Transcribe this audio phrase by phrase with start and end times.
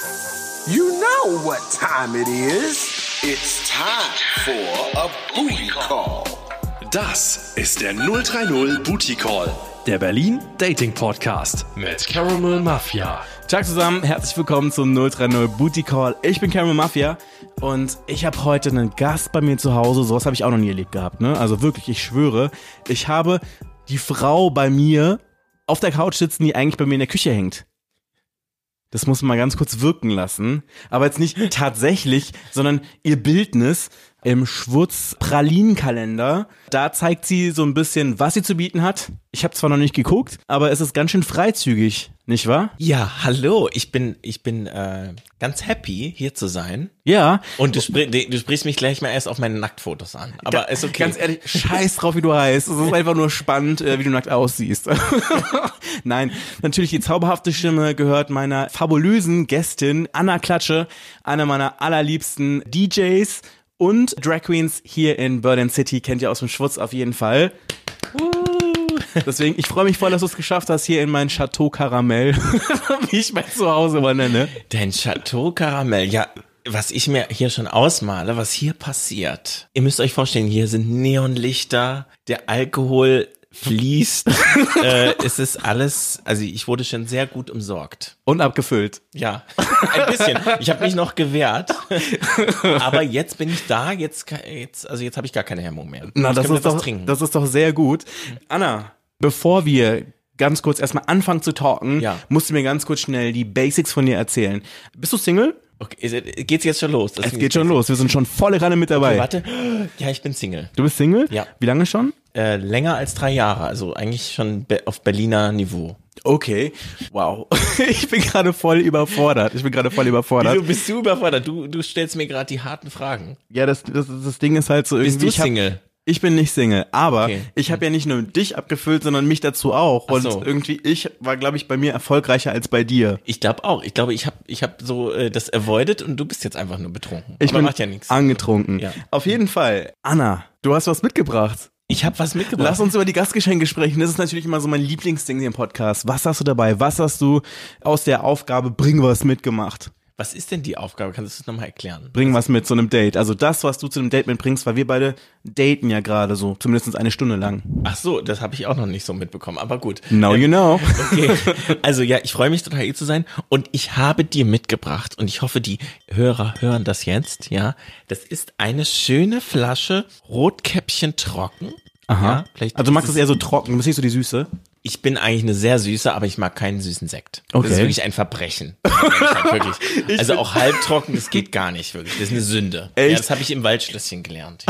[0.00, 3.20] You know what time it is.
[3.24, 6.22] It's time for a booty call.
[6.92, 9.50] Das ist der 030 Booty Call,
[9.88, 13.22] der Berlin Dating Podcast mit Caramel Mafia.
[13.48, 16.14] Tag zusammen, herzlich willkommen zum 030 Booty Call.
[16.22, 17.18] Ich bin Caramel Mafia
[17.60, 20.04] und ich habe heute einen Gast bei mir zu Hause.
[20.04, 21.36] Sowas habe ich auch noch nie erlebt gehabt, ne?
[21.36, 22.52] Also wirklich, ich schwöre,
[22.86, 23.40] ich habe
[23.88, 25.18] die Frau bei mir
[25.66, 27.66] auf der Couch sitzen, die eigentlich bei mir in der Küche hängt.
[28.90, 30.62] Das muss man ganz kurz wirken lassen.
[30.88, 33.90] Aber jetzt nicht tatsächlich, sondern ihr Bildnis
[34.24, 36.48] im Schwurz Pralinenkalender.
[36.70, 39.12] Da zeigt sie so ein bisschen, was sie zu bieten hat.
[39.30, 42.70] Ich habe zwar noch nicht geguckt, aber es ist ganz schön freizügig, nicht wahr?
[42.76, 46.90] Ja, hallo, ich bin, ich bin äh, ganz happy, hier zu sein.
[47.04, 47.40] Ja.
[47.56, 50.34] Und du, sprich, du sprichst mich gleich mal erst auf meine Nacktfotos an.
[50.44, 51.04] Aber ist okay.
[51.04, 52.68] Ganz ehrlich, scheiß drauf, wie du heißt.
[52.68, 54.90] Es ist einfach nur spannend, äh, wie du nackt aussiehst.
[56.04, 60.86] Nein, natürlich die zauberhafte Stimme gehört meiner fabulösen Gästin Anna Klatsche,
[61.24, 63.40] einer meiner allerliebsten DJs
[63.78, 66.02] und Drag Queens hier in Berlin City.
[66.02, 67.52] Kennt ihr aus dem Schwutz auf jeden Fall.
[69.26, 72.34] Deswegen, ich freue mich voll, dass du es geschafft hast, hier in mein Chateau Karamell,
[73.10, 74.48] wie ich mein Zuhause immer nenne.
[74.70, 76.28] Dein Chateau Karamell, ja,
[76.66, 79.68] was ich mir hier schon ausmale, was hier passiert.
[79.74, 84.28] Ihr müsst euch vorstellen, hier sind Neonlichter, der Alkohol fließt.
[84.82, 88.16] äh, es ist alles, also ich wurde schon sehr gut umsorgt.
[88.24, 89.00] Und abgefüllt.
[89.14, 89.44] Ja,
[89.92, 90.38] ein bisschen.
[90.60, 91.70] Ich habe mich noch gewehrt,
[92.80, 93.92] aber jetzt bin ich da.
[93.92, 96.08] Jetzt, jetzt also jetzt habe ich gar keine Hemmung mehr.
[96.14, 97.06] Na, das ist, doch, trinken.
[97.06, 98.04] das ist doch sehr gut.
[98.48, 102.18] Anna, bevor wir ganz kurz erstmal anfangen zu talken, Ja.
[102.28, 104.62] musst du mir ganz kurz schnell die Basics von dir erzählen.
[104.96, 105.56] Bist du Single?
[105.80, 107.12] Okay, geht's jetzt schon los?
[107.12, 107.88] Das Es geht schon los.
[107.88, 109.10] Wir sind schon volle Ranne mit dabei.
[109.10, 109.42] Okay, warte.
[109.98, 110.68] Ja, ich bin Single.
[110.74, 111.26] Du bist Single?
[111.30, 111.46] Ja.
[111.60, 112.12] Wie lange schon?
[112.34, 115.96] Äh, länger als drei Jahre, also eigentlich schon be auf Berliner Niveau.
[116.24, 116.72] Okay.
[117.12, 117.46] Wow.
[117.78, 119.54] Ich bin gerade voll überfordert.
[119.54, 120.54] Ich bin gerade voll überfordert.
[120.54, 121.46] Wieso bist du überfordert?
[121.46, 123.36] Du, du stellst mir gerade die harten Fragen.
[123.50, 125.26] Ja, das, das, das Ding ist halt so irgendwie.
[125.26, 125.80] Bist du Single?
[126.10, 127.42] Ich bin nicht Single, aber Okay.
[127.54, 130.08] ich habe ja nicht nur dich abgefüllt, sondern mich dazu auch.
[130.08, 130.42] Und so.
[130.42, 133.20] irgendwie, ich war, glaube ich, bei mir erfolgreicher als bei dir.
[133.26, 133.82] Ich glaube auch.
[133.82, 136.78] Ich glaube, ich habe ich hab so äh, das avoided und du bist jetzt einfach
[136.78, 137.36] nur betrunken.
[137.40, 138.08] Ich Aber bin macht ja nichts.
[138.08, 138.78] angetrunken.
[138.78, 138.94] Ja.
[139.10, 139.92] Auf jeden Fall.
[140.02, 141.70] Anna, du hast was mitgebracht.
[141.88, 142.68] Ich habe was mitgebracht.
[142.70, 144.00] Lass uns über die Gastgeschenke sprechen.
[144.00, 146.08] Das ist natürlich immer so mein Lieblingsding hier im Podcast.
[146.08, 146.80] Was hast du dabei?
[146.80, 147.42] Was hast du
[147.82, 149.90] aus der Aufgabe Bring was mitgemacht?
[150.20, 151.12] Was ist denn die Aufgabe?
[151.12, 152.10] Kannst du das nochmal erklären?
[152.12, 153.16] Bring was mit zu einem Date.
[153.16, 155.14] Also das, was du zu einem Date mitbringst, weil wir beide
[155.44, 157.62] daten ja gerade so, zumindest eine Stunde lang.
[157.84, 160.00] Ach so, das habe ich auch noch nicht so mitbekommen, aber gut.
[160.10, 160.80] Now you know.
[161.12, 161.30] Okay.
[161.82, 165.28] Also ja, ich freue mich total hier zu sein und ich habe dir mitgebracht und
[165.28, 167.76] ich hoffe, die Hörer hören das jetzt, ja.
[168.08, 171.72] Das ist eine schöne Flasche Rotkäppchen trocken.
[172.10, 174.48] Ja, vielleicht Also du magst es eher so trocken, du bist nicht so die Süße.
[174.82, 177.42] Ich bin eigentlich eine sehr süße, aber ich mag keinen süßen Sekt.
[177.52, 177.68] Okay.
[177.68, 178.76] Das ist wirklich ein Verbrechen.
[178.84, 180.18] wirklich.
[180.18, 182.14] Also auch halbtrocken, das geht gar nicht wirklich.
[182.14, 182.90] Das ist eine Sünde.
[182.94, 183.10] Echt?
[183.10, 184.64] Ja, das habe ich im Waldschlösschen gelernt.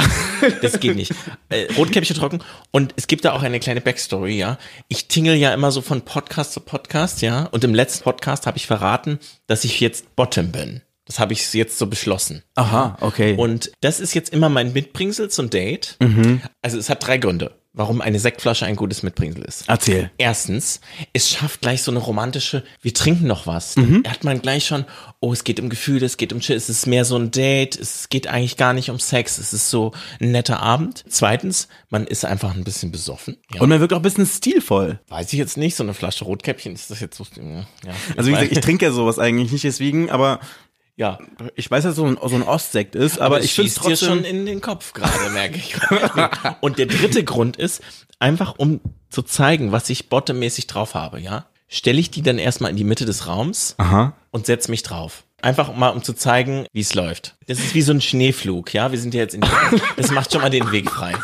[0.63, 1.13] Das geht nicht.
[1.49, 2.41] Äh, Rotkäppchen trocken.
[2.71, 4.59] Und es gibt da auch eine kleine Backstory, ja.
[4.89, 7.45] Ich tingle ja immer so von Podcast zu Podcast, ja.
[7.45, 10.83] Und im letzten Podcast habe ich verraten, dass ich jetzt Bottom bin.
[11.09, 12.43] Das habe ich jetzt so beschlossen.
[12.55, 13.35] Aha, okay.
[13.35, 15.97] Und das ist jetzt immer mein Mitbringsel zum Date.
[16.01, 16.43] Mhm.
[16.61, 19.65] Also es hat drei Gründe, warum eine Sektflasche ein gutes Mitbringsel ist.
[19.69, 20.11] Erzähl.
[20.19, 20.81] Erstens,
[21.13, 23.77] es schafft gleich so eine romantische, wir trinken noch was.
[23.77, 24.03] Mhm.
[24.07, 24.85] Hat man gleich schon,
[25.21, 27.79] oh, es geht um Gefühle, es geht um Chill, es ist mehr so ein Date,
[27.79, 31.05] es geht eigentlich gar nicht um Sex, es ist so ein netter Abend.
[31.09, 33.37] Zweitens, man ist einfach ein bisschen besoffen.
[33.55, 33.61] Ja.
[33.61, 34.99] Und man wirkt auch ein bisschen stilvoll.
[35.07, 37.65] weiß ich jetzt nicht, so eine Flasche Rotkäppchen, ist das jetzt so, ja.
[38.17, 40.41] Also wie gesagt, ich trinke ja sowas eigentlich nicht deswegen, aber
[40.99, 41.19] ja.
[41.55, 44.25] ich weiß, dass so ein, so ein Ostsekt ist, aber, es ich finde dir schon
[44.25, 45.77] in den Kopf gerade, merke ich.
[46.61, 47.83] Und der dritte Grund ist,
[48.19, 52.73] einfach um zu zeigen, was ich bottommäßig drauf habe, ja, stelle ich die dann erstmal
[52.73, 54.15] in die Mitte des Raums Aha.
[54.33, 55.23] und setze mich drauf.
[55.41, 57.37] Einfach mal, um zu zeigen, wie es läuft.
[57.47, 58.91] Das ist wie so ein Schneeflug, ja.
[58.91, 59.49] Wir sind ja jetzt in die,
[59.97, 61.15] das macht schon mal den Weg frei.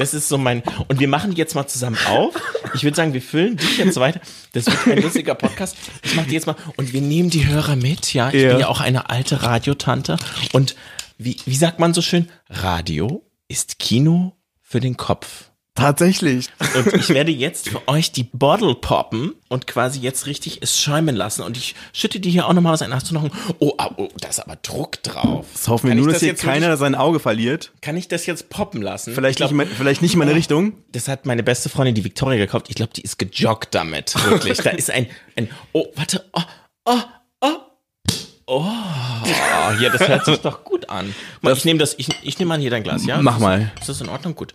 [0.00, 2.34] Das ist so mein, und wir machen die jetzt mal zusammen auf.
[2.74, 4.20] Ich würde sagen, wir füllen dich jetzt weiter.
[4.52, 5.76] Das wird ein lustiger Podcast.
[6.02, 8.28] Ich mache die jetzt mal, und wir nehmen die Hörer mit, ja.
[8.30, 8.50] Ich Ja.
[8.50, 10.16] bin ja auch eine alte Radiotante.
[10.52, 10.74] Und
[11.18, 12.28] wie, wie sagt man so schön?
[12.48, 15.49] Radio ist Kino für den Kopf.
[15.74, 16.48] Tatsächlich.
[16.74, 21.14] Und ich werde jetzt für euch die Bottle poppen und quasi jetzt richtig es schäumen
[21.16, 21.42] lassen.
[21.42, 22.80] Und ich schütte die hier auch nochmal aus.
[22.80, 23.30] Dann hast du noch ein,
[23.60, 25.46] oh, oh, da ist aber Druck drauf.
[25.54, 27.72] Das hoffen wir nur, das dass hier keiner wirklich- sein Auge verliert.
[27.80, 29.14] Kann ich das jetzt poppen lassen?
[29.14, 30.74] Vielleicht, ich glaub, nicht, in- vielleicht nicht in meine Richtung.
[30.92, 32.66] das hat meine beste Freundin, die Victoria, gekauft.
[32.68, 34.14] Ich glaube, die ist gejoggt damit.
[34.28, 34.58] Wirklich.
[34.58, 35.06] da ist ein,
[35.36, 36.42] ein, oh, warte, oh,
[36.84, 36.98] oh,
[37.40, 37.48] oh.
[38.52, 38.64] Oh,
[39.80, 41.14] ja, das hört sich doch gut an.
[41.40, 43.22] Mal, ich nehme das, ich, ich nehme mal hier dein Glas, ja?
[43.22, 43.72] Mach Ist mal.
[43.78, 44.34] Ist das in Ordnung?
[44.34, 44.54] Gut.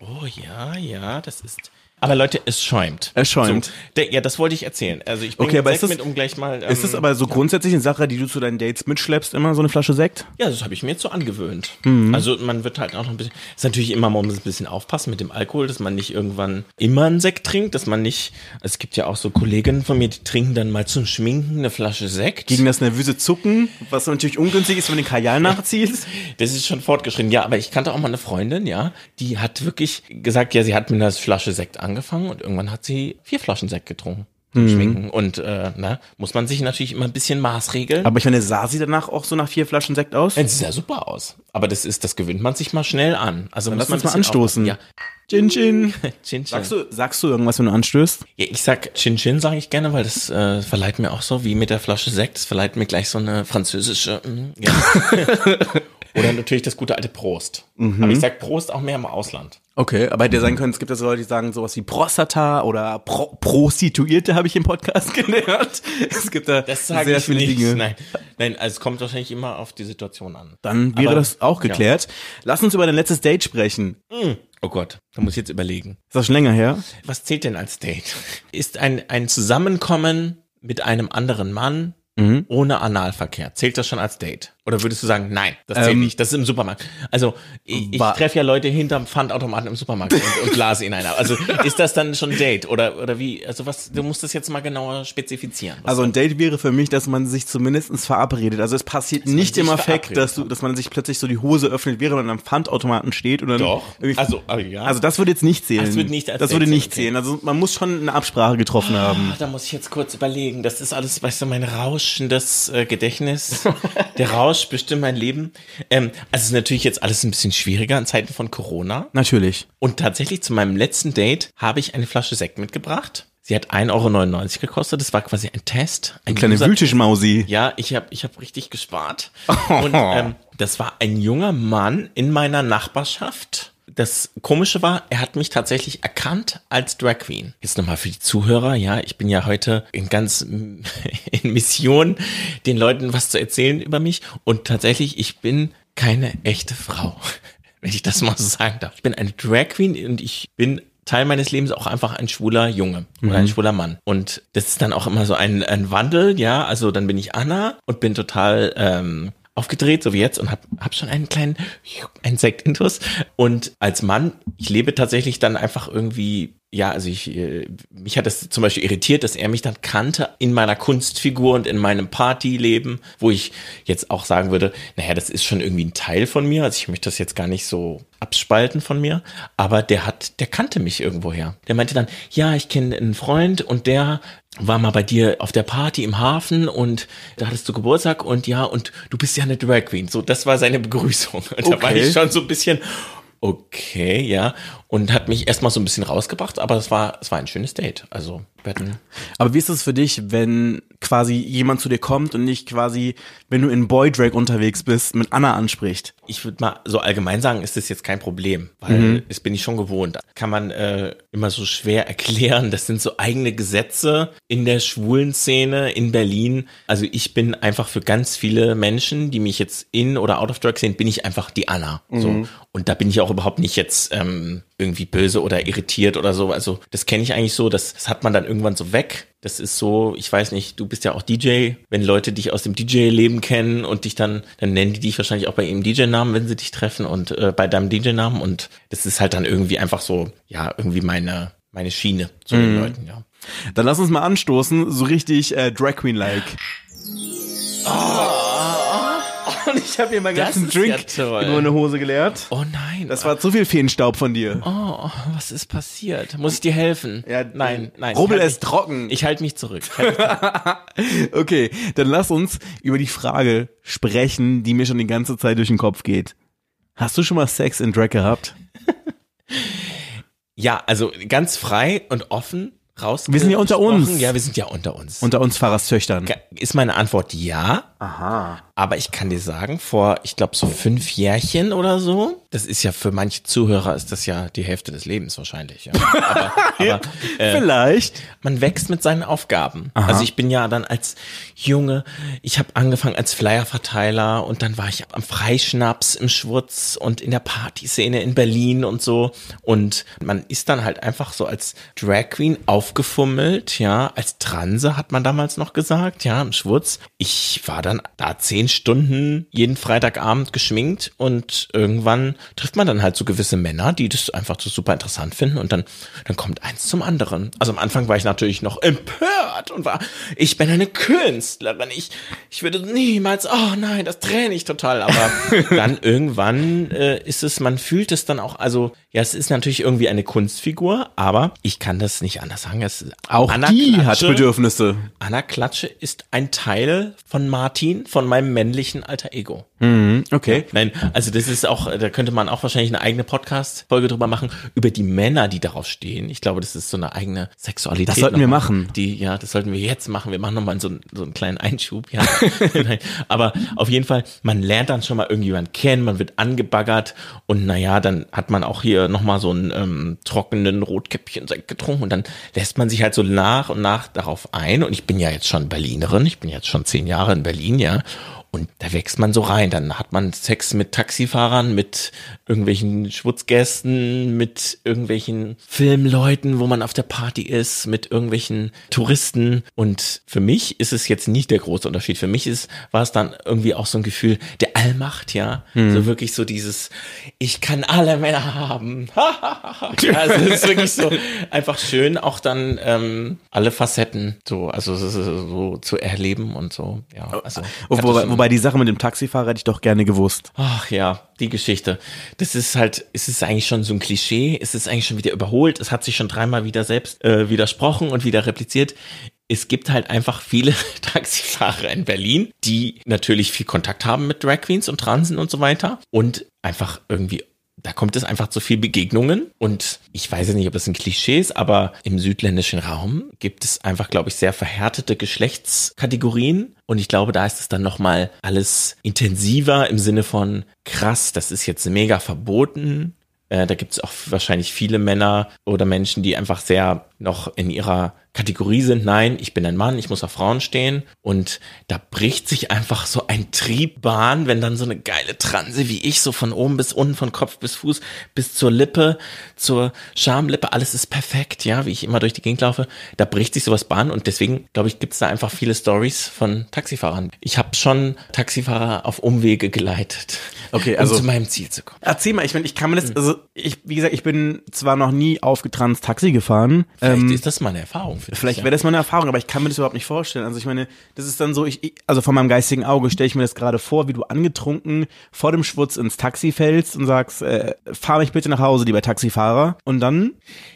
[0.00, 3.10] Oh, ja, ja, das ist, Aber Leute, es schäumt.
[3.14, 3.66] Es schäumt.
[3.66, 5.02] So, der, ja, das wollte ich erzählen.
[5.06, 6.62] Also ich bringe Okay, Sekt das- mit, um gleich mal.
[6.62, 9.54] Ähm, Ist das aber so grundsätzlich eine Sache, die du zu deinen Dates mitschleppst, immer
[9.54, 10.26] so eine Flasche Sekt?
[10.38, 11.70] Ja, das habe ich mir jetzt so angewöhnt.
[11.84, 12.14] Mhm.
[12.14, 13.32] Also man wird halt auch noch ein bisschen.
[13.56, 16.64] Ist natürlich immer, man muss ein bisschen aufpassen mit dem Alkohol, dass man nicht irgendwann
[16.76, 18.32] immer einen Sekt trinkt, dass man nicht.
[18.62, 21.70] Es gibt ja auch so Kolleginnen von mir, die trinken dann mal zum Schminken eine
[21.70, 22.46] Flasche Sekt.
[22.46, 26.06] Gegen das nervöse Zucken, was natürlich ungünstig ist, wenn du den Kajal nachziehst.
[26.38, 27.32] Das ist schon fortgeschritten.
[27.32, 30.74] Ja, aber ich kannte auch mal eine Freundin, ja, die hat wirklich gesagt, ja, sie
[30.74, 34.26] hat mit einer Flasche Sekt angefangen und irgendwann hat sie vier Flaschen Sekt getrunken.
[34.54, 34.68] Mhm.
[34.68, 35.10] Schminken.
[35.10, 38.06] Und äh, na, muss man sich natürlich immer ein bisschen maßregeln.
[38.06, 40.36] Aber ich meine, sah sie danach auch so nach vier Flaschen Sekt aus?
[40.36, 41.36] Ja, sieht ja super aus.
[41.52, 43.48] Aber das ist, das gewöhnt man sich mal schnell an.
[43.52, 44.70] Also muss lass man uns mal anstoßen.
[44.70, 44.88] aufpassen.
[45.28, 45.94] Chin Chin.
[46.02, 46.46] Ja, Chin Chin.
[46.46, 48.24] Sagst du, sagst du irgendwas, wenn du anstößt?
[48.36, 51.44] Ja, ich sag Chin Chin sage ich gerne, weil das äh, verleiht mir auch so
[51.44, 52.36] wie mit der Flasche Sekt.
[52.36, 54.22] Das verleiht mir gleich so eine französische.
[54.24, 54.72] Mm, ja.
[56.14, 57.64] Oder natürlich das gute alte Prost.
[57.76, 58.02] Mhm.
[58.02, 59.60] Aber ich sag Prost auch mehr im Ausland.
[59.76, 61.82] Okay, aber hätte ja sein können, es gibt ja so Leute, die sagen sowas wie
[61.82, 65.82] Prostata oder Pro Prostituierte, habe ich im Podcast gelernt.
[66.10, 67.58] Es gibt da Das sage sehr ich viele nicht.
[67.60, 67.76] Dinge.
[67.76, 67.94] Nein,
[68.38, 70.56] nein, also es kommt wahrscheinlich immer auf die Situation an.
[70.62, 72.08] Dann wäre Aber- das auch geklärt.
[72.42, 73.96] Lass uns über dein letztes Date sprechen.
[74.60, 75.98] Oh Gott, da muss ich jetzt überlegen.
[76.08, 76.82] Ist das schon länger her?
[77.04, 78.16] Was zählt denn als Date?
[78.50, 82.46] Ist ein, ein Zusammenkommen mit einem anderen Mann Mhm.
[82.48, 84.52] ohne Analverkehr, zählt das schon als Date?
[84.68, 86.84] Oder würdest du sagen, nein, das zählt Ähm, nicht, das ist im Supermarkt.
[87.10, 87.32] Also
[87.64, 91.16] ich, ich treffe ja Leute hinterm Pfandautomaten im Supermarkt und, und blase ihn einer.
[91.16, 92.68] Also ist das dann schon Date?
[92.68, 93.46] Oder, oder wie?
[93.46, 95.78] Also was, du musst das jetzt mal genauer spezifizieren.
[95.84, 98.60] Also ein Date wäre für mich, dass man sich zumindestens verabredet.
[98.60, 101.38] Also es passiert nicht sich im Affekt, dass du, dass man sich plötzlich so die
[101.38, 103.84] Hose öffnet, während man am Pfandautomaten steht und dann Doch.
[104.16, 104.82] Also, ah, ja.
[104.82, 105.86] also das würde jetzt nicht zählen.
[105.86, 107.16] Das würde nicht als das würde nicht zählen, zählen.
[107.16, 109.32] Also man muss schon eine Absprache getroffen haben.
[109.32, 110.62] Ah, Da muss ich jetzt kurz überlegen.
[110.62, 113.66] Das ist alles, weißt du, mein rauschendes äh, Gedächtnis.
[114.18, 115.52] Der Rausch bestimmt mein Leben.
[115.90, 119.08] Ähm, also es ist natürlich jetzt alles ein bisschen schwieriger in Zeiten von Corona.
[119.12, 119.66] Natürlich.
[119.78, 123.26] Und tatsächlich zu meinem letzten Date habe ich eine Flasche Sekt mitgebracht.
[123.40, 125.00] Sie hat 1,99 Euro gekostet.
[125.00, 126.20] Das war quasi ein Test.
[126.26, 127.46] Ein Kleine User- Wühltischmausi.
[127.48, 129.30] Ja, ich habe ich hab richtig gespart.
[129.68, 133.72] Und ähm, das war ein junger Mann in meiner Nachbarschaft.
[133.94, 137.54] Das Komische war, er hat mich tatsächlich erkannt als Drag Queen.
[137.60, 142.16] Jetzt nochmal für die Zuhörer, ja, ich bin ja heute in ganz in Mission,
[142.66, 144.22] den Leuten was zu erzählen über mich.
[144.44, 147.16] Und tatsächlich, ich bin keine echte Frau,
[147.80, 148.94] wenn ich das mal so sagen darf.
[148.96, 152.68] Ich bin eine Drag Queen und ich bin Teil meines Lebens auch einfach ein schwuler
[152.68, 153.96] Junge oder ein schwuler Mann.
[154.04, 156.66] Und das ist dann auch immer so ein, ein Wandel, ja.
[156.66, 160.66] Also dann bin ich Anna und bin total ähm, aufgedreht, so wie jetzt, und hab,
[160.80, 161.56] hab schon einen kleinen,
[162.22, 163.00] einen Sektintus.
[163.36, 168.26] Und als Mann, ich lebe tatsächlich dann einfach irgendwie, ja, also ich, äh, mich hat
[168.26, 172.08] das zum Beispiel irritiert, dass er mich dann kannte in meiner Kunstfigur und in meinem
[172.08, 173.52] Partyleben, wo ich
[173.84, 176.88] jetzt auch sagen würde, naja, das ist schon irgendwie ein Teil von mir, also ich
[176.88, 179.22] möchte das jetzt gar nicht so abspalten von mir,
[179.56, 181.56] aber der hat, der kannte mich irgendwoher.
[181.68, 184.20] Der meinte dann, ja, ich kenne einen Freund und der
[184.58, 187.06] war mal bei dir auf der Party im Hafen und
[187.36, 190.08] da hattest du Geburtstag und ja, und du bist ja eine Drag Queen.
[190.08, 191.44] So, das war seine Begrüßung.
[191.56, 192.00] Und da war Okay.
[192.08, 192.78] ich schon so ein bisschen,
[193.40, 194.54] okay, ja,
[194.86, 197.74] und hat mich erstmal so ein bisschen rausgebracht, aber es war, es war ein schönes
[197.74, 198.06] Date.
[198.10, 198.98] Also, wir hatten,
[199.38, 203.14] Aber wie ist es für dich, wenn quasi jemand zu dir kommt und nicht quasi,
[203.48, 206.14] wenn du in Boy Drag unterwegs bist, mit Anna anspricht?
[206.30, 209.22] ich würde mal so allgemein sagen, ist das jetzt kein Problem, weil Mhm.
[209.28, 210.18] das bin ich schon gewohnt.
[210.34, 212.70] Kann man äh, immer so schwer erklären.
[212.70, 216.68] Das sind so eigene Gesetze in der schwulen Szene in Berlin.
[216.86, 220.58] Also ich bin einfach für ganz viele Menschen, die mich jetzt in oder out of
[220.58, 222.02] drag sehen, bin ich einfach die Anna.
[222.10, 222.28] So.
[222.28, 222.48] Mhm.
[222.72, 226.52] Und da bin ich auch überhaupt nicht jetzt ähm, irgendwie böse oder irritiert oder so.
[226.52, 229.26] Also das kenne ich eigentlich so, das, das hat man dann irgendwann so weg.
[229.40, 231.72] Das ist so, ich weiß nicht, du bist ja auch DJ.
[231.90, 235.48] Wenn Leute dich aus dem DJ-Leben kennen und dich dann, dann nennen die dich wahrscheinlich
[235.48, 238.40] auch bei ihrem DJ-Namen, wenn sie dich treffen und äh, bei deinem DJ-Namen.
[238.40, 242.60] Und das ist halt dann irgendwie einfach so, ja, irgendwie meine, meine Schiene zu Mhm.
[242.60, 243.22] den Leuten, ja.
[243.74, 246.42] Dann lass uns mal anstoßen, so richtig äh, Drag Queen-like.
[249.72, 252.46] Und ich habe hier meinen Das ganzen Drink ja in meine Hose geleert.
[252.50, 253.08] Oh nein.
[253.08, 254.60] Das war zu viel Feenstaub von dir.
[254.64, 256.38] oh, was ist passiert?
[256.38, 257.24] Muss ich dir helfen?
[257.28, 258.16] Ja, nein, nein.
[258.16, 259.10] Rubbel halt ist trocken.
[259.10, 259.82] Ich halte mich zurück.
[259.96, 260.18] Halt
[260.96, 261.32] mich.
[261.32, 265.68] Okay, dann lass uns über die Frage sprechen, die mir schon die ganze Zeit durch
[265.68, 266.34] den Kopf geht.
[266.96, 268.54] Hast du schon mal Sex in Drag gehabt?
[270.56, 273.26] ja, also ganz frei und offen raus.
[273.28, 274.20] Wir sind ja unter uns.
[274.20, 275.22] Ja, wir sind ja unter uns.
[275.22, 276.26] Unter uns Pfarrerstöchtern.
[276.50, 277.84] ist meine Antwort ja.
[277.98, 278.60] Aha.
[278.76, 282.84] Aber ich kann dir sagen, vor, ich glaube, so fünf Jährchen oder so, das ist
[282.84, 285.86] ja für manche Zuhörer, ist das ja die Hälfte des Lebens wahrscheinlich.
[285.86, 285.92] Ja.
[286.78, 287.00] Aber, aber
[287.38, 288.22] äh, Vielleicht.
[288.42, 289.90] man wächst mit seinen Aufgaben.
[289.94, 291.16] Also ich bin ja dann als
[291.56, 292.04] Junge,
[292.42, 297.32] ich habe angefangen als Flyerverteiler und dann war ich am Freischnaps im Schwurz und in
[297.32, 299.32] der Partyszene in Berlin und so.
[299.62, 305.10] Und man ist dann halt einfach so als Drag Queen aufgefummelt, ja, als Transe hat
[305.10, 307.00] man damals noch gesagt, ja, im Schwurz.
[307.16, 313.16] Ich war dann da zehn Stunden jeden Freitagabend geschminkt und irgendwann trifft man dann halt
[313.16, 315.84] so gewisse Männer, die das einfach so super interessant finden und dann,
[316.26, 317.50] dann kommt eins zum anderen.
[317.58, 319.98] Also am Anfang war ich natürlich noch empört und war,
[320.36, 322.10] ich bin eine Künstlerin, ich,
[322.50, 325.30] ich würde niemals, oh nein, das träne ich total, aber
[325.70, 329.80] dann irgendwann äh, ist es, man fühlt es dann auch, also ja, es ist natürlich
[329.80, 332.82] irgendwie eine Kunstfigur, aber ich kann das nicht anders sagen.
[332.82, 334.96] Es, Auch Anna die hat Klatsche- Bedürfnisse.
[335.18, 339.67] Anna Klatsche ist ein Teil von Martin, von meinem männlichen alter Ego.
[339.80, 340.64] Mhm, okay.
[340.72, 344.50] Nein, also das ist auch, da könnte man auch wahrscheinlich eine eigene Podcast-Folge drüber machen,
[344.74, 346.30] über die Männer, die darauf stehen.
[346.30, 348.08] Ich glaube, das ist so eine eigene Sexualität.
[348.08, 348.60] Das sollten wir nochmal.
[348.60, 348.88] machen.
[348.96, 350.32] Die, ja, das sollten wir jetzt machen.
[350.32, 352.22] Wir machen nochmal so, einen- so einen kleinen Einschub, ja.
[352.74, 357.14] Nein, aber auf jeden Fall, man lernt dann schon mal irgendjemanden kennen, man wird angebaggert
[357.46, 362.10] und naja, dann hat man auch hier nochmal so einen ähm, trockenen Rotkäppchen-Sekt getrunken und
[362.10, 365.30] dann lässt man sich halt so nach und nach darauf ein und ich bin ja
[365.30, 368.02] jetzt schon Berlinerin, ich bin jetzt schon zehn Jahre in Berlin, ja.
[368.50, 369.70] Und da wächst man so rein.
[369.70, 372.12] Dann hat man Sex mit Taxifahrern, mit
[372.46, 379.64] irgendwelchen Schwutzgästen, mit irgendwelchen Filmleuten, wo man auf der Party ist, mit irgendwelchen Touristen.
[379.74, 382.16] Und für mich ist es jetzt nicht der große Unterschied.
[382.16, 385.64] Für mich ist, war es dann irgendwie auch so ein Gefühl der Allmacht, ja.
[385.74, 386.90] So wirklich so dieses,
[387.38, 389.08] ich kann alle Männer haben.
[389.16, 391.10] ja, also es ist wirklich so
[391.50, 397.02] einfach schön, auch dann ähm, alle Facetten so, also so, so zu erleben und so.
[397.14, 400.52] Ja, also wobei, wobei die Sache mit dem Taxifahrer hätte ich doch gerne gewusst.
[400.54, 401.98] Ach ja, die Geschichte.
[402.36, 405.32] Das ist halt, es ist eigentlich schon so ein Klischee, es ist eigentlich schon wieder
[405.32, 408.94] überholt, es hat sich schon dreimal wieder selbst äh, widersprochen und wieder repliziert.
[409.48, 414.60] Es gibt halt einfach viele Taxifahrer in Berlin, die natürlich viel Kontakt haben mit Drag
[414.60, 417.42] Queens und Transen und so weiter und einfach irgendwie
[417.82, 420.94] da kommt es einfach zu viel Begegnungen und ich weiß ja nicht, ob das ein
[420.94, 426.98] Klischee ist, aber im südländischen Raum gibt es einfach, glaube ich, sehr verhärtete Geschlechtskategorien und
[426.98, 431.66] ich glaube, da ist es dann nochmal alles intensiver im Sinne von krass, das ist
[431.66, 433.14] jetzt mega verboten.
[433.50, 437.70] Äh, da gibt es auch wahrscheinlich viele Männer oder Menschen, die einfach sehr noch in
[437.70, 439.04] ihrer Kategorie sind.
[439.04, 441.02] Nein, ich bin ein Mann, ich muss auf Frauen stehen.
[441.22, 445.88] Und da bricht sich einfach so ein Trieb Bahn, wenn dann so eine geile Transe
[445.88, 448.00] wie ich, so von oben bis unten, von Kopf bis Fuß,
[448.34, 449.18] bis zur Lippe,
[449.56, 452.86] zur Schamlippe, alles ist perfekt, ja, wie ich immer durch die Gegend laufe.
[453.16, 456.28] Da bricht sich sowas Bahn und deswegen, glaube ich, gibt es da einfach viele Stories
[456.28, 457.30] von Taxifahrern.
[457.40, 460.38] Ich habe schon Taxifahrer auf Umwege geleitet,
[460.72, 461.98] Okay, also- um zu meinem Ziel zu kommen.
[462.02, 464.96] Erzähl mal, ich meine, ich kann mir das, also ich, wie gesagt, ich bin zwar
[464.96, 466.84] noch nie aufgetranst Taxi gefahren.
[466.98, 467.80] Vielleicht ähm, ist das mal eine
[468.18, 468.38] Erfahrung für dich.
[468.40, 468.64] Vielleicht ja.
[468.64, 470.44] wäre das mal eine Erfahrung, aber ich kann mir das überhaupt nicht vorstellen.
[470.44, 473.34] Also ich meine, das ist dann so, ich, also von meinem geistigen Auge stelle ich
[473.34, 477.42] mir das gerade vor, wie du angetrunken vor dem Schwutz ins Taxi fällst und sagst,
[477.42, 479.78] äh, fahr mich bitte nach Hause, lieber Taxifahrer.
[479.84, 480.32] Und dann,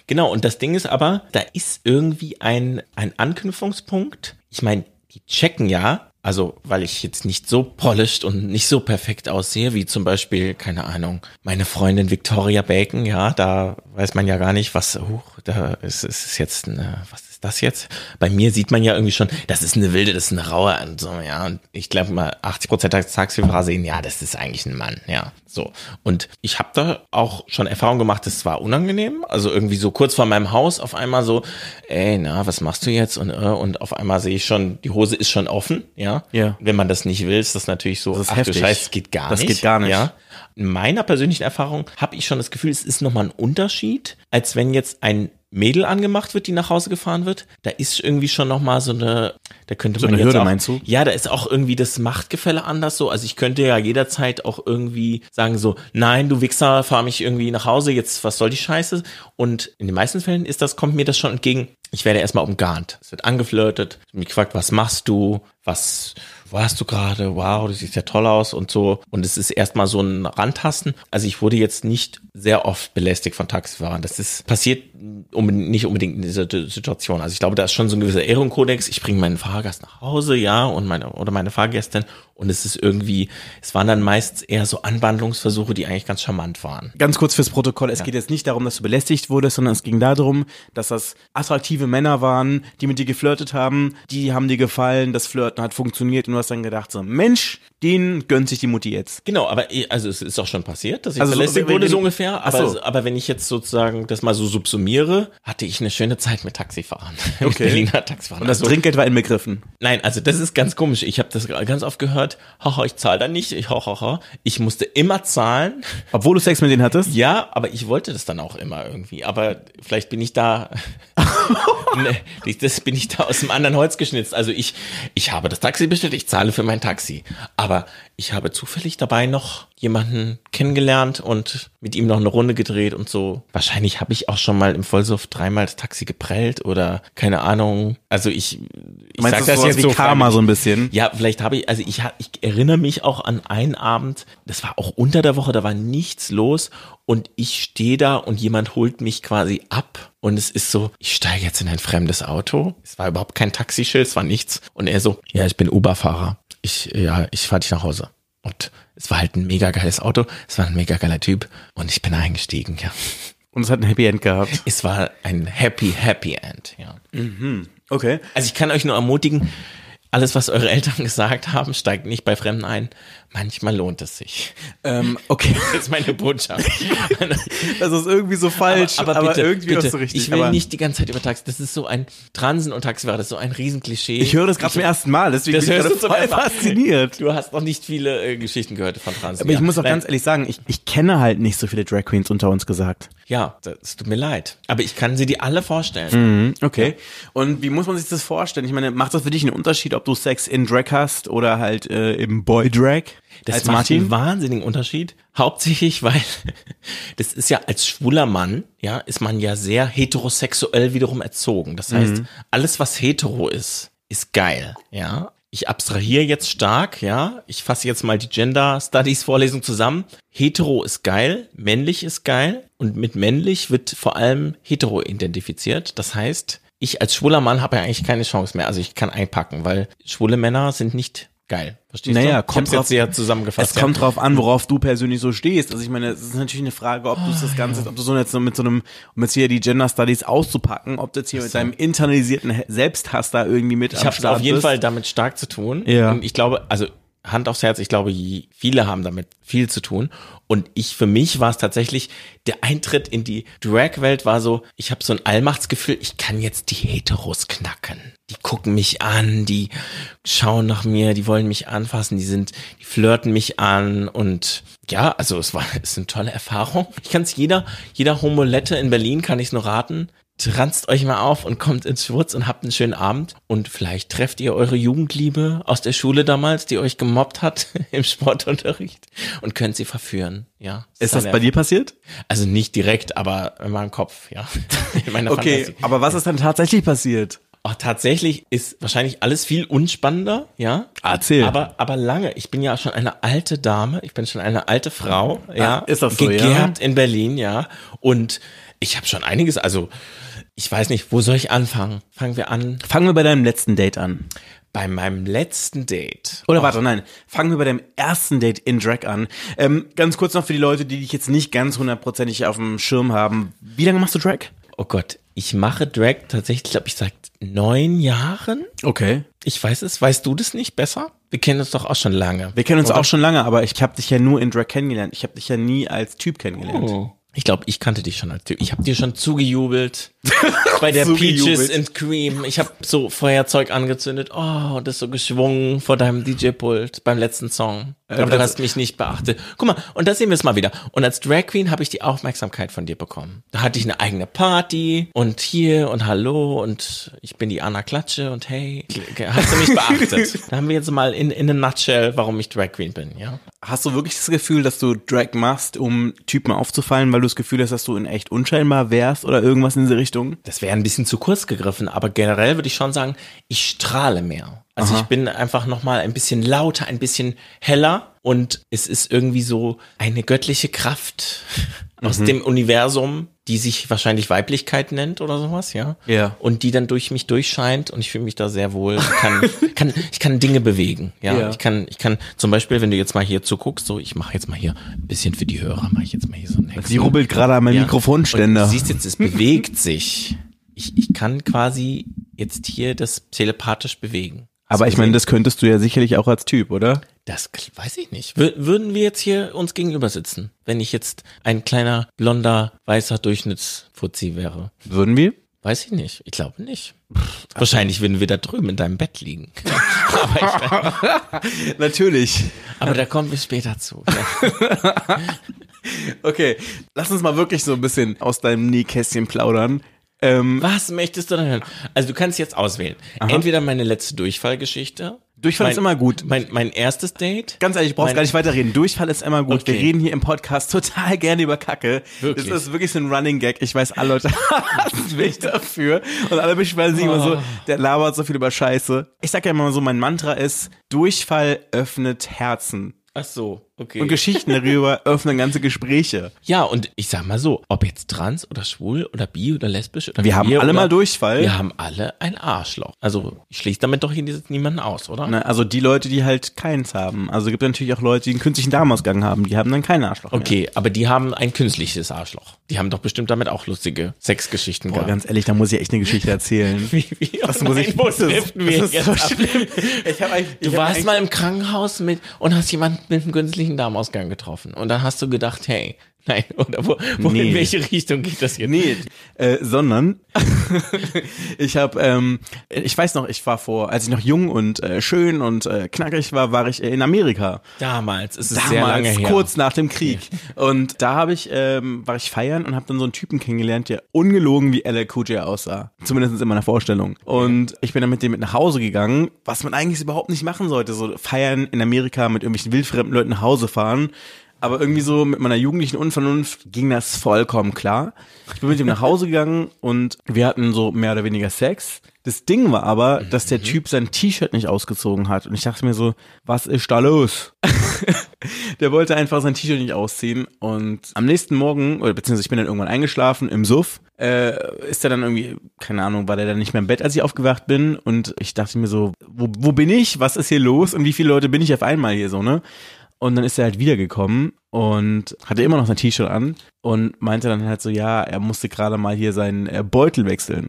[0.07, 4.37] Genau, und das Ding ist aber, da ist irgendwie ein, ein Anknüpfungspunkt.
[4.51, 8.81] Ich meine, die checken ja, also weil ich jetzt nicht so polished und nicht so
[8.81, 14.27] perfekt aussehe, wie zum Beispiel, keine Ahnung, meine Freundin Victoria Bacon, ja, da weiß man
[14.27, 17.89] ja gar nicht, was, huch, da ist ist es jetzt, eine, was das jetzt?
[18.19, 20.77] Bei mir sieht man ja irgendwie schon, das ist eine wilde, das ist eine raue
[20.83, 24.37] und so, ja, und ich glaube mal 80 Prozent der Taxifahrer sehen, ja, das ist
[24.37, 25.73] eigentlich ein Mann, ja, so.
[26.03, 30.15] Und ich habe da auch schon Erfahrung gemacht, das war unangenehm, also irgendwie so kurz
[30.15, 31.43] vor meinem Haus auf einmal so,
[31.89, 33.17] ey, na, was machst du jetzt?
[33.19, 36.25] Und, äh, und auf einmal sehe ich schon, die Hose ist schon offen, ja.
[36.33, 36.57] Ja.
[36.61, 38.55] Wenn man das nicht will, ist das natürlich so, Das ist ach heftig.
[38.55, 39.49] du Scheiße, das geht gar Das nicht.
[39.49, 39.91] geht gar nicht.
[39.91, 40.13] Ja.
[40.55, 44.55] In meiner persönlichen Erfahrung habe ich schon das Gefühl, es ist nochmal ein Unterschied, als
[44.57, 47.47] wenn jetzt ein Mädel angemacht wird, die nach Hause gefahren wird.
[47.63, 49.35] Da ist irgendwie schon nochmal so eine,
[49.67, 50.81] da könnte So man eine jetzt Hürde, auch, meinst du?
[50.83, 53.11] Ja, da ist auch irgendwie das Machtgefälle anders so.
[53.11, 57.51] Also ich könnte ja jederzeit auch irgendwie sagen so, nein, du Wichser, fahr mich irgendwie
[57.51, 59.03] nach Hause, jetzt, was soll die Scheiße?
[59.37, 61.69] Und in den meisten Fällen ist das, kommt mir das schon entgegen.
[61.95, 62.99] Ich werde erstmal umgarnt.
[63.03, 65.43] Es wird angeflirtet, mich gefragt, was machst du?
[65.63, 66.15] Was,
[66.51, 67.37] wo hast du gerade?
[67.37, 69.01] Wow, du siehst ja toll aus und so.
[69.11, 70.95] Und es ist erstmal so ein Randtasten.
[71.11, 74.01] Also ich wurde jetzt nicht sehr oft belästigt von Taxifahrern.
[74.01, 77.21] Das ist passiert nicht unbedingt in dieser Situation.
[77.21, 78.89] Also ich glaube, da ist schon so ein gewisser Ehrenkodex.
[78.89, 82.77] Ich bringe meinen Fahrgast nach Hause, ja, und meine oder meine Fahrgästin Und es ist
[82.83, 83.29] irgendwie,
[83.61, 86.93] es waren dann meist eher so Anwandlungsversuche, die eigentlich ganz charmant waren.
[86.99, 89.83] Ganz kurz fürs Protokoll, es geht jetzt nicht darum, dass du belästigt wurdest, sondern es
[89.83, 94.57] ging darum, dass das attraktive Männer waren, die mit dir geflirtet haben, die haben dir
[94.57, 98.61] gefallen, das Flirten hat funktioniert und du hast dann gedacht so, Mensch, den gönnt sich
[98.61, 99.25] die Mutti jetzt.
[99.25, 101.75] Genau, aber eh- also es ist auch schon passiert, dass ich Also so, belästigt wenn-
[101.75, 102.45] wurde, so ungefähr.
[102.45, 102.83] Aber, so.
[102.83, 106.55] aber wenn ich jetzt sozusagen das mal so subsumiere, hatte ich eine schöne Zeit mit
[106.55, 107.15] Taxifahren.
[107.41, 107.65] Mit Okay.
[107.65, 108.43] Berliner Taxifahren.
[108.43, 109.63] Und das Also- Trinkgeld war inbegriffen.
[109.81, 111.03] Nein, also das ist ganz komisch.
[111.03, 112.22] Ich habe das ganz oft gehört.
[112.61, 113.53] Haha, ich zahle da nicht.
[113.53, 115.85] Ich, haha, ich musste immer zahlen.
[116.13, 117.15] Obwohl du Sex mit denen hattest?
[117.15, 119.25] Ja, aber ich wollte das dann auch immer irgendwie.
[119.25, 120.71] Aber vielleicht bin ich da,
[121.97, 122.17] ne,
[122.61, 124.35] das bin ich da aus dem anderen Holz geschnitzt.
[124.35, 124.75] Also ich,
[125.15, 127.25] ich habe das Taxi bestellt, ich zahle für mein Taxi.
[127.57, 127.87] Aber
[128.17, 133.09] ich habe zufällig dabei noch jemanden kennengelernt und mit ihm noch eine Runde gedreht und
[133.09, 133.43] so.
[133.53, 137.97] Wahrscheinlich habe ich auch schon mal im Vollsuff dreimal das Taxi geprellt oder keine Ahnung.
[138.09, 140.33] Also ich, ich Meinst sag du sowas wie Karma freiwillig.
[140.35, 140.89] so ein bisschen?
[140.93, 144.79] Ja, vielleicht habe ich, also ich, ich erinnere mich auch an einen Abend, das war
[144.79, 146.71] auch unter der Woche, da war nichts los
[147.05, 151.15] und ich stehe da und jemand holt mich quasi ab und es ist so, ich
[151.15, 152.75] steige jetzt in ein fremdes Auto.
[152.85, 156.39] Es war überhaupt kein Taxischild, es war nichts und er so, ja, ich bin Uber-Fahrer.
[156.63, 158.11] Ich, ja, ich fahre dich nach Hause.
[158.43, 161.91] Und es war halt ein mega geiles Auto, es war ein mega geiler Typ und
[161.91, 162.91] ich bin eingestiegen, ja.
[163.53, 164.63] Und es hat ein Happy End gehabt.
[164.65, 166.97] Es war ein happy, happy End, ja.
[167.91, 168.21] Okay.
[168.35, 169.49] Also ich kann euch nur ermutigen,
[170.11, 172.91] alles, was eure Eltern gesagt haben, steigt nicht bei Fremden ein.
[173.35, 174.55] Manchmal lohnt es sich.
[174.85, 175.55] Ähm, okay.
[175.73, 176.69] Das ist meine Botschaft.
[177.79, 180.23] Das ist irgendwie so falsch, aber, aber, bitte, irgendwie bitte, ist so richtig.
[180.23, 181.45] ich will aber nicht die ganze Zeit über Taxi.
[181.47, 184.19] Das ist so ein Transen und Taxifahrer, das ist so ein Riesenklischee.
[184.19, 187.21] ich höre das gerade zum ersten Mal, deswegen Das bin ich gerade voll fasziniert.
[187.21, 189.43] Du hast noch nicht viele äh, Geschichten gehört von Transen.
[189.43, 189.65] Aber ich ja.
[189.65, 192.31] muss auch Nein, ganz ehrlich sagen, ich, ich kenne halt nicht so viele Drag Queens
[192.31, 193.09] unter uns gesagt.
[193.27, 194.59] Ja, das tut mir leid.
[194.67, 196.49] Aber ich kann sie dir alle vorstellen.
[196.49, 196.97] Mhm, okay.
[197.33, 198.67] Und wie muss man sich das vorstellen?
[198.67, 201.59] Ich meine, macht das für dich einen Unterschied, ob du Sex in Drag hast oder
[201.59, 203.05] halt äh, im Boy Drag?
[203.45, 204.01] Das als macht Martin?
[204.01, 205.15] einen wahnsinnigen Unterschied.
[205.37, 206.21] Hauptsächlich, weil
[207.17, 211.77] das ist ja als schwuler Mann, ja, ist man ja sehr heterosexuell wiederum erzogen.
[211.77, 215.33] Das heißt, alles, was hetero ist, ist geil, ja.
[215.55, 217.43] Ich abstrahiere jetzt stark, ja.
[217.47, 220.05] Ich fasse jetzt mal die Gender Studies Vorlesung zusammen.
[220.31, 225.99] Hetero ist geil, männlich ist geil und mit männlich wird vor allem hetero identifiziert.
[225.99, 228.67] Das heißt, ich als schwuler Mann habe ja eigentlich keine Chance mehr.
[228.67, 231.79] Also ich kann einpacken, weil schwule Männer sind nicht geil.
[231.91, 232.47] Verstehst Naja, du?
[232.47, 233.77] kommt ich drauf- jetzt sehr zusammengefasst.
[233.77, 235.71] Es kommt drauf an, worauf du persönlich so stehst.
[235.73, 238.01] Also ich meine, es ist natürlich eine Frage, ob du Oh, das Ganze, ob du
[238.01, 238.83] so jetzt mit so einem,
[239.15, 243.31] um jetzt hier die Gender Studies auszupacken, ob du jetzt hier mit deinem internalisierten Selbsthass
[243.31, 244.63] da irgendwie mit Ich habe auf jeden bist.
[244.67, 245.83] Fall damit stark zu tun.
[245.87, 246.11] Ja.
[246.13, 246.87] Und ich glaube, also
[247.25, 248.13] Hand aufs Herz, ich glaube,
[248.51, 250.11] viele haben damit viel zu tun.
[250.49, 252.11] Und ich, für mich war es tatsächlich,
[252.47, 256.71] der Eintritt in die Drag-Welt war so, ich habe so ein Allmachtsgefühl, ich kann jetzt
[256.71, 257.99] die Heteros knacken.
[258.29, 259.69] Die gucken mich an, die
[260.27, 265.13] schauen nach mir, die wollen mich anfassen, die sind, die flirten mich an und ja,
[265.13, 266.89] also es war, es ist eine tolle Erfahrung.
[267.03, 270.09] Ich kann es jeder, jeder Homolette in Berlin kann ich es nur raten.
[270.39, 273.35] Transt euch mal auf und kommt ins Schwurz und habt einen schönen Abend.
[273.47, 278.03] Und vielleicht trefft ihr eure Jugendliebe aus der Schule damals, die euch gemobbt hat im
[278.03, 279.07] Sportunterricht
[279.43, 280.47] und könnt sie verführen.
[280.59, 280.87] Ja.
[280.99, 281.95] Ist das bei dir passiert?
[282.29, 284.49] Also nicht direkt, aber in meinem Kopf, ja.
[284.95, 285.75] Okay, Fantasie.
[285.83, 287.41] aber was ist dann tatsächlich passiert?
[287.65, 290.87] Oh, tatsächlich ist wahrscheinlich alles viel unspannender, ja.
[291.05, 291.45] Erzähl.
[291.45, 292.33] Aber, aber lange.
[292.33, 294.01] Ich bin ja schon eine alte Dame.
[294.03, 295.79] Ich bin schon eine alte Frau, ja.
[295.79, 297.69] Ah, ist das so, Gegerbt in Berlin, ja.
[298.01, 298.41] Und
[298.83, 299.89] ich habe schon einiges, also
[300.55, 302.03] ich weiß nicht, wo soll ich anfangen?
[302.11, 304.27] Fangen wir an Fangen wir bei deinem letzten Date an.
[304.73, 306.43] bei meinem letzten Date.
[306.49, 309.29] Oder warte, nein, fangen wir bei deinem ersten Date in Drag an.
[309.59, 312.79] Ähm, ganz kurz noch für die Leute, die dich jetzt nicht ganz hundertprozentig auf dem
[312.79, 313.53] Schirm haben.
[313.61, 314.39] Wie lange machst du Drag?
[314.79, 318.65] Oh Gott, ich mache Drag tatsächlich, glaube ich, seit neun Jahren.
[318.83, 319.25] Okay.
[319.45, 320.01] Ich weiß es.
[320.01, 321.13] Weißt du das nicht besser?
[321.31, 322.53] Wir kennen uns doch auch schon lange.
[322.55, 322.99] Wir kennen uns Oder?
[323.01, 325.13] auch schon lange, aber ich habe dich ja nur in Drag kennengelernt.
[325.15, 326.89] Ich habe dich ja nie als Typ kennengelernt.
[326.91, 327.13] Oh.
[327.35, 328.61] Ich glaube, ich kannte dich schon als Typ.
[328.61, 330.11] Ich habe dir schon zugejubelt.
[330.81, 331.59] Bei der Zugejubelt.
[331.59, 332.45] Peaches and Cream.
[332.45, 334.31] Ich habe so Feuerzeug angezündet.
[334.35, 337.95] Oh, das so geschwungen vor deinem DJ-Pult beim letzten Song.
[338.09, 339.41] Aber du hast mich nicht beachtet.
[339.57, 340.71] Guck mal, und da sehen wir es mal wieder.
[340.93, 343.43] Und als Drag Queen habe ich die Aufmerksamkeit von dir bekommen.
[343.53, 347.83] Da hatte ich eine eigene Party und hier und hallo und ich bin die Anna
[347.83, 348.87] Klatsche und hey,
[349.27, 350.39] hast du mich beachtet?
[350.51, 353.39] da haben wir jetzt mal in, in a nutshell, warum ich Drag Queen bin, ja?
[353.63, 357.37] Hast du wirklich das Gefühl, dass du Drag machst, um Typen aufzufallen, weil du das
[357.37, 360.12] Gefühl hast, dass du in echt unscheinbar wärst oder irgendwas in diese Richtung?
[360.45, 363.17] Das wäre ein bisschen zu kurz gegriffen, aber generell würde ich schon sagen,
[363.49, 364.65] ich strahle mehr.
[364.75, 369.43] Also ich bin einfach nochmal ein bisschen lauter, ein bisschen heller und es ist irgendwie
[369.43, 371.45] so eine göttliche Kraft
[372.03, 375.97] aus dem Universum, die sich wahrscheinlich Weiblichkeit nennt oder sowas, ja.
[376.07, 376.37] Ja.
[376.39, 378.97] Und die dann durch mich durchscheint und ich fühle mich da sehr wohl.
[378.97, 379.43] Ich kann,
[379.75, 381.39] kann, ich kann Dinge bewegen, ja?
[381.39, 381.51] Ja.
[381.51, 384.35] Ich kann, ich kann zum Beispiel, wenn du jetzt mal hier zuguckst, so, ich mache
[384.35, 386.69] jetzt mal hier ein bisschen für die Hörer, mache ich jetzt mal hier so einen
[386.69, 386.91] Hexen.
[386.91, 387.83] Sie rubbelt gerade an meinem Ja.
[387.83, 388.65] Mikrofonständer.
[388.65, 390.37] Und du siehst jetzt, es bewegt sich.
[390.75, 394.49] Ich, ich kann quasi jetzt hier das telepathisch bewegen.
[394.73, 397.03] Aber ich meine, das könntest du ja sicherlich auch als Typ, oder?
[397.25, 398.39] Das weiß ich nicht.
[398.39, 403.19] Wür würden wir jetzt hier uns gegenüber sitzen, wenn ich jetzt ein kleiner, blonder, weißer
[403.19, 404.73] Durchschnittsfuzzi wäre?
[404.85, 405.35] Würden wir?
[405.63, 406.23] Weiß ich nicht.
[406.25, 406.95] Ich glaube nicht.
[407.55, 409.53] Wahrscheinlich würden wir da drüben in deinem Bett liegen.
[410.23, 412.45] aber, ich, Natürlich.
[412.81, 414.05] aber da kommen wir später zu.
[416.23, 416.57] Okay,
[416.95, 419.83] lass uns mal wirklich so ein bisschen aus deinem Nähkästchen plaudern.
[420.23, 421.65] Ähm, Was möchtest du denn hören?
[421.95, 422.97] Also du kannst jetzt auswählen.
[423.21, 425.19] Entweder meine letzte Durchfallgeschichte.
[425.37, 426.23] Durchfall mein, ist immer gut.
[426.25, 427.57] Mein, mein erstes Date.
[427.59, 428.73] Ganz ehrlich, ich brauch's Mein- gar nicht weiterreden.
[428.73, 429.67] Durchfall ist immer gut.
[429.67, 429.83] Wir Okay.
[429.87, 432.03] reden hier im Podcast total gerne über Kacke.
[432.21, 432.49] Wirklich?
[432.49, 433.61] Das ist wirklich so ein Running Gag.
[433.61, 436.01] Ich weiß, alle Leute hassen mich dafür.
[436.31, 437.43] Und alle beschweren sich immer so, Oh.
[437.67, 439.09] der labert so viel über Scheiße.
[439.21, 442.95] Ich sag ja immer so, mein Mantra ist, Durchfall öffnet Herzen.
[443.15, 444.01] Ach so, okay.
[444.01, 446.33] Und Geschichten darüber öffnen ganze Gespräche.
[446.43, 450.09] ja, und ich sag mal so, ob jetzt trans oder schwul oder bi oder lesbisch
[450.09, 451.41] oder Wir haben alle oder, mal Durchfall.
[451.43, 452.95] Wir haben alle ein Arschloch.
[453.01, 455.27] Also ich schließe damit doch niemanden aus, oder?
[455.27, 457.31] Na, also die Leute, die halt keins haben.
[457.31, 459.47] Also gibt natürlich auch Leute, die einen künstlichen Darmausgang haben.
[459.47, 460.41] Die haben dann keinen Arschloch mehr.
[460.41, 462.57] Okay, aber die haben ein künstliches Arschloch.
[462.71, 465.09] Die haben doch bestimmt damit auch lustige Sexgeschichten Boah, gehabt.
[465.09, 466.89] ganz ehrlich, da muss ich echt eine Geschichte erzählen.
[466.91, 469.67] Wie, wie, Das muss ich, wo das ist, das ist so schlimm.
[470.05, 474.29] Ich hab Du warst mal im Krankenhaus mit und hast jemanden mit einem künstlichen Darmausgang
[474.29, 474.75] getroffen.
[474.75, 477.49] Und dann hast du gedacht, hey, nein, oder wo, wo Nee.
[477.49, 478.71] in welche Richtung geht das jetzt?
[478.71, 478.97] Nee,
[479.35, 480.21] äh, sondern
[481.59, 485.01] ich habe, ähm, ich weiß noch, ich war vor, als ich noch jung und äh,
[485.03, 487.61] schön und äh, knackig war, war ich in Amerika.
[487.79, 489.29] Damals, es ist Damals, sehr lange her.
[489.29, 490.31] kurz nach dem Krieg.
[490.55, 493.89] Und da habe ich, ähm, war ich feiern und habe dann so einen Typen kennengelernt,
[493.89, 495.93] der ungelogen wie LL Cool aussah.
[496.05, 497.17] Zumindest in meiner Vorstellung.
[497.25, 500.43] Und ich bin dann mit dem mit nach Hause gegangen, was man eigentlich überhaupt nicht
[500.43, 500.95] machen sollte.
[500.95, 504.11] So feiern in Amerika mit irgendwelchen wildfremden Leuten nach Hause fahren.
[504.63, 508.15] Aber irgendwie so mit meiner jugendlichen Unvernunft ging das vollkommen klar.
[508.55, 512.01] Ich bin mit ihm nach Hause gegangen und wir hatten so mehr oder weniger Sex.
[512.23, 515.49] Das Ding war aber, dass der Typ sein T-Shirt nicht ausgezogen hat.
[515.49, 517.55] Und ich dachte mir so, was ist da los?
[518.81, 520.47] der wollte einfach sein T-Shirt nicht ausziehen.
[520.61, 525.03] Und am nächsten Morgen, oder beziehungsweise ich bin dann irgendwann eingeschlafen im Suff, äh, ist
[525.03, 527.67] er dann irgendwie, keine Ahnung, war der dann nicht mehr im Bett, als ich aufgewacht
[527.67, 527.97] bin.
[527.97, 530.21] Und ich dachte mir so, wo, wo bin ich?
[530.21, 530.95] Was ist hier los?
[530.95, 532.63] Und wie viele Leute bin ich auf einmal hier so, ne?
[533.23, 537.49] Und dann ist er halt wiedergekommen und hatte immer noch sein T-Shirt an und meinte
[537.49, 540.69] dann halt so, ja, er musste gerade mal hier seinen äh, Beutel wechseln.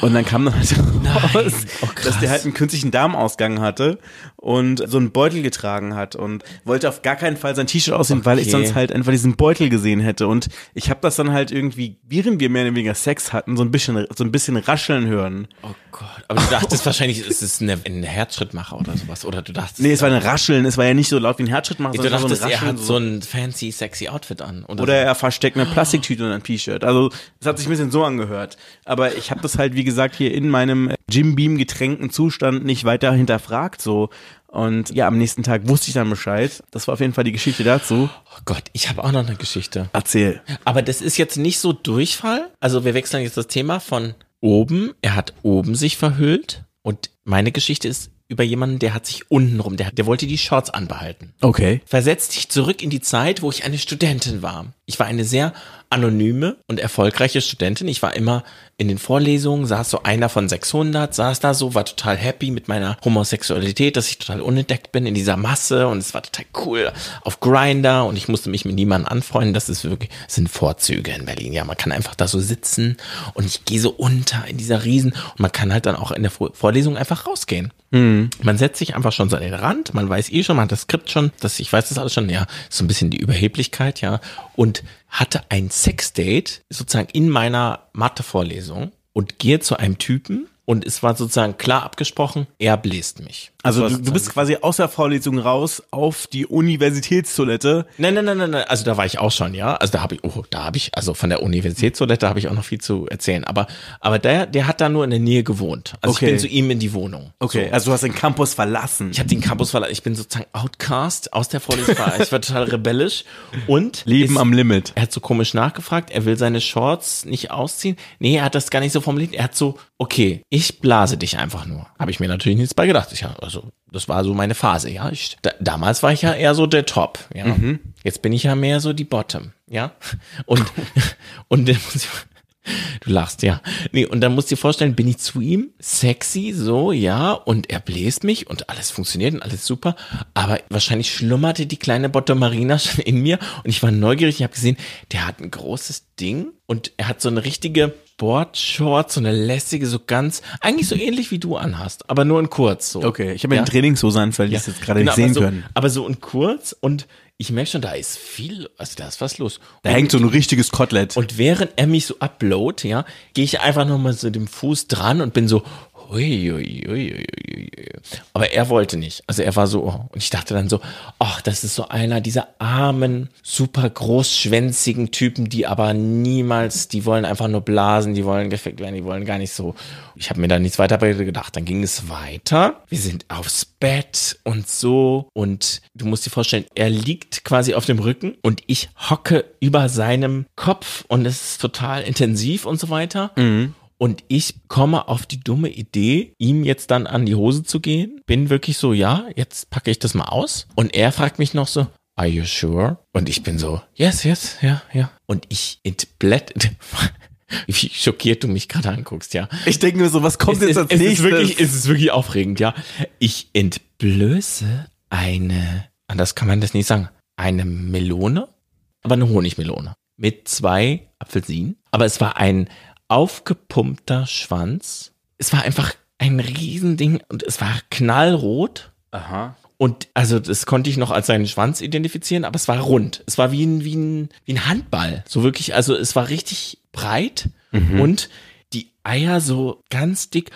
[0.00, 0.74] Und dann kam dann halt
[1.34, 3.98] raus, Oh, dass der halt einen künstlichen Darmausgang hatte
[4.36, 8.24] und so einen Beutel getragen hat und wollte auf gar keinen Fall sein T-Shirt aussehen,
[8.24, 8.50] weil ich Okay.
[8.64, 10.26] sonst halt einfach diesen Beutel gesehen hätte.
[10.28, 13.64] Und ich habe das dann halt irgendwie, während wir mehr oder weniger Sex hatten, so
[13.64, 15.48] ein bisschen, so ein bisschen rascheln hören.
[15.62, 16.06] Oh Gott.
[16.28, 19.24] Aber du dachtest wahrscheinlich, es ist eine, ein Herzschrittmacher oder sowas.
[19.24, 19.80] Oder du dachtest.
[19.80, 22.08] Nee, es war ein Rascheln, es war ja nicht so laut wie ein Herzschrittmacher, du
[22.08, 22.68] dachtest, so ein er Rascheln.
[22.72, 24.64] hat so ein fancy, sexy Outfit an.
[24.64, 26.84] Oder, Oder er versteckt eine Plastiktüte unter ein T-Shirt.
[26.84, 27.10] Also
[27.40, 28.56] es hat sich ein bisschen so angehört.
[28.84, 32.84] Aber ich habe das halt, wie gesagt, hier in meinem Jim Beam getränkten Zustand nicht
[32.84, 34.10] weiter hinterfragt so.
[34.46, 36.62] Und ja, am nächsten Tag wusste ich dann Bescheid.
[36.70, 38.10] Das war auf jeden Fall die Geschichte dazu.
[38.26, 39.88] oh Gott, ich habe auch noch eine Geschichte.
[39.94, 40.42] Erzähl.
[40.64, 42.50] Aber das ist jetzt nicht so Durchfall.
[42.60, 44.92] Also wir wechseln jetzt das Thema von oben.
[45.00, 46.64] Er hat oben sich verhüllt.
[46.82, 50.38] Und meine Geschichte ist über jemanden, der hat sich unten rum, der, der wollte die
[50.38, 51.34] Shorts anbehalten.
[51.40, 51.80] Okay.
[51.84, 54.66] Versetzt dich zurück in die Zeit, wo ich eine Studentin war.
[54.86, 55.52] Ich war eine sehr
[55.92, 57.86] anonyme und erfolgreiche Studentin.
[57.88, 58.42] Ich war immer
[58.78, 62.66] in den Vorlesungen, saß so einer von 600, saß da so, war total happy mit
[62.66, 66.92] meiner Homosexualität, dass ich total unentdeckt bin in dieser Masse und es war total cool
[67.22, 69.54] auf Grinder und ich musste mich mit niemandem anfreunden.
[69.54, 71.52] Das ist wirklich, das sind Vorzüge in Berlin.
[71.52, 72.96] Ja, man kann einfach da so sitzen
[73.34, 76.22] und ich gehe so unter in dieser Riesen und man kann halt dann auch in
[76.22, 77.72] der Vor- Vorlesung einfach rausgehen.
[77.94, 80.72] Man setzt sich einfach schon so an den Rand, man weiß eh schon, man hat
[80.72, 84.00] das Skript schon, das, ich weiß das alles schon, ja, so ein bisschen die Überheblichkeit,
[84.00, 84.18] ja,
[84.56, 91.02] und hatte ein Sexdate sozusagen in meiner Mathe-Vorlesung und gehe zu einem Typen und es
[91.02, 93.52] war sozusagen klar abgesprochen, er bläst mich.
[93.62, 97.86] Also Das du, war du bist quasi aus der Vorlesung raus auf die Universitätstoilette.
[97.98, 99.74] Nein, nein, nein, nein, nein, also da war ich auch schon, ja.
[99.76, 102.54] Also da habe ich, oh, da habe ich, also von der Universitätstoilette habe ich auch
[102.54, 103.44] noch viel zu erzählen.
[103.44, 103.66] Aber,
[104.00, 105.94] aber der, der hat da nur in der Nähe gewohnt.
[106.00, 106.26] Also Okay.
[106.26, 107.32] ich bin zu ihm in die Wohnung.
[107.38, 109.10] Okay, also du hast den Campus verlassen.
[109.12, 109.92] Ich habe den Campus verlassen.
[109.92, 111.94] Ich bin sozusagen Outcast aus der Vorlesung.
[112.20, 113.24] Ich war total rebellisch
[113.66, 114.92] und Leben ist- am Limit.
[114.94, 116.10] Er hat so komisch nachgefragt.
[116.10, 117.96] Er will seine Shorts nicht ausziehen.
[118.18, 119.34] Nee, er hat das gar nicht so formuliert.
[119.34, 121.86] Er hat so, okay, ich ich blase dich einfach nur.
[121.98, 123.08] Habe ich mir natürlich nichts bei gedacht.
[123.12, 125.10] Ich, also, das war so meine Phase, ja.
[125.10, 127.46] Ich, da, damals war ich ja eher so der Top, ja.
[127.46, 127.80] Mhm.
[128.04, 129.92] Jetzt bin ich ja mehr so die Bottom, ja.
[130.46, 130.64] Und,
[131.48, 132.08] und dann muss ich,
[133.00, 133.60] Du lachst, ja.
[133.90, 137.70] Nee, und dann musst du dir vorstellen, bin ich zu ihm, sexy, so, ja, und
[137.70, 139.96] er bläst mich und alles funktioniert und alles super,
[140.32, 144.42] aber wahrscheinlich schlummerte die kleine Bottom Marina schon in mir und ich war neugierig, ich
[144.44, 144.76] habe gesehen,
[145.10, 149.84] der hat ein großes Ding und er hat so eine richtige Boardshorts, so eine lässige,
[149.88, 153.02] so ganz, eigentlich so ähnlich wie du anhast, aber nur in kurz, so.
[153.02, 153.62] Okay, ich habe Ja.
[153.62, 155.64] den Trainingshose an, weil ich es jetzt gerade Genau, nicht sehen so, können.
[155.74, 157.08] Aber so in kurz und
[157.38, 159.58] ich merke schon, da ist viel, also da ist was los.
[159.82, 161.16] Da Und- hängt so ein richtiges Kotelett.
[161.16, 163.04] und während er mich so upload, ja,
[163.34, 165.64] gehe ich einfach nochmal so dem Fuß dran und bin so,
[166.12, 167.70] hui, hui, hui, hui.
[168.34, 169.22] aber er wollte nicht.
[169.26, 170.08] Also er war so, oh.
[170.12, 170.80] und ich dachte dann so,
[171.18, 177.24] ach, das ist so einer dieser armen, super großschwänzigen Typen, die aber niemals, die wollen
[177.24, 179.74] einfach nur blasen, die wollen gefickt werden, die wollen gar nicht so.
[180.14, 181.56] Ich habe mir da nichts weiter bei gedacht.
[181.56, 182.82] Dann ging es weiter.
[182.88, 185.28] Wir sind aufs Bett und so.
[185.32, 189.88] Und du musst dir vorstellen, er liegt quasi auf dem Rücken und ich hocke über
[189.88, 193.32] seinem Kopf und es ist total intensiv und so weiter.
[194.02, 198.20] Und ich komme auf die dumme Idee, ihm jetzt dann an die Hose zu gehen.
[198.26, 200.66] Bin wirklich so, ja, jetzt packe ich das mal aus.
[200.74, 201.86] Und er fragt mich noch so,
[202.16, 202.98] are you sure?
[203.12, 205.12] Und ich bin so, yes, yes, ja, ja.
[205.26, 206.52] Und ich entblätt,
[207.68, 209.48] wie schockiert du mich gerade anguckst, ja.
[209.66, 211.30] ich denke mir so, was kommt Es jetzt ist, als es ist nächstes?
[211.30, 212.74] wirklich, es ist wirklich aufregend, ja.
[213.20, 218.48] Ich entblöße eine, anders kann man das nicht sagen, eine Melone,
[219.04, 221.76] aber eine Honigmelone mit zwei Apfelsinen.
[221.92, 222.68] Aber es war ein
[223.12, 225.12] aufgepumpter Schwanz.
[225.38, 228.92] Es war einfach ein Riesending und es war knallrot.
[229.10, 229.56] Aha.
[229.76, 233.24] Und also das konnte ich noch als seinen Schwanz identifizieren, aber es war rund.
[233.26, 235.24] Es war wie ein, wie ein, wie ein Handball.
[235.28, 238.28] So wirklich, also es war richtig breit und
[238.72, 240.50] die Eier so ganz dick.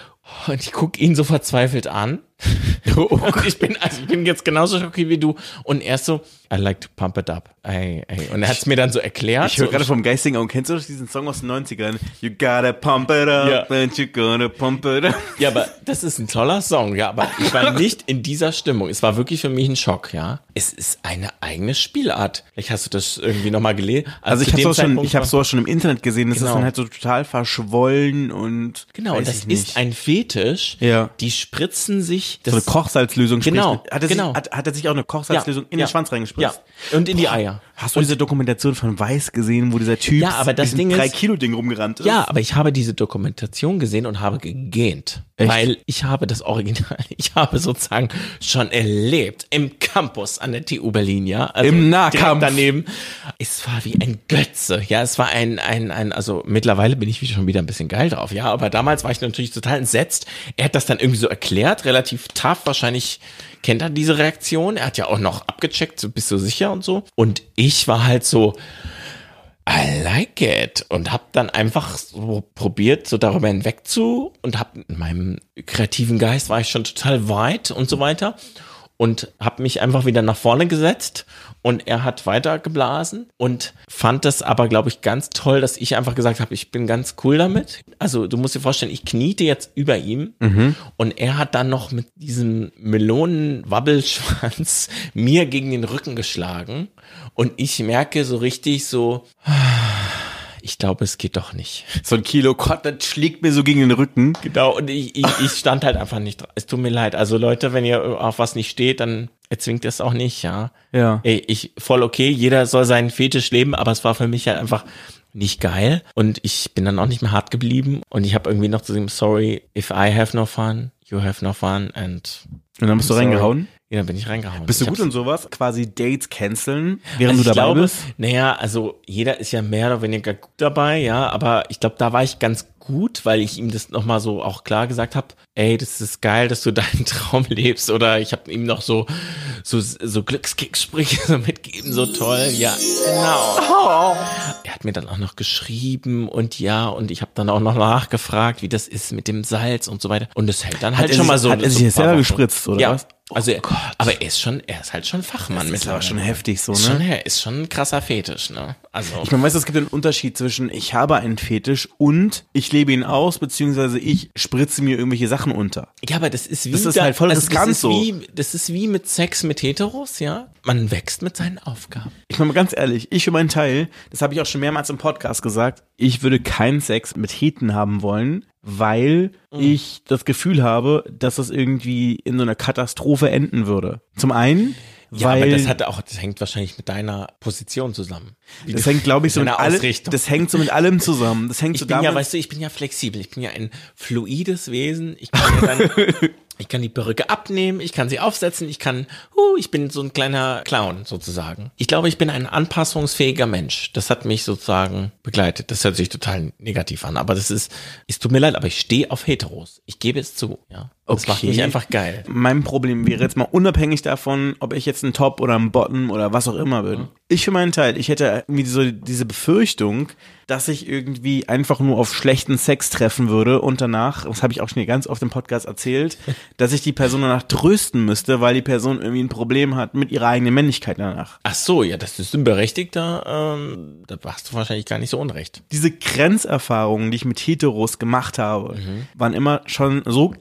[0.47, 2.21] Und ich gucke ihn so verzweifelt an.
[2.97, 5.37] und ich bin, also ich bin jetzt genauso schockiert wie du.
[5.65, 6.21] Und er ist so,
[6.53, 7.51] I like to pump it up.
[7.63, 8.29] Ey, ey.
[8.33, 9.51] Und er hat es mir dann so erklärt.
[9.51, 11.97] Ich höre so, gerade vom geistigen Auge, kennst du diesen Song aus den 90ern?
[12.21, 13.77] You gotta pump it up Ja.
[13.77, 15.15] and you gotta pump it up.
[15.39, 18.89] Ja, aber das ist ein toller Song, ja, aber ich war nicht in dieser Stimmung.
[18.89, 20.41] Es war wirklich für mich ein Schock, ja.
[20.55, 22.45] Es ist eine eigene Spielart.
[22.55, 24.07] Vielleicht hast du das irgendwie nochmal gelesen.
[24.23, 26.29] Also ich zu habe dem sowas schon, Zeitpunkt ich habe sowas schon im Internet gesehen,
[26.31, 26.51] das Genau.
[26.51, 30.77] ist dann halt so total verschwollen und Genau, und das ist ein Fetisch.
[30.81, 31.11] Ja.
[31.21, 32.41] Die spritzen sich.
[32.43, 34.29] Das so eine Kochsalzlösung Genau, sprich, hat er, genau.
[34.29, 35.91] sich, hat, hat er sich auch eine Kochsalzlösung in ja, den
[36.37, 36.76] Schwanz Ja, reingespritzt?
[36.93, 37.61] Und in die Eier.
[37.75, 40.97] Hast du diese Dokumentation von Weiß gesehen, wo dieser Typ Ja, aber das Ding ist-
[40.97, 42.07] 3 Kilo Ding rumgerannt ist?
[42.07, 45.23] Ja, aber ich habe diese Dokumentation gesehen und habe gegähnt.
[45.37, 45.51] Echt?
[45.51, 48.09] Weil ich habe das Original, ich habe sozusagen
[48.41, 51.47] schon erlebt im Campus an der TU Berlin, ja.
[51.49, 52.41] Also Im Nahkampf.
[52.41, 52.87] daneben.
[53.39, 55.03] Es war wie ein Götze, ja.
[55.03, 58.33] Es war ein, ein, ein, also mittlerweile bin ich schon wieder ein bisschen geil drauf,
[58.33, 58.47] ja.
[58.47, 60.25] Aber damals war ich natürlich total entsetzt.
[60.57, 62.61] Er hat das dann irgendwie so erklärt, relativ tough.
[62.65, 63.21] Wahrscheinlich
[63.63, 64.79] kennt er diese Reaktion.
[64.79, 67.05] Er hat ja auch noch abgecheckt, so bist du sicher und so.
[67.15, 68.55] Und ich war halt so,
[69.69, 74.85] I like it und habe dann einfach so probiert, so darüber hinweg zu und habe
[74.89, 78.37] in meinem kreativen Geist war ich schon total weit und so weiter
[78.97, 81.27] und habe mich einfach wieder nach vorne gesetzt
[81.67, 85.97] und er hat weiter geblasen und fand das aber glaube ich ganz toll, dass ich
[85.97, 87.81] einfach gesagt habe, ich bin ganz cool damit.
[87.99, 90.35] Also du musst dir vorstellen, ich kniete jetzt über ihm
[90.97, 96.87] und er hat dann noch mit diesem Melonen-Wabbelschwanz mir gegen den Rücken geschlagen
[97.35, 99.25] und ich merke so richtig so,
[100.67, 101.85] ich glaube, es geht doch nicht.
[102.03, 104.33] So ein Kilo Kotelett schlägt mir so gegen den Rücken.
[104.43, 106.51] Genau, und ich, ich, ich stand halt einfach nicht dran.
[106.57, 107.15] Es tut mir leid.
[107.15, 110.73] Also Leute, wenn ihr auf was nicht steht, dann erzwingt es auch nicht, ja.
[110.91, 111.21] Ja.
[111.23, 114.59] Ey, ich, voll okay, jeder soll seinen Fetisch leben, aber es war für mich halt
[114.59, 114.85] einfach
[115.33, 116.03] nicht geil.
[116.15, 118.03] Und ich bin dann auch nicht mehr hart geblieben.
[118.09, 121.45] Und ich habe irgendwie noch zu ihm, sorry, if I have no fun, you have
[121.45, 121.93] no fun.
[121.95, 122.41] And
[122.81, 123.27] Und dann bist du sorry.
[123.27, 123.69] reingehauen.
[123.89, 124.67] Ja, dann bin ich reingehauen.
[124.67, 125.49] Bist du Ich gut in sowas?
[125.49, 127.99] Quasi Dates canceln, während also du dabei glaube, bist?
[128.19, 132.13] Naja, also jeder ist ja mehr oder weniger gut dabei, ja, aber ich glaube, da
[132.13, 135.77] war ich ganz gut, weil ich ihm das nochmal so auch klar gesagt habe, ey,
[135.77, 139.07] das ist geil, dass du deinen Traum lebst oder ich habe ihm noch so
[139.63, 144.17] so so Glückskicksprüche so mitgegeben, so toll, ja, genau.
[144.65, 147.77] Er hat mir dann auch noch geschrieben und ja, und ich habe dann auch noch
[147.77, 151.11] nachgefragt, wie das ist mit dem Salz und so weiter und das hält dann halt
[151.11, 152.19] er schon sich- mal so hat er sich jetzt selber Wochen.
[152.19, 152.91] gespritzt, oder ja.
[152.93, 153.07] was?
[153.33, 153.53] Also,
[153.99, 156.73] aber er ist schon, er ist halt schon Fachmann Das ist aber schon heftig so,
[156.73, 156.93] Ist ne?
[156.93, 158.77] schon, er ist schon ein krasser Fetisch, ne?
[158.93, 159.15] Also.
[159.25, 162.71] Ich meine, weißt du, es gibt einen Unterschied zwischen ich habe einen Fetisch und ich
[162.71, 165.89] lebe ihn aus, beziehungsweise ich spritze mir irgendwelche Sachen unter.
[166.09, 167.91] Ja, aber das ist wie Das ist halt voll riskant das ist so.
[167.91, 170.47] Wie, das ist wie mit Sex mit Heteros, ja.
[170.63, 172.13] Man wächst mit seinen Aufgaben.
[172.29, 174.89] Ich meine mal ganz ehrlich, ich für meinen Teil, das habe ich auch schon mehrmals
[174.89, 180.63] im Podcast gesagt, ich würde keinen Sex mit Heten haben wollen, weil ich das Gefühl
[180.63, 184.01] habe, dass das irgendwie in so einer Katastrophe enden würde.
[184.17, 184.75] Zum einen,
[185.13, 188.33] Ja, weil aber das hat auch, das hängt wahrscheinlich mit deiner Position zusammen.
[188.65, 191.47] Wie das hängt, glaube ich, so mit allem, das hängt so mit allem zusammen.
[191.47, 193.21] Das hängt ich so bin ja, damit, weißt du, ich bin ja flexibel.
[193.21, 195.15] Ich bin ja ein fluides Wesen.
[195.21, 199.07] Ich kann ja dann, ich kann die Perücke abnehmen, ich kann sie aufsetzen, ich kann,
[199.35, 201.71] huh, ich bin so ein kleiner Clown sozusagen.
[201.77, 203.93] Ich glaube, ich bin ein anpassungsfähiger Mensch.
[203.93, 205.71] Das hat mich sozusagen begleitet.
[205.71, 207.73] Das hört sich total negativ an, aber das ist,
[208.07, 209.83] es tut mir leid, aber ich stehe auf Heteros.
[209.87, 210.91] Ich gebe es zu, ja.
[211.07, 212.25] Das macht mich einfach geil.
[212.27, 216.11] Mein Problem wäre jetzt mal unabhängig davon, ob ich jetzt ein Top oder ein Bottom
[216.11, 217.07] oder was auch immer bin.
[217.29, 220.09] Ich für meinen Teil, ich hätte irgendwie so diese Befürchtung,
[220.47, 224.61] dass ich irgendwie einfach nur auf schlechten Sex treffen würde und danach, das habe ich
[224.61, 226.19] auch schon hier ganz oft im Podcast erzählt,
[226.57, 230.13] dass ich die Person danach trösten müsste, weil die Person irgendwie ein Problem hat mit
[230.13, 231.41] ihrer eigenen Männlichkeit danach.
[231.43, 235.19] Ach so, ja, das ist ein berechtigter, ähm, da hast du wahrscheinlich gar nicht so
[235.19, 235.63] unrecht.
[235.73, 238.77] Diese Grenzerfahrungen, die ich mit Heteros gemacht habe,
[239.15, 240.33] waren immer schon so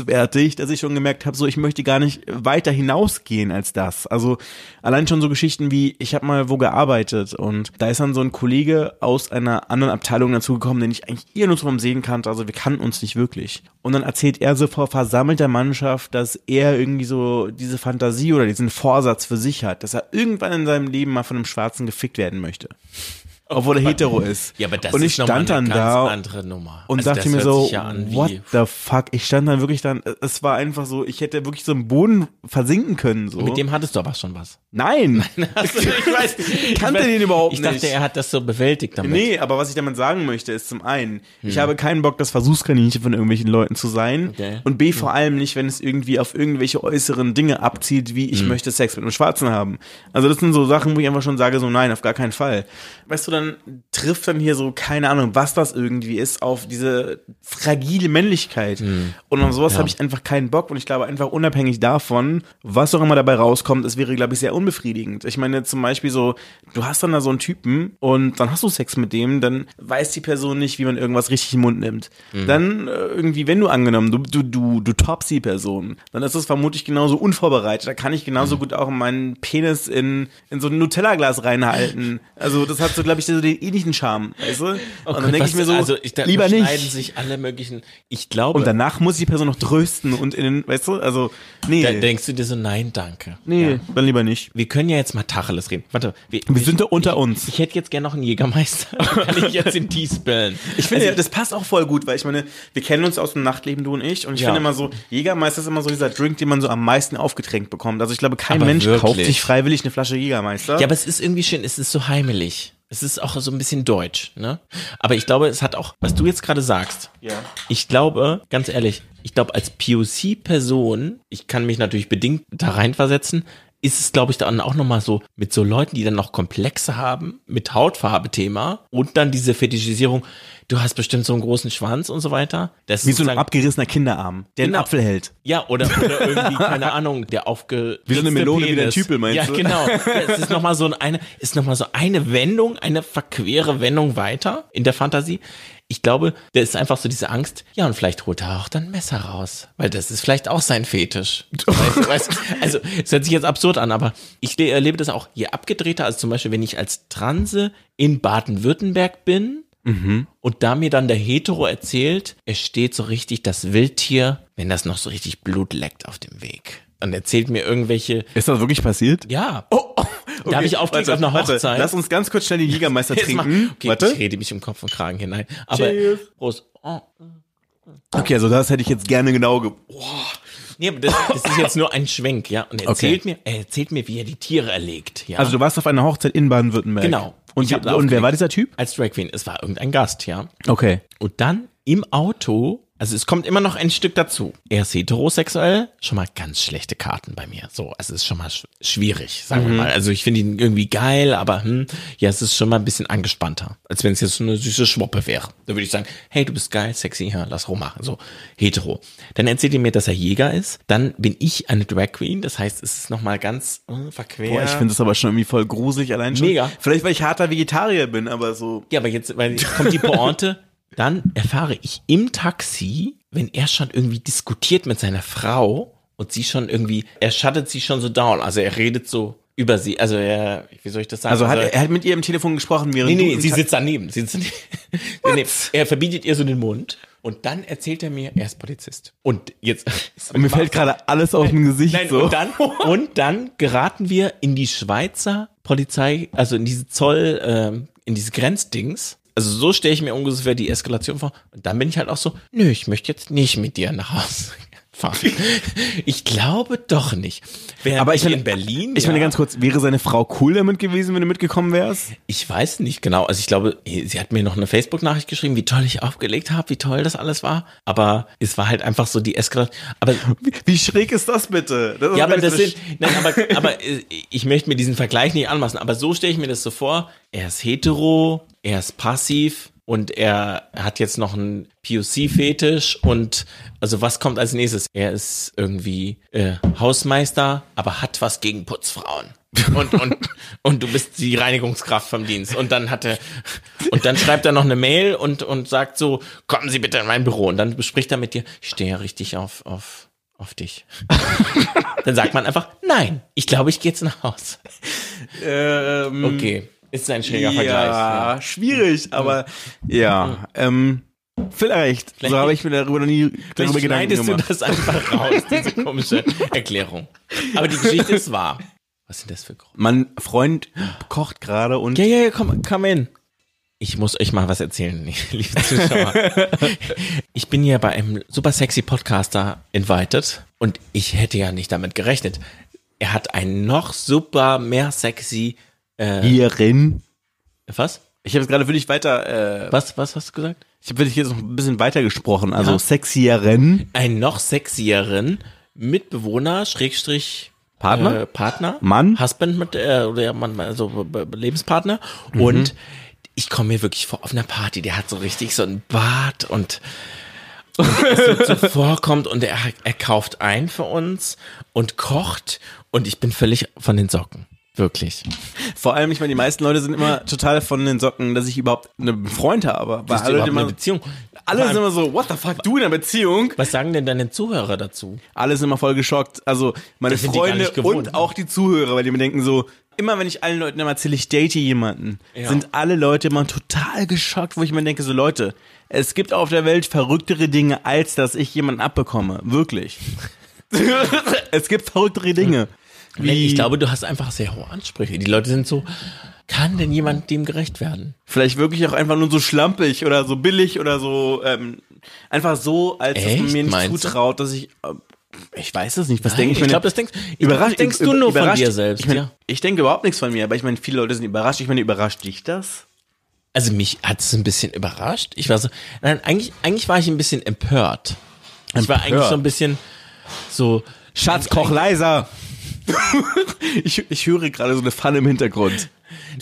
[0.00, 4.06] grenzwertig, dass ich schon gemerkt habe, so ich möchte gar nicht weiter hinausgehen als das.
[4.06, 4.38] Also
[4.82, 8.20] allein schon so Geschichten wie, ich habe mal wo gearbeitet und da ist dann so
[8.20, 12.28] ein Kollege aus einer anderen Abteilung dazugekommen, den ich eigentlich eher nur vom Sehen kannte,
[12.28, 13.62] also wir kannten uns nicht wirklich.
[13.82, 18.46] Und dann erzählt er so vor versammelter Mannschaft, dass er irgendwie so diese Fantasie oder
[18.46, 21.86] diesen Vorsatz für sich hat, dass er irgendwann in seinem Leben mal von einem Schwarzen
[21.86, 22.68] gefickt werden möchte.
[23.52, 24.54] Obwohl er hetero ist.
[24.58, 26.84] Ja, aber das und ist ich mal stand eine dann ganz da andere Nummer.
[26.86, 29.06] und Also dachte mir so, ja what the fuck?
[29.10, 32.28] Ich stand dann wirklich dann, es war einfach so, ich hätte wirklich so im Boden
[32.46, 33.28] versinken können.
[33.28, 33.40] So.
[33.40, 34.58] Mit dem hattest du aber schon was.
[34.70, 35.24] Nein!
[35.54, 37.72] Also, ich weiß, Ich kannte den überhaupt ich nicht.
[37.74, 39.10] dachte, er hat das so bewältigt damit.
[39.10, 41.62] Nee, aber was ich damit sagen möchte, ist zum einen, ich Hm.
[41.62, 44.28] habe keinen Bock, das Versuchskaninchen von irgendwelchen Leuten zu sein.
[44.30, 44.60] Okay.
[44.64, 48.32] Und B, vor allem nicht, wenn es irgendwie auf irgendwelche äußeren Dinge abzielt, wie Hm.
[48.32, 49.78] ich möchte Sex mit einem Schwarzen haben.
[50.12, 52.32] Also das sind so Sachen, wo ich einfach schon sage, so nein, auf gar keinen
[52.32, 52.64] Fall.
[53.08, 53.39] Weißt du, dann
[53.92, 58.80] trifft dann hier so, keine Ahnung, was das irgendwie ist, auf diese fragile Männlichkeit.
[59.28, 60.70] Und auf sowas habe ich einfach keinen Bock.
[60.70, 64.40] Und ich glaube einfach unabhängig davon, was auch immer dabei rauskommt, es wäre, glaube ich,
[64.40, 65.24] sehr unbefriedigend.
[65.24, 66.34] Ich meine zum Beispiel so,
[66.74, 69.66] du hast dann da so einen Typen und dann hast du Sex mit dem, dann
[69.78, 72.10] weiß die Person nicht, wie man irgendwas richtig im Mund nimmt.
[72.46, 76.34] Dann äh, irgendwie, wenn du angenommen, du, du, du, du toppst die Person, dann ist
[76.34, 77.86] es vermutlich genauso unvorbereitet.
[77.86, 82.20] Da kann ich genauso gut auch meinen Penis in, in so ein Nutella-Glas reinhalten.
[82.36, 84.64] Also das hat so, glaube ich, so den ähnlichen Charme, weißt du?
[84.66, 86.90] und dann Gott, denke ich mir so, also ich, da lieber nicht.
[86.92, 87.82] sich alle möglichen.
[88.08, 90.94] Ich glaube, Und danach muss ich die Person noch trösten und in den, weißt du,
[91.00, 91.30] also,
[91.68, 93.38] nee, da denkst du dir so, nein, danke.
[93.44, 93.80] nee, Ja.
[93.94, 94.50] dann lieber nicht.
[94.54, 95.84] Wir können ja jetzt mal Tacheles reden.
[95.92, 97.48] Warte, wir, Wir sind da unter uns.
[97.48, 98.96] Ich hätte jetzt gerne noch einen Jägermeister.
[98.98, 100.58] Kann ich jetzt in die spillen?
[100.76, 103.32] Ich finde, Also, das passt auch voll gut, weil ich meine, wir kennen uns aus
[103.34, 104.46] dem Nachtleben, du und ich, und ich Ja.
[104.48, 107.70] finde immer so, Jägermeister ist immer so dieser Drink, den man so am meisten aufgetränkt
[107.70, 108.00] bekommt.
[108.00, 109.00] Also ich glaube, kein Aber Mensch wirklich?
[109.02, 110.78] kauft sich freiwillig eine Flasche Jägermeister.
[110.78, 112.72] Ja, aber es ist irgendwie schön, es ist so heimelig.
[112.92, 114.58] Es ist auch so ein bisschen deutsch, ne?
[114.98, 117.10] Aber ich glaube, es hat auch, was du jetzt gerade sagst.
[117.20, 117.34] Ja.
[117.68, 123.44] Ich glaube, ganz ehrlich, ich glaube, als POC-Person, ich kann mich natürlich bedingt da reinversetzen,
[123.82, 126.96] ist es, glaube ich, dann auch nochmal so mit so Leuten, die dann noch Komplexe
[126.96, 130.24] haben, mit Hautfarbe-Thema und dann diese Fetischisierung,
[130.68, 132.72] du hast bestimmt so einen großen Schwanz und so weiter.
[132.86, 134.78] Das Wie ist so ein abgerissener Kinderarm, der Genau.
[134.78, 135.32] einen Apfel hält.
[135.42, 138.00] Ja, oder, oder irgendwie, keine Ahnung, der aufge...
[138.04, 138.94] Wie so eine Melone, wie der Penis.
[138.94, 139.52] Tüpel, meinst ja, du?
[139.54, 139.86] genau.
[140.10, 144.16] Ja, es ist nochmal so eine, ist noch mal so eine Wendung, eine verquere Wendung
[144.16, 145.40] weiter in der Fantasie.
[145.92, 148.84] Ich glaube, der ist einfach so diese Angst, ja, und vielleicht holt er auch dann
[148.84, 151.46] ein Messer raus, weil das ist vielleicht auch sein Fetisch.
[151.66, 155.08] Weißt, du, weißt, also, es hört sich jetzt absurd an, aber ich le- erlebe das
[155.08, 159.64] auch, je abgedrehter, also zum Beispiel, wenn ich als Transe in Baden-Württemberg bin,
[160.42, 164.84] und da mir dann der Hetero erzählt, es steht so richtig das Wildtier, wenn das
[164.84, 166.82] noch so richtig Blut leckt auf dem Weg.
[167.02, 169.30] Und erzählt mir irgendwelche, Ist das wirklich passiert?
[169.30, 169.66] ja.
[169.70, 170.04] Oh, oh,
[170.50, 171.78] Da hab ich aufgelegt auf einer Hochzeit.
[171.78, 173.70] Lass uns ganz kurz schnell den Jägermeister Jetzt mal- trinken.
[173.76, 174.06] Okay, Warte.
[174.12, 175.46] ich rede mich im Kopf und Kragen hinein.
[175.66, 176.18] Aber Cheers.
[176.38, 176.64] Prost.
[176.82, 177.00] Oh.
[178.12, 179.70] Okay, also das hätte ich jetzt gerne genau ge
[180.78, 182.62] Nee, aber das, das ist jetzt nur ein Schwenk, ja.
[182.70, 185.38] Und er erzählt mir, er erzählt mir, wie er die Tiere erlegt, ja.
[185.38, 187.04] Also du warst auf einer Hochzeit in Baden-Württemberg.
[187.04, 187.34] Genau.
[187.54, 188.70] Und, wie- und wer war dieser Typ?
[188.78, 189.28] als Drag Queen.
[189.30, 190.48] Es war irgendein Gast, ja.
[190.68, 191.00] Okay.
[191.18, 194.52] Und dann im Auto, also es kommt immer noch ein Stück dazu.
[194.68, 197.66] Er ist heterosexuell, schon mal ganz schlechte Karten bei mir.
[197.72, 199.90] So, also es ist schon mal sch schwierig, sagen wir mal.
[199.90, 201.86] Also ich finde ihn irgendwie geil, aber hm,
[202.18, 204.86] ja, es ist schon mal ein bisschen angespannter, als wenn es jetzt so eine süße
[204.86, 205.48] Schwoppe wäre.
[205.64, 208.02] Da würde ich sagen, hey, du bist geil, sexy, ja, lass rummachen.
[208.02, 208.18] So,
[208.58, 209.00] hetero.
[209.32, 210.80] Dann erzählt er mir, dass er Jäger ist.
[210.86, 214.50] Dann bin ich eine Drag Queen, das heißt, es ist noch mal ganz äh, verquer.
[214.50, 216.48] Boah, ich finde das aber schon irgendwie voll gruselig allein schon.
[216.48, 216.70] Mega.
[216.78, 218.84] Vielleicht, weil ich harter Vegetarier bin, aber so.
[218.92, 220.58] Ja, aber jetzt, weil jetzt kommt die Pointe.
[220.96, 226.44] Dann erfahre ich im Taxi, wenn er schon irgendwie diskutiert mit seiner Frau und sie
[226.44, 228.40] schon irgendwie, er shuttet sie schon so down.
[228.40, 230.00] Also er redet so über sie.
[230.00, 231.32] Also er, wie soll ich das sagen?
[231.32, 233.72] Also hat er, er hat mit ihr im Telefon gesprochen, während Nee, nee, sie sitzt
[233.72, 234.08] daneben.
[234.08, 234.52] Sie sitzt
[235.22, 235.48] daneben.
[235.72, 236.98] er verbietet ihr so den Mund.
[237.22, 239.12] Und dann erzählt er mir, er ist Polizist.
[239.22, 239.86] Und jetzt.
[240.32, 242.24] Und mir fällt gerade alles aus dem Gesicht Nein, so.
[242.24, 247.88] und, dann, und dann geraten wir in die Schweizer Polizei, also in diese Zoll, ähm,
[248.06, 249.18] in diese Grenzdings.
[249.34, 251.32] Also so stelle ich mir ungefähr die Eskalation vor.
[251.52, 254.12] Und dann bin ich halt auch so, nö, ich möchte jetzt nicht mit dir nach
[254.12, 254.52] Hause
[254.92, 255.16] fahren.
[256.04, 257.42] Ich glaube doch nicht.
[257.82, 258.94] Während Aber ich meine, in Berlin.
[258.96, 262.12] Ich meine ja, ganz kurz, wäre seine Frau cool damit gewesen, wenn du mitgekommen wärst?
[262.26, 263.24] Ich weiß nicht genau.
[263.24, 266.70] Also ich glaube, sie hat mir noch eine Facebook-Nachricht geschrieben, wie toll ich aufgelegt habe,
[266.70, 267.66] wie toll das alles war.
[267.84, 269.74] Aber es war halt einfach so die Eskalation.
[270.00, 271.96] Aber Wie, wie schräg ist das bitte?
[271.98, 275.48] Das Ja, aber das sind, nein, aber, aber äh, ich möchte mir diesen Vergleich nicht
[275.48, 277.10] anmaßen, aber so stelle ich mir das so vor.
[277.32, 283.46] Er ist hetero, er ist passiv und er hat jetzt noch einen POC-Fetisch und
[283.80, 284.86] also was kommt als nächstes?
[284.92, 289.26] Er ist irgendwie äh, Hausmeister, aber hat was gegen Putzfrauen.
[289.74, 290.16] Und, und,
[290.62, 292.54] und du bist die Reinigungskraft vom Dienst.
[292.54, 293.18] Und dann hat er,
[293.90, 297.06] und dann schreibt er noch eine Mail und, und sagt so, kommen Sie bitte in
[297.06, 297.48] mein Büro.
[297.48, 300.08] Und dann bespricht er mit dir, ich stehe ja richtig auf, auf,
[300.38, 300.84] auf dich.
[302.04, 304.56] Dann sagt man einfach, nein, ich glaube, ich gehe jetzt nach Hause.
[305.44, 308.42] Ähm, Okay, ist ein schräger ja, Vergleich.
[308.46, 309.46] schwierig, aber
[309.86, 311.02] ja, ähm,
[311.50, 312.14] vielleicht.
[312.20, 314.50] So habe ich mir darüber noch nie darüber Vielleicht Gedanken schneidest du gemacht.
[314.50, 317.08] das einfach raus, diese komische Erklärung.
[317.54, 318.58] Aber die Geschichte ist wahr.
[319.06, 319.74] Was sind das für Gründe?
[319.76, 320.68] Mein Freund
[321.08, 323.08] kocht gerade und Ja, ja, ja, komm, komm in.
[323.82, 326.12] Ich muss euch mal was erzählen, liebe Zuschauer.
[327.32, 331.94] ich bin hier bei einem super sexy Podcaster invited und ich hätte ja nicht damit
[331.94, 332.38] gerechnet.
[332.98, 335.56] Er hat einen noch super mehr sexy,
[336.22, 337.02] hierin.
[337.74, 338.00] was?
[338.22, 340.66] Ich habe es gerade für dich weiter, äh, Was, was hast du gesagt?
[340.82, 342.78] ich habe für dich jetzt noch ein bisschen weiter gesprochen, also Ja.
[342.78, 343.88] sexierin.
[343.92, 345.38] einen noch sexieren
[345.74, 348.20] Mitbewohner, Schrägstrich Partner?
[348.22, 349.18] äh, Partner, Mann?
[349.18, 351.98] Husband mit äh, oder ja, Mann, also Lebenspartner
[352.34, 352.74] und
[353.34, 356.44] ich komme mir wirklich vor auf einer Party, der hat so richtig so ein Bart
[356.44, 356.80] und
[357.78, 361.38] und es so zuvorkommt und er, er kauft ein für uns
[361.72, 364.46] und kocht und ich bin völlig von den Socken.
[364.80, 365.22] Wirklich.
[365.76, 368.56] Vor allem, ich meine, die meisten Leute sind immer total von den Socken, dass ich
[368.56, 370.04] überhaupt einen Freund habe.
[370.06, 371.00] Weil alle, immer, eine Beziehung?
[371.44, 373.52] alle sind immer so, what the fuck, du in einer Beziehung?
[373.58, 375.18] Was sagen denn deine Zuhörer dazu?
[375.34, 376.46] Alle sind immer voll geschockt.
[376.46, 378.14] Also meine Freunde gewohnt, und ne?
[378.14, 379.66] auch die Zuhörer, weil die mir denken so,
[379.98, 382.48] immer wenn ich allen Leuten immer erzähle, ich date jemanden, Ja.
[382.48, 385.54] sind alle Leute immer total geschockt, wo ich mir denke, so Leute,
[385.90, 389.40] es gibt auf der Welt verrücktere Dinge, als dass ich jemanden abbekomme.
[389.42, 389.98] Wirklich.
[391.50, 392.68] es gibt verrücktere Dinge.
[393.16, 395.18] Wie, Ich glaube, du hast einfach sehr hohe Ansprüche.
[395.18, 395.84] Die Leute sind so,
[396.46, 398.14] kann denn jemand dem gerecht werden?
[398.24, 401.78] vielleicht wirklich auch einfach nur so schlampig oder so billig oder so, ähm,
[402.30, 403.52] einfach so, als dass man Echt?
[403.52, 404.08] mir nicht Meinst du?
[404.08, 404.94] zutraut, dass ich, äh,
[405.56, 406.60] ich weiß es nicht, was denke ich?
[406.60, 409.00] ich glaube, das denkst, das denkst du nur von überrascht- dir selbst.
[409.00, 409.30] Ich, meine, ja.
[409.46, 411.60] ich denke überhaupt nichts von mir, aber ich meine, viele Leute sind überrascht.
[411.60, 412.86] Ich meine, überrascht dich das?
[413.52, 415.32] Also mich hat es ein bisschen überrascht.
[415.34, 415.68] Ich war so,
[416.02, 418.14] nein, eigentlich, eigentlich war ich ein bisschen empört.
[418.78, 419.76] Ich war eigentlich so ein bisschen
[420.50, 420.84] so,
[421.14, 422.28] Schatz, koch leiser.
[423.84, 425.88] ich, ich höre gerade so eine Pfanne im Hintergrund.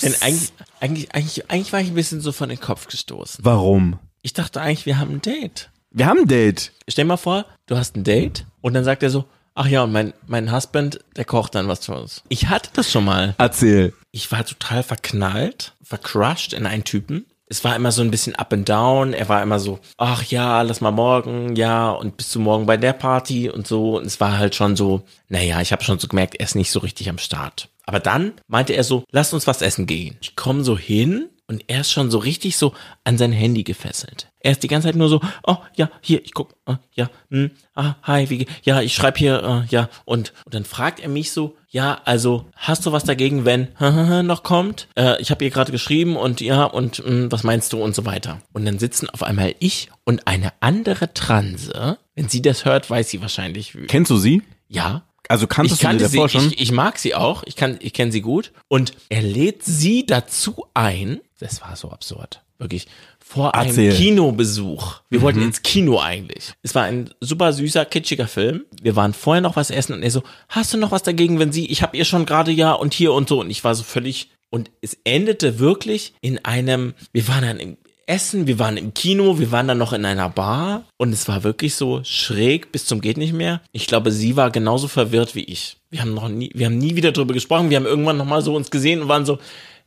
[0.03, 3.45] denn eigentlich, eigentlich, eigentlich, eigentlich war ich ein bisschen so von den Kopf gestoßen.
[3.45, 3.99] Warum?
[4.23, 5.71] Ich dachte eigentlich, wir haben ein Date.
[5.91, 6.73] Wir haben ein Date.
[6.89, 9.25] Stell mal vor, du hast ein Date und dann sagt er so,
[9.55, 12.23] ach ja, und mein, mein Husband, der kocht dann was für uns.
[12.29, 13.35] Ich hatte das schon mal.
[13.39, 13.93] Erzähl.
[14.13, 17.27] ich war total verknallt, vercrushed in einen Typen.
[17.49, 19.13] Es war immer so ein bisschen up and down.
[19.13, 22.77] Er war immer so, ach ja, lass mal morgen, ja, und bist du morgen bei
[22.77, 23.97] der Party und so.
[23.97, 26.71] Und es war halt schon so, naja, ich habe schon so gemerkt, er ist nicht
[26.71, 27.69] so richtig am Start.
[27.87, 30.17] Aber dann meinte er so, lass uns was essen gehen.
[30.21, 32.75] Ich komme so hin und er ist schon so richtig so
[33.05, 34.29] an sein Handy gefesselt.
[34.41, 37.51] Er ist die ganze Zeit nur so, oh ja, hier, ich guck, äh, ja, hm,
[37.75, 41.33] ah, hi, wie, ja, ich schreib hier, äh, ja, und, und dann fragt er mich
[41.33, 43.69] so, ja, also hast du was dagegen, wenn
[44.27, 44.87] noch kommt?
[44.97, 48.05] Äh, ich habe ihr gerade geschrieben und ja, und mh, was meinst du und so
[48.07, 48.41] weiter.
[48.53, 51.99] Und dann sitzen auf einmal ich und eine andere Transe.
[52.15, 54.43] Wenn sie das hört, weiß sie wahrscheinlich, wie- Kennst du sie?
[54.69, 56.47] ja, Also kanntest ich du kannte sie, davor schon?
[56.49, 58.53] ich, ich mag sie auch, ich kann, ich kenne sie gut.
[58.69, 61.21] Und er lädt sie dazu ein.
[61.39, 62.43] Das war so absurd.
[62.59, 62.89] Wirklich.
[63.21, 63.91] Vor Erzähl.
[63.91, 65.01] einem Kinobesuch.
[65.09, 66.55] Wir wollten ins Kino eigentlich.
[66.63, 68.65] Es war ein super süßer, kitschiger Film.
[68.83, 71.53] Wir waren vorher noch was essen und er so, hast du noch was dagegen, wenn
[71.53, 73.41] sie, ich habe ihr schon gerade ja und hier und so.
[73.41, 77.77] Und ich war so völlig, und es endete wirklich in einem, wir waren dann im
[78.07, 81.45] Essen, wir waren im Kino, wir waren dann noch in einer Bar und es war
[81.45, 83.61] wirklich so schräg bis zum geht nicht mehr.
[83.71, 85.77] Ich glaube, sie war genauso verwirrt wie ich.
[85.91, 87.69] Wir haben noch nie, wir haben nie wieder drüber gesprochen.
[87.69, 89.39] Wir haben irgendwann noch mal so uns gesehen und waren so,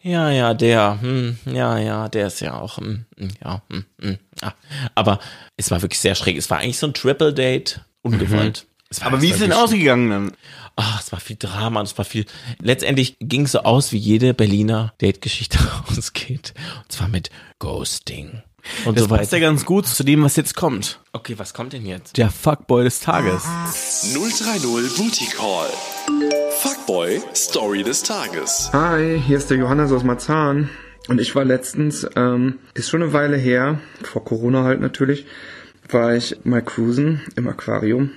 [0.04, 4.18] ja, ja, der, hm, ja, ja, der ist ja auch, hm, hm, ja, hm, hm,
[4.42, 4.54] ja.
[4.96, 5.20] Aber
[5.58, 6.38] es war wirklich sehr schräg.
[6.38, 8.66] Es war eigentlich so ein Triple Date, ungewollt.
[8.90, 10.32] Es war- Aber es wie ist denn wirklich- ausgegangen dann?
[10.78, 12.26] Ach, es war viel Drama, es war viel.
[12.62, 16.54] Letztendlich ging es so aus, wie jede Berliner Date-Geschichte ausgeht.
[16.84, 17.30] Und zwar mit
[17.60, 18.42] Ghosting.
[18.86, 21.00] und Das so passt ja ganz gut zu dem, was jetzt kommt.
[21.14, 22.18] Okay, was kommt denn jetzt?
[22.18, 23.44] Der Fuckboy des Tages.
[24.14, 25.70] 030 Booty Call.
[26.62, 28.70] Fuckboy Story des Tages.
[28.72, 30.70] Hi, hier ist der Johannes aus Marzahn.
[31.08, 35.26] Und ich war letztens, ähm, ist schon eine Weile her, vor Corona halt natürlich,
[35.90, 38.12] war ich mal cruisen im Aquarium.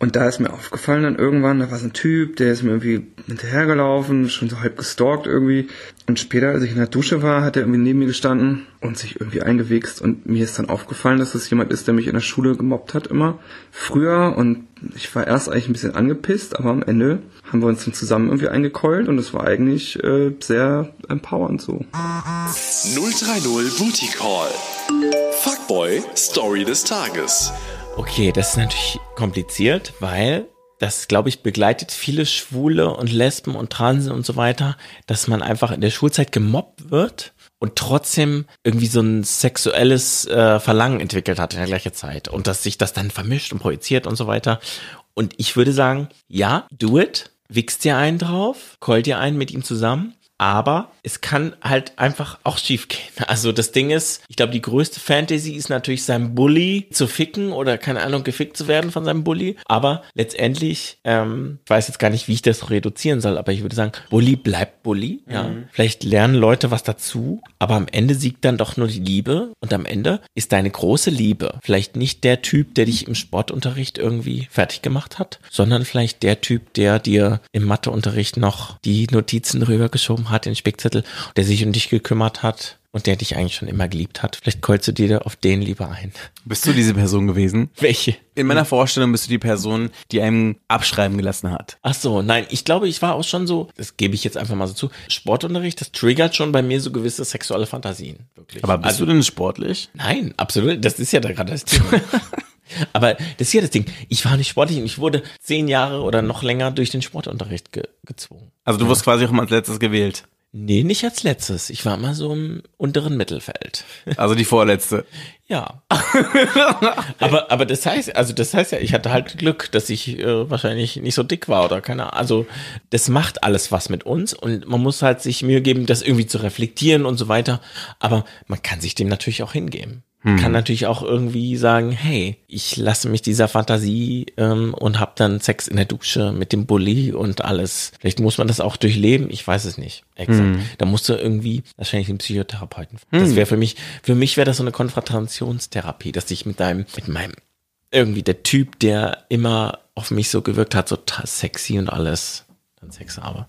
[0.00, 2.70] Und da ist mir aufgefallen dann irgendwann, da war so ein Typ, der ist mir
[2.70, 5.68] irgendwie hinterhergelaufen, schon so halb gestalkt irgendwie.
[6.06, 8.96] Und später, als ich in der Dusche war, hat er irgendwie neben mir gestanden und
[8.96, 10.00] sich irgendwie eingewichst.
[10.00, 12.94] Und mir ist dann aufgefallen, dass das jemand ist, der mich in der Schule gemobbt
[12.94, 13.40] hat immer.
[13.70, 14.64] Früher und
[14.96, 17.18] ich war erst eigentlich ein bisschen angepisst, aber am Ende
[17.52, 21.84] haben wir uns dann zusammen irgendwie eingekeult und es war eigentlich äh, sehr empowernd so.
[22.94, 24.48] 030 Booty Call.
[25.42, 27.52] Fuckboy Story des Tages.
[27.96, 30.46] Okay, das ist natürlich kompliziert, weil
[30.78, 34.76] das, glaube ich, begleitet viele Schwule und Lesben und Transen und so weiter,
[35.06, 40.58] dass man einfach in der Schulzeit gemobbt wird und trotzdem irgendwie so ein sexuelles äh,
[40.58, 44.06] Verlangen entwickelt hat in der gleichen Zeit und dass sich das dann vermischt und projiziert
[44.06, 44.60] und so weiter.
[45.12, 49.50] Und ich würde sagen, ja, do it, wichst dir einen drauf, keult dir einen mit
[49.50, 50.14] ihm zusammen.
[50.40, 53.00] Aber es kann halt einfach auch schief gehen.
[53.26, 57.52] Also das Ding ist, ich glaube, die größte Fantasy ist natürlich seinem Bully zu ficken
[57.52, 59.56] oder keine Ahnung, gefickt zu werden von seinem Bully.
[59.66, 63.62] Aber letztendlich, ähm, ich weiß jetzt gar nicht, wie ich das reduzieren soll, aber ich
[63.62, 65.22] würde sagen, Bully bleibt Bully.
[65.30, 65.50] Ja.
[65.70, 69.52] Vielleicht lernen Leute was dazu, aber am Ende siegt dann doch nur die Liebe.
[69.60, 73.98] Und am Ende ist deine große Liebe vielleicht nicht der Typ, der dich im Sportunterricht
[73.98, 79.62] irgendwie fertig gemacht hat, sondern vielleicht der Typ, der dir im Matheunterricht noch die Notizen
[79.62, 81.04] rübergeschoben hat, den Spickzettel,
[81.36, 84.36] der sich um dich gekümmert hat und der dich eigentlich schon immer geliebt hat.
[84.36, 86.12] Vielleicht keulst du dir auf den lieber ein.
[86.44, 87.70] Bist du diese Person gewesen?
[87.78, 88.16] Welche?
[88.34, 91.78] In meiner Vorstellung bist du die Person, die einem abschreiben gelassen hat.
[91.82, 94.56] Ach so, nein, ich glaube, ich war auch schon so, das gebe ich jetzt einfach
[94.56, 98.64] mal so zu, Sportunterricht, das triggert schon bei mir so gewisse sexuelle Fantasien, wirklich.
[98.64, 99.90] Aber bist also, du denn sportlich?
[99.94, 100.84] Nein, absolut.
[100.84, 101.84] Das ist ja da gerade das Thema.
[102.92, 103.86] Aber das ist ja das Ding.
[104.08, 107.72] Ich war nicht sportlich und ich wurde zehn Jahre oder noch länger durch den Sportunterricht
[107.72, 108.50] ge gezwungen.
[108.64, 110.24] Also du wirst quasi auch mal als letztes gewählt.
[110.52, 111.70] Nee, nicht als letztes.
[111.70, 113.84] Ich war immer so im unteren Mittelfeld.
[114.16, 115.06] Also die vorletzte.
[115.46, 115.82] Ja.
[117.20, 120.50] aber, aber das heißt, also das heißt ja, ich hatte halt Glück, dass ich äh,
[120.50, 122.18] wahrscheinlich nicht so dick war oder keine Ahnung.
[122.18, 122.46] Also
[122.90, 126.26] das macht alles was mit uns und man muss halt sich Mühe geben, das irgendwie
[126.26, 127.60] zu reflektieren und so weiter.
[128.00, 130.02] Aber man kann sich dem natürlich auch hingeben.
[130.22, 135.12] Man kann natürlich auch irgendwie sagen, hey, ich lasse mich dieser Fantasie ähm, und habe
[135.14, 137.92] dann Sex in der Dusche mit dem Bulli und alles.
[137.98, 140.04] Vielleicht muss man das auch durchleben, ich weiß es nicht.
[140.16, 140.58] Exakt.
[140.76, 142.98] Da musst du irgendwie wahrscheinlich einen Psychotherapeuten.
[143.10, 146.84] Das wäre für mich, für mich wäre das so eine Konfrontationstherapie, dass ich mit deinem,
[146.96, 147.32] mit meinem
[147.90, 152.44] irgendwie der Typ, der immer auf mich so gewirkt hat, so sexy und alles,
[152.80, 153.46] dann Sex habe.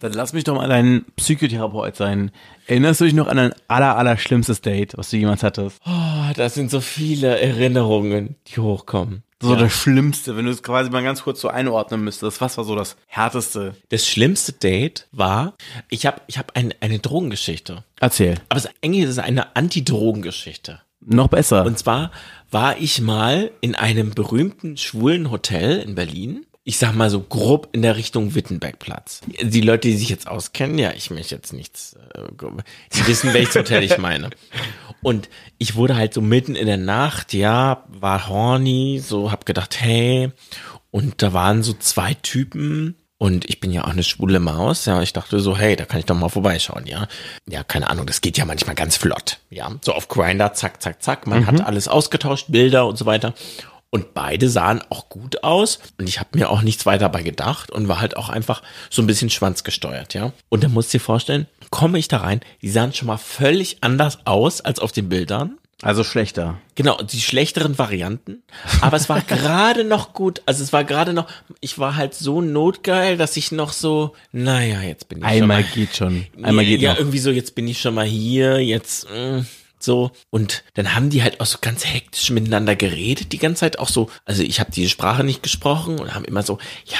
[0.00, 2.30] Dann lass mich doch mal dein Psychotherapeut sein.
[2.66, 5.80] Erinnerst du dich noch an dein aller, aller schlimmstes Date, was du jemals hattest?
[5.86, 9.22] Oh, das sind so viele Erinnerungen, die hochkommen.
[9.42, 9.60] So Ja.
[9.60, 12.40] das Schlimmste, wenn du es quasi mal ganz kurz so einordnen müsstest.
[12.42, 13.74] Was war so das Härteste?
[13.88, 15.54] Das schlimmste Date war,
[15.88, 17.84] ich habe ich hab ein, eine Drogengeschichte.
[18.00, 18.36] Erzähl.
[18.50, 20.80] Aber es, eigentlich ist es eine Anti-Drogengeschichte.
[21.00, 21.64] Noch besser.
[21.64, 22.10] Und zwar
[22.50, 26.44] war ich mal in einem berühmten schwulen Hotel in Berlin.
[26.62, 29.22] Ich sag mal so grob in der Richtung Wittenbergplatz.
[29.40, 32.22] Die Leute, die sich jetzt auskennen, ja, ich möchte jetzt nichts, äh,
[32.94, 34.30] die wissen, welches Hotel ich meine.
[35.02, 39.80] Und ich wurde halt so mitten in der Nacht, ja, war horny, so hab gedacht,
[39.80, 40.30] hey,
[40.90, 45.02] und da waren so zwei Typen, und ich bin ja auch eine schwule Maus, ja.
[45.02, 47.06] Ich dachte so, hey, da kann ich doch mal vorbeischauen, ja.
[47.46, 49.70] Ja, keine Ahnung, das geht ja manchmal ganz flott, ja.
[49.82, 51.26] So auf Grinder, zack, zack, zack.
[51.26, 53.34] Man hat alles ausgetauscht, Bilder und so weiter.
[53.90, 55.80] Und beide sahen auch gut aus.
[55.98, 59.02] Und ich habe mir auch nichts weiter dabei gedacht und war halt auch einfach so
[59.02, 60.32] ein bisschen schwanzgesteuert, ja.
[60.48, 63.78] Und dann musst du dir vorstellen, komme ich da rein, die sahen schon mal völlig
[63.80, 65.58] anders aus als auf den Bildern.
[65.82, 66.58] also schlechter.
[66.76, 68.42] Genau, die schlechteren Varianten.
[68.80, 70.42] Aber es war gerade noch gut.
[70.46, 71.26] Also es war gerade noch,
[71.60, 75.48] ich war halt so notgeil, dass ich noch so, naja, jetzt bin ich Einmal schon
[75.48, 76.26] mal, geht schon.
[76.42, 76.98] Einmal geht ja, noch.
[76.98, 79.46] irgendwie so, jetzt bin ich schon mal hier, jetzt, mh,
[79.82, 80.12] so.
[80.30, 83.88] Und dann haben die halt auch so ganz hektisch miteinander geredet, die ganze Zeit auch
[83.88, 84.10] so.
[84.24, 86.98] Also ich habe die Sprache nicht gesprochen und haben immer so, ja,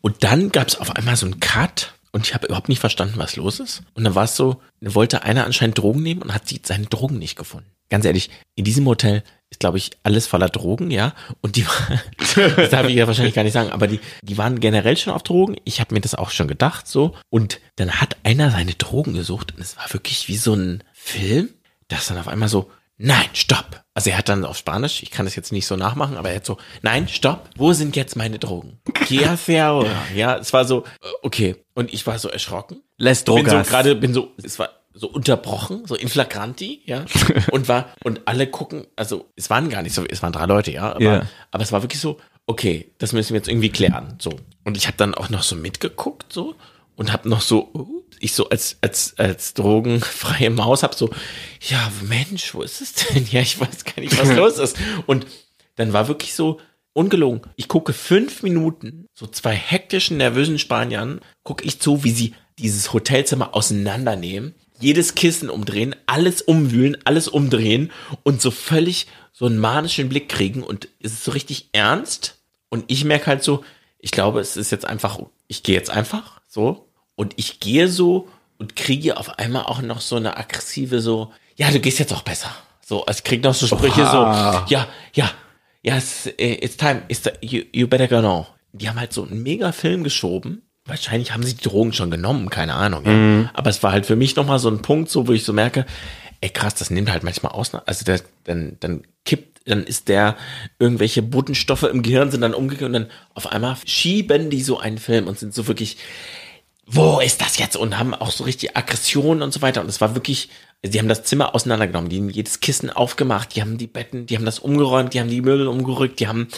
[0.00, 3.14] und dann gab es auf einmal so einen Cut und ich habe überhaupt nicht verstanden,
[3.16, 3.82] was los ist.
[3.94, 6.86] Und dann war es so, dann wollte einer anscheinend Drogen nehmen und hat sie seine
[6.86, 7.70] Drogen nicht gefunden.
[7.88, 11.14] Ganz ehrlich, in diesem Hotel ist, glaube ich, alles voller Drogen, ja.
[11.40, 11.66] Und die,
[12.56, 15.22] das darf ich ja wahrscheinlich gar nicht sagen, aber die, die waren generell schon auf
[15.22, 15.56] Drogen.
[15.64, 17.14] Ich habe mir das auch schon gedacht, so.
[17.30, 21.50] Und dann hat einer seine Drogen gesucht und es war wirklich wie so ein Film,
[21.96, 23.82] das dann auf einmal so, nein, stopp.
[23.94, 26.36] Also er hat dann auf Spanisch, ich kann das jetzt nicht so nachmachen, aber er
[26.36, 28.78] hat so, nein, stopp, wo sind jetzt meine Drogen?
[30.14, 30.84] Ja, es war so,
[31.22, 31.56] okay.
[31.74, 32.82] Und ich war so erschrocken.
[32.96, 33.68] Lässt Bin so Drogas.
[33.68, 37.04] gerade, bin so, es war so unterbrochen, so in flagranti, ja,
[37.50, 40.70] und war, und alle gucken, also es waren gar nicht so, es waren drei Leute,
[40.70, 41.22] ja, aber, Ja.
[41.50, 44.30] aber es war wirklich so, okay, das müssen wir jetzt irgendwie klären, so.
[44.64, 46.54] Und ich habe dann auch noch so mitgeguckt, so,
[46.96, 51.10] und habe noch so, ich so als, als, als drogenfreie Maus hab so,
[51.60, 53.26] ja, Mensch, wo ist es denn?
[53.30, 54.76] Ja, ich weiß gar nicht, was los ist.
[55.06, 55.26] Und
[55.76, 56.60] dann war wirklich so,
[56.92, 62.34] ungelogen, ich gucke fünf Minuten, so zwei hektischen, nervösen Spaniern, gucke ich zu, wie sie
[62.58, 67.90] dieses Hotelzimmer auseinandernehmen, jedes Kissen umdrehen, alles umwühlen, alles umdrehen
[68.24, 72.36] und so völlig so einen manischen Blick kriegen und es ist so richtig ernst
[72.68, 73.64] und ich merke halt so,
[73.98, 78.28] ich glaube, es ist jetzt einfach, ich gehe jetzt einfach so und ich gehe so
[78.58, 82.22] und kriege auf einmal auch noch so eine aggressive so, ja, du gehst jetzt auch
[82.22, 82.50] besser.
[82.84, 84.66] So, also ich krieg noch so Sprüche Oha.
[84.66, 85.30] so, ja, ja,
[85.82, 88.46] ja, it's, äh, it's time, it's you, you better go now.
[88.72, 90.62] Die haben halt so einen mega Film geschoben.
[90.84, 93.04] Wahrscheinlich haben sie die Drogen schon genommen, keine Ahnung.
[93.06, 93.50] Ja.
[93.54, 95.86] Aber es war halt für mich nochmal so ein Punkt, so wo ich so merke,
[96.42, 97.72] ey krass, das nimmt halt manchmal aus.
[97.74, 100.36] Also der, dann, dann kippt, dann ist der,
[100.78, 104.98] irgendwelche Botenstoffe im Gehirn sind dann umgekehrt und dann auf einmal schieben die so einen
[104.98, 105.96] Film und sind so wirklich,
[106.86, 107.76] wo ist das jetzt?
[107.76, 109.80] Und haben auch so richtig Aggressionen und so weiter.
[109.80, 110.48] Und es war wirklich,
[110.84, 114.36] die haben das Zimmer auseinandergenommen, die haben jedes Kissen aufgemacht, die haben die Betten, die
[114.36, 116.48] haben das umgeräumt, die haben die Möbel umgerückt, die haben,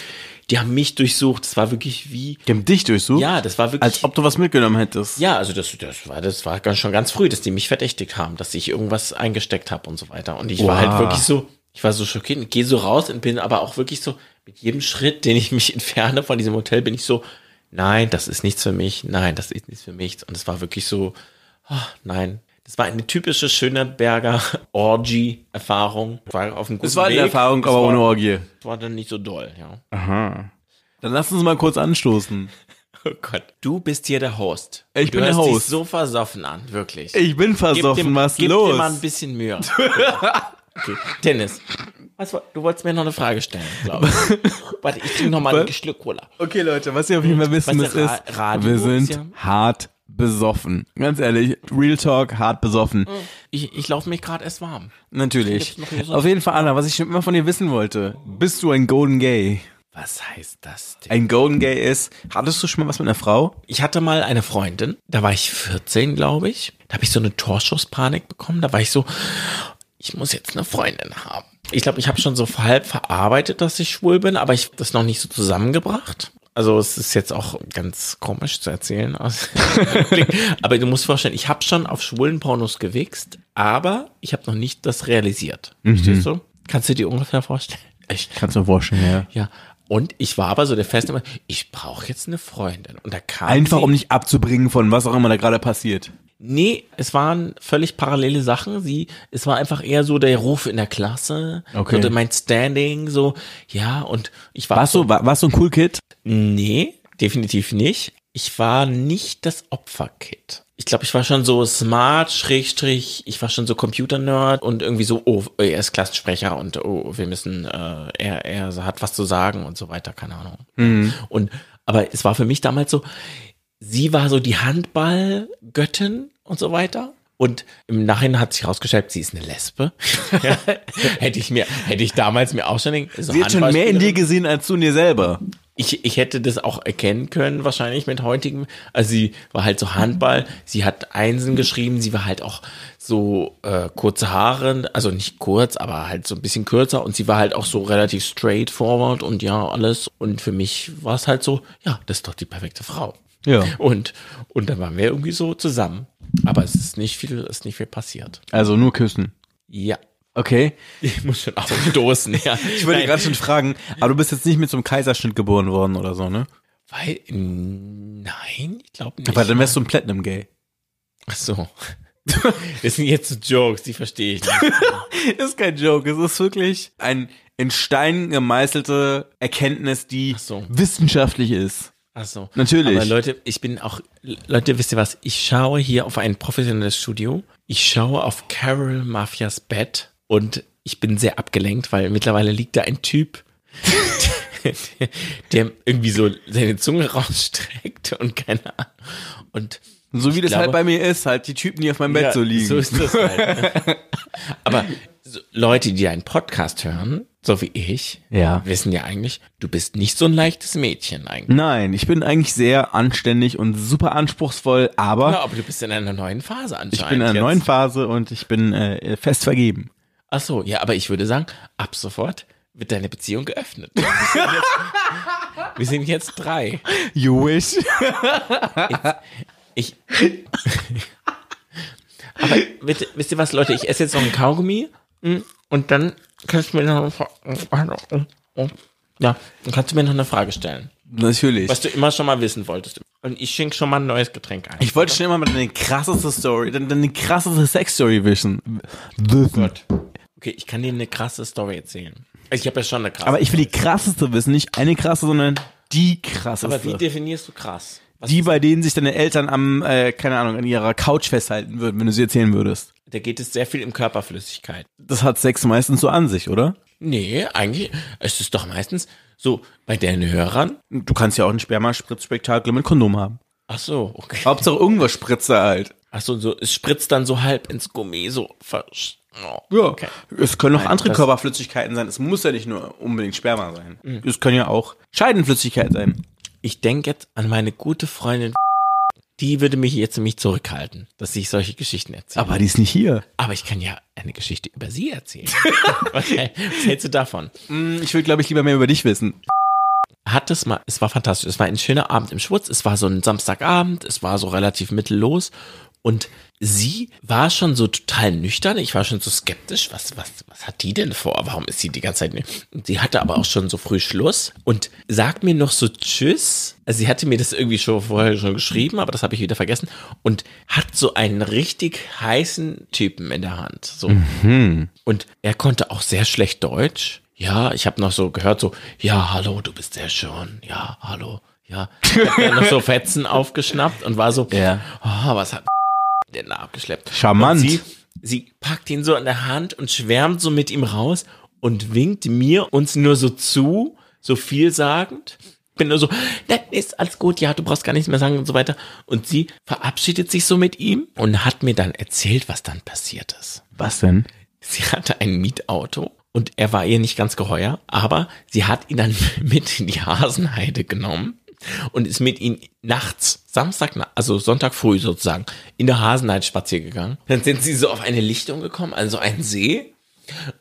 [0.51, 1.45] die haben mich durchsucht.
[1.45, 3.21] Es war wirklich wie, Die haben dich durchsucht?
[3.21, 3.83] ja, das war wirklich.
[3.83, 5.19] Als ob du was mitgenommen hättest.
[5.19, 8.17] Ja, also das, das war, das war ganz schon ganz früh, dass die mich verdächtigt
[8.17, 10.39] haben, dass ich irgendwas eingesteckt habe und so weiter.
[10.39, 10.89] Und ich war Wow.
[10.91, 13.77] halt wirklich so, ich war so schockiert, ich gehe so raus und bin aber auch
[13.77, 14.15] wirklich so,
[14.47, 17.23] mit jedem Schritt, den ich mich entferne von diesem Hotel, bin ich so,
[17.75, 20.27] nein, das ist nichts für mich, nein, das ist nichts für mich.
[20.27, 21.13] Und es war wirklich so,
[21.69, 22.41] ah, nein.
[22.65, 24.41] Das war eine typische Schöneberger
[24.73, 26.21] Orgy-Erfahrung.
[26.31, 27.23] War auf einem guten Es war eine Weg.
[27.25, 28.39] Erfahrung, Es aber war, ohne Orgie.
[28.63, 29.81] war dann nicht so doll, ja.
[29.91, 32.49] Dann lass uns mal kurz anstoßen.
[33.07, 33.43] Oh Gott.
[33.61, 34.87] Du bist hier der Host.
[34.95, 35.67] Ich du bin der hörst dich Host.
[35.67, 37.15] so versoffen an, wirklich.
[37.15, 38.71] Ich bin versoffen, dem, was gib los?
[38.71, 39.61] dir mal ein bisschen Mühe.
[40.77, 40.97] Okay.
[41.23, 41.61] Dennis,
[42.17, 44.53] was, du wolltest mir noch eine Frage stellen, glaube ich.
[44.83, 46.29] Warte, ich trinke noch mal einen Schluck Cola.
[46.39, 49.91] Okay, Leute, was ihr auf jeden Fall wissen müsst, ist Ra- wir sind ja- hart
[50.07, 50.87] besoffen.
[50.95, 53.07] Ganz ehrlich, Real Talk, hart besoffen.
[53.51, 54.91] Ich, ich laufe mich gerade erst warm.
[55.11, 55.77] Natürlich.
[56.09, 58.17] Auf jeden Fall, Anna, was ich schon immer von dir wissen wollte.
[58.25, 59.61] Bist du ein Golden Gay?
[59.93, 61.13] Was heißt das denn?
[61.13, 63.55] Ein Golden Gay ist, hattest du schon mal was mit einer Frau?
[63.67, 66.73] Ich hatte mal eine Freundin, da war ich 14, glaube ich.
[66.89, 68.61] Da habe ich so eine Torschusspanik bekommen.
[68.61, 69.05] Da war ich so,
[69.99, 71.47] ich muss jetzt eine Freundin haben.
[71.71, 74.77] Ich glaube, ich habe schon so halb verarbeitet, dass ich schwul bin, aber ich habe
[74.77, 76.33] das noch nicht so zusammengebracht.
[76.55, 79.17] Also es ist jetzt auch ganz komisch zu erzählen.
[80.63, 84.55] aber du musst vorstellen, ich habe schon auf schwulen Pornos gewichst, aber ich habe noch
[84.55, 85.75] nicht das realisiert.
[85.83, 86.41] Verstehst du?
[86.69, 87.81] Kannst du dir ungefähr vorstellen?
[88.07, 88.35] Echt?
[88.37, 89.27] Kannst du mir vorstellen, ja.
[89.33, 89.51] Ja.
[89.89, 92.97] Und ich war aber so der Feste, ich brauche jetzt eine Freundin.
[93.03, 96.11] Und da kam Einfach sie, um nicht abzubringen von was auch immer da gerade passiert.
[96.39, 98.81] Nee, es waren völlig parallele Sachen.
[98.81, 102.03] Sie, es war einfach eher so der Ruf in der Klasse, Okay.
[102.03, 103.35] so mein Standing, so
[103.69, 104.03] ja.
[104.03, 105.99] Und ich war Warst so, du, war, warst du ein Cool Kid?
[106.25, 108.13] nee, definitiv nicht.
[108.33, 110.65] Ich war nicht das Opferkit.
[110.77, 115.05] Ich glaube, ich war schon so smart, Schrägstrich, ich war schon so Computer-Nerd und irgendwie
[115.05, 119.25] so, oh, er ist Klassensprecher und oh, wir müssen, äh, er, er hat was zu
[119.25, 121.07] sagen und so weiter, keine Ahnung.
[121.29, 121.51] Und,
[121.87, 123.03] aber es war für mich damals so,
[123.81, 127.13] sie war so die Handballgöttin und so weiter.
[127.37, 129.93] Und im Nachhinein hat sich herausgestellt, sie ist eine Lesbe.
[131.19, 133.99] hätte ich mir, hätte ich damals mir auch schon so Sie hat schon mehr in
[133.99, 135.41] dir gesehen als du in dir selber.
[135.75, 138.67] ich, ich hätte das auch erkennen können, wahrscheinlich mit heutigem.
[138.93, 142.63] Also sie war halt so Handball, sie hat Einsen geschrieben, sie war halt auch
[142.99, 147.27] so äh, kurze Haare, also nicht kurz, aber halt so ein bisschen kürzer und sie
[147.27, 150.09] war halt auch so relativ straightforward und ja, alles.
[150.19, 153.15] Und für mich war es halt so, ja, das ist doch die perfekte Frau.
[153.47, 153.65] Ja.
[153.79, 154.15] Und,
[154.49, 156.07] und dann waren wir irgendwie so zusammen.
[156.45, 158.41] Aber es ist nicht viel, ist nicht viel passiert.
[158.51, 159.33] Also nur küssen.
[159.69, 159.99] Ja.
[160.35, 160.73] Okay.
[161.01, 162.59] Ich muss schon aufstoßen, ja.
[162.75, 165.37] Ich wollte Nein, gerade schon fragen, aber du bist jetzt nicht mit so einem Kaiserschnitt
[165.37, 166.47] geboren worden oder so, ne?
[166.91, 169.35] Weil, nein, ich glaube nicht.
[169.35, 170.49] Weil dann wärst du ein Platinum Gay.
[171.27, 171.69] Ach so.
[172.83, 175.39] Das sind jetzt so Jokes, die verstehe ich nicht.
[175.39, 177.29] ist kein Joke, es ist wirklich ein
[177.59, 180.65] in Stein gemeißelte Erkenntnis, die so.
[180.69, 181.93] wissenschaftlich ist.
[182.15, 182.49] Ach so.
[182.55, 182.97] Natürlich.
[182.97, 184.01] Aber Leute, ich bin auch,
[184.47, 185.19] Leute, wisst ihr was?
[185.23, 187.43] Ich schaue hier auf ein professionelles Studio.
[187.67, 192.83] Ich schaue auf Carol Mafias Bett und ich bin sehr abgelenkt, weil mittlerweile liegt da
[192.83, 193.43] ein Typ,
[194.63, 194.75] der,
[195.53, 198.93] der irgendwie so seine Zunge rausstreckt und keine Ahnung.
[199.53, 199.81] Und
[200.13, 202.23] So wie das glaube- halt bei mir ist, halt die Typen, die auf meinem Bett
[202.25, 202.67] Ja, so liegen.
[202.67, 203.97] So ist das halt.
[204.65, 204.85] Aber
[205.53, 208.63] Leute, die einen Podcast hören, so wie ich, Ja.
[208.65, 211.55] wissen ja eigentlich, du bist nicht so ein leichtes Mädchen eigentlich.
[211.57, 215.93] Nein, ich bin eigentlich sehr anständig und super anspruchsvoll, aber Ja, aber du bist in
[215.93, 216.95] einer neuen Phase anscheinend.
[216.95, 217.43] ich bin in einer jetzt.
[217.43, 219.91] neuen Phase und ich bin äh, fest vergeben.
[220.31, 223.91] Ach so, ja, aber ich würde sagen, ab sofort wird deine Beziehung geöffnet.
[223.95, 226.81] Wir sind jetzt, wir sind jetzt drei.
[227.13, 227.77] You wish.
[229.77, 229.95] Ich.
[232.41, 233.73] Aber bitte, wisst ihr was, Leute?
[233.75, 234.89] Ich esse jetzt noch ein Kaugummi
[235.23, 235.37] mm,
[235.69, 236.13] und dann
[236.47, 237.13] kannst du mir noch.
[239.21, 241.69] Ja, dann kannst du mir noch eine Frage stellen, Natürlich.
[241.69, 243.01] was du immer schon mal wissen wolltest.
[243.23, 244.77] Und ich schenke schon mal ein neues Getränk ein.
[244.81, 248.61] Ich wollte schon immer mal deine krasseste Story, deine, krasseste Sex-Story wissen.
[249.17, 249.71] wissen.
[250.37, 252.15] Okay, ich kann dir eine krasse Story erzählen.
[252.51, 253.29] Also ich habe ja schon eine krasse.
[253.29, 255.55] Aber ich will die krasseste wissen, nicht eine krasse, sondern
[255.93, 256.67] die krasseste.
[256.67, 258.01] Aber wie definierst du krass?
[258.25, 261.79] Was die, bei denen sich deine Eltern am, äh, keine Ahnung, an ihrer Couch festhalten
[261.79, 262.95] würden, wenn du sie erzählen würdest.
[263.11, 264.87] Da geht es sehr viel um Körperflüssigkeit.
[264.99, 266.75] Das hat Sex meistens so an sich, oder?
[267.01, 270.79] Nee, eigentlich ist es doch meistens so bei den Hörern.
[270.91, 273.39] Du kannst ja auch ein Spermaspritzspektakel mit Kondom haben.
[273.67, 274.39] Ach so, okay.
[274.45, 275.95] Hauptsache irgendwas spritzt da halt.
[276.11, 279.85] Ach so, so, es spritzt dann so halb ins Gummi, so versch oh, Ja.
[279.85, 280.07] Okay.
[280.39, 282.09] Es können auch Nein, andere Körperflüssigkeiten sein.
[282.09, 284.23] Es muss ja nicht nur unbedingt Sperma sein.
[284.25, 286.25] Es können ja auch Scheidenflüssigkeit sein.
[286.65, 288.55] Ich denke jetzt an meine gute Freundin.
[289.41, 292.47] Die würde mich jetzt nämlich zurückhalten, dass ich solche Geschichten erzähle.
[292.47, 293.23] Aber die ist nicht hier.
[293.37, 295.47] Aber ich kann ja eine Geschichte über sie erzählen.
[296.15, 296.53] okay.
[296.57, 297.51] Was hältst du davon?
[297.67, 299.35] Hm, Ich will, glaube ich, lieber mehr über dich wissen.
[300.25, 301.51] Hat es mal, es war fantastisch.
[301.51, 302.71] Es war ein schöner Abend im Schwutz.
[302.71, 304.03] Es war so ein Samstagabend.
[304.07, 305.51] Es war so relativ mittellos.
[306.01, 306.31] Und
[306.65, 308.79] sie war schon so total nüchtern.
[308.79, 309.91] Ich war schon so skeptisch.
[309.93, 311.41] Was, was, was hat die denn vor?
[311.45, 312.45] Warum ist sie die ganze Zeit?
[312.73, 316.77] Und sie hatte aber auch schon so früh Schluss und sagt mir noch so Tschüss.
[316.87, 319.57] Also sie hatte mir das irgendwie schon vorher schon geschrieben, aber das habe ich wieder
[319.57, 319.89] vergessen.
[320.23, 323.85] Und hat so einen richtig heißen Typen in der Hand.
[323.85, 324.11] So.
[325.05, 327.21] Und er konnte auch sehr schlecht Deutsch.
[327.37, 330.61] Ja, ich habe noch so gehört, so, ja, hallo, du bist sehr schön.
[330.67, 331.41] Ja, hallo.
[331.67, 331.89] Ja.
[332.03, 334.81] Hat dann noch so Fetzen aufgeschnappt und war so, Ja.
[335.03, 335.65] oh, was hat
[336.35, 337.11] denn da abgeschleppt?
[337.15, 337.61] Charmant.
[337.61, 337.81] Sie,
[338.21, 341.25] sie packt ihn so in der Hand und schwärmt so mit ihm raus
[341.61, 345.39] und winkt mir uns nur so zu, so vielsagend.
[345.77, 346.09] Bin nur so,
[346.47, 348.77] nein, ist alles gut, ja, du brauchst gar nichts mehr sagen und so weiter.
[349.07, 353.35] Und sie verabschiedet sich so mit ihm und hat mir dann erzählt, was dann passiert
[353.41, 353.65] ist.
[353.71, 354.25] Was denn?
[354.61, 358.97] Sie hatte ein Mietauto und er war ihr nicht ganz geheuer, aber sie hat ihn
[358.97, 361.41] dann mit in die Hasenheide genommen
[361.93, 365.47] und ist mit ihm nachts, Samstag, also Sonntag früh sozusagen,
[365.77, 367.19] in der Hasenheide spazieren gegangen.
[367.29, 369.95] Dann sind sie so auf eine Lichtung gekommen, also einen See.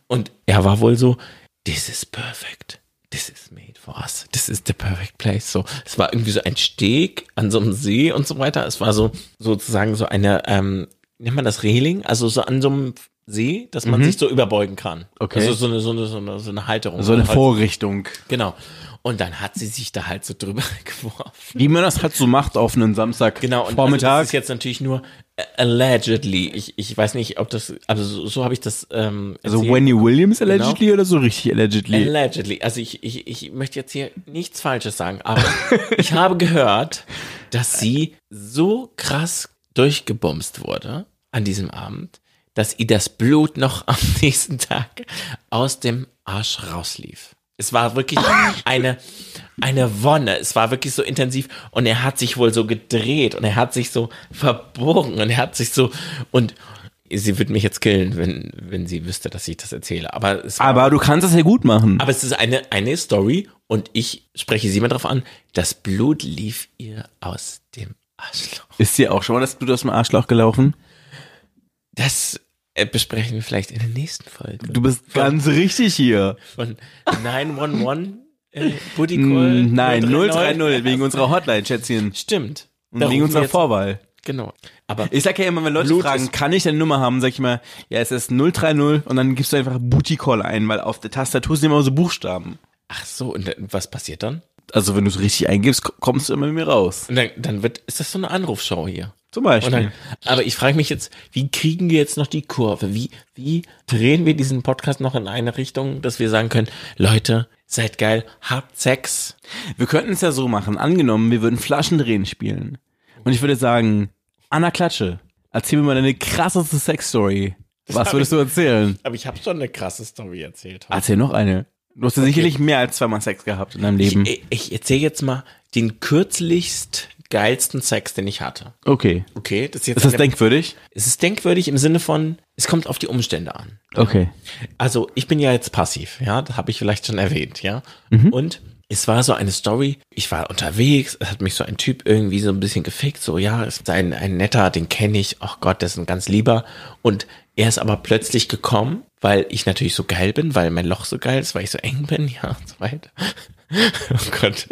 [0.07, 1.17] Und er war wohl so,
[1.65, 2.79] this is perfect.
[3.09, 4.25] This is made for us.
[4.31, 5.51] This is the perfect place.
[5.51, 8.65] So, es war irgendwie so ein Steg an so einem See und so weiter.
[8.65, 10.87] Es war so sozusagen so eine, ähm,
[11.19, 12.03] nennt man das Reling?
[12.05, 12.93] Also so an so einem
[13.25, 14.99] See, dass man sich so überbeugen kann.
[14.99, 15.05] Mhm.
[15.19, 15.39] Okay.
[15.39, 17.03] Also so eine, so eine, so eine, so eine Halterung.
[17.03, 18.07] So eine Halt- Vorrichtung.
[18.27, 18.53] Genau.
[19.05, 21.59] Und dann hat sie sich da halt so drüber geworfen.
[21.59, 24.19] Wie man das halt so macht auf einen Samstag Genau, und also Vormittag.
[24.19, 25.01] das ist jetzt natürlich nur
[25.35, 26.47] äh, allegedly.
[26.53, 29.73] Ich, ich weiß nicht, ob das, also so, so habe ich das ähm, also erzählt.
[29.75, 32.07] Wendy Williams allegedly oder so richtig allegedly?
[32.07, 32.61] Allegedly.
[32.61, 35.43] Also ich, ich, ich möchte jetzt hier nichts Falsches sagen, aber
[35.97, 37.03] ich habe gehört,
[37.51, 42.21] dass sie so krass durchgebumst wurde an diesem Abend,
[42.53, 45.03] dass ihr das Blut noch am nächsten Tag
[45.49, 47.32] aus dem Arsch rauslief.
[47.57, 48.19] Es war wirklich
[48.65, 48.97] eine,
[49.61, 50.39] eine Wonne.
[50.39, 53.73] Es war wirklich so intensiv und er hat sich wohl so gedreht und er hat
[53.73, 55.91] sich so verbogen und er hat sich so
[56.31, 56.55] und
[57.11, 60.13] sie würde mich jetzt killen, wenn, wenn sie wüsste, dass ich das erzähle.
[60.13, 61.99] Aber es war Aber du kannst das ja gut machen.
[62.01, 65.21] aber es ist eine, eine Story und ich spreche sie mal drauf an.
[65.53, 68.65] Das Blut lief ihr aus dem Arschloch.
[68.79, 70.75] Ist dir auch schon mal das Blut aus dem Arschloch gelaufen?
[71.95, 72.39] Das
[72.91, 74.67] besprechen wir vielleicht in der nächsten Folge.
[74.67, 76.37] Du bist ganz richtig hier.
[76.55, 76.75] Von
[77.23, 78.09] 911
[78.51, 79.63] äh, Booty Call.
[79.63, 80.57] Mm, Nein, 039.
[80.59, 82.13] 030 wegen unserer Hotline, Schätzchen.
[82.15, 82.67] Stimmt.
[82.91, 83.99] Und Da wegen unserer Vorwahl.
[84.25, 84.53] Genau.
[84.87, 87.29] Aber Ich sag ja immer, wenn Leute Blut fragen, kann ich deine Nummer haben, sag
[87.29, 90.79] ich mal, ja, es ist 030 und dann gibst du einfach Booty Call ein, weil
[90.79, 92.57] auf der Tastatur sind immer so Buchstaben.
[92.87, 94.41] ach so, und was passiert dann?
[94.71, 97.07] Also wenn du es richtig eingibst, ko- kommst du immer mit mir raus.
[97.09, 99.13] Und dann, dann wird, ist das so eine Anrufshow hier.
[99.33, 99.91] Zum Beispiel.
[100.25, 102.93] aber ich frage mich jetzt, wie kriegen wir jetzt noch die Kurve?
[102.93, 106.67] Wie, wie drehen wir diesen Podcast noch in eine Richtung, dass wir sagen können,
[106.97, 109.35] Leute, seid geil, habt Sex.
[109.75, 110.77] Wir könnten es ja so machen.
[110.77, 112.77] Angenommen, wir würden Flaschendrehen spielen.
[113.23, 114.09] Und ich würde sagen,
[114.51, 115.19] Anna Klatsche,
[115.51, 117.55] erzähl mir mal deine krasseste Sexstory.
[117.87, 118.99] Was würdest du erzählen?
[119.01, 120.85] Aber ich habe schon eine krasse Story erzählt.
[120.91, 121.65] Erzähl noch eine.
[121.95, 124.25] Du hast ja sicherlich mehr als zweimal Sex gehabt in deinem Leben.
[124.27, 128.73] Ich, ich erzähle jetzt mal den kürzlichst geilsten Sex, den ich hatte.
[128.85, 129.25] Okay.
[129.33, 130.75] Okay, das ist jetzt Ist das denkwürdig?
[130.91, 133.79] es ist denkwürdig im Sinne von, Es kommt auf die Umstände an.
[133.95, 134.29] Okay.
[134.77, 137.81] Also ich bin ja jetzt passiv, ja, das habe ich vielleicht schon erwähnt, ja.
[138.31, 142.03] Und es war so eine Story, ich war unterwegs, es hat mich so ein Typ
[142.05, 145.59] irgendwie so ein bisschen gefickt, so ja, ist ein, ein netter, den kenne ich, ach
[145.59, 146.65] Gott, das ist ein ganz lieber.
[147.01, 147.25] Und
[147.55, 151.17] er ist aber plötzlich gekommen, weil ich natürlich so geil bin, weil mein Loch so
[151.17, 153.09] geil ist, weil ich so eng bin, ja, und so weiter.
[154.13, 154.67] oh Gott.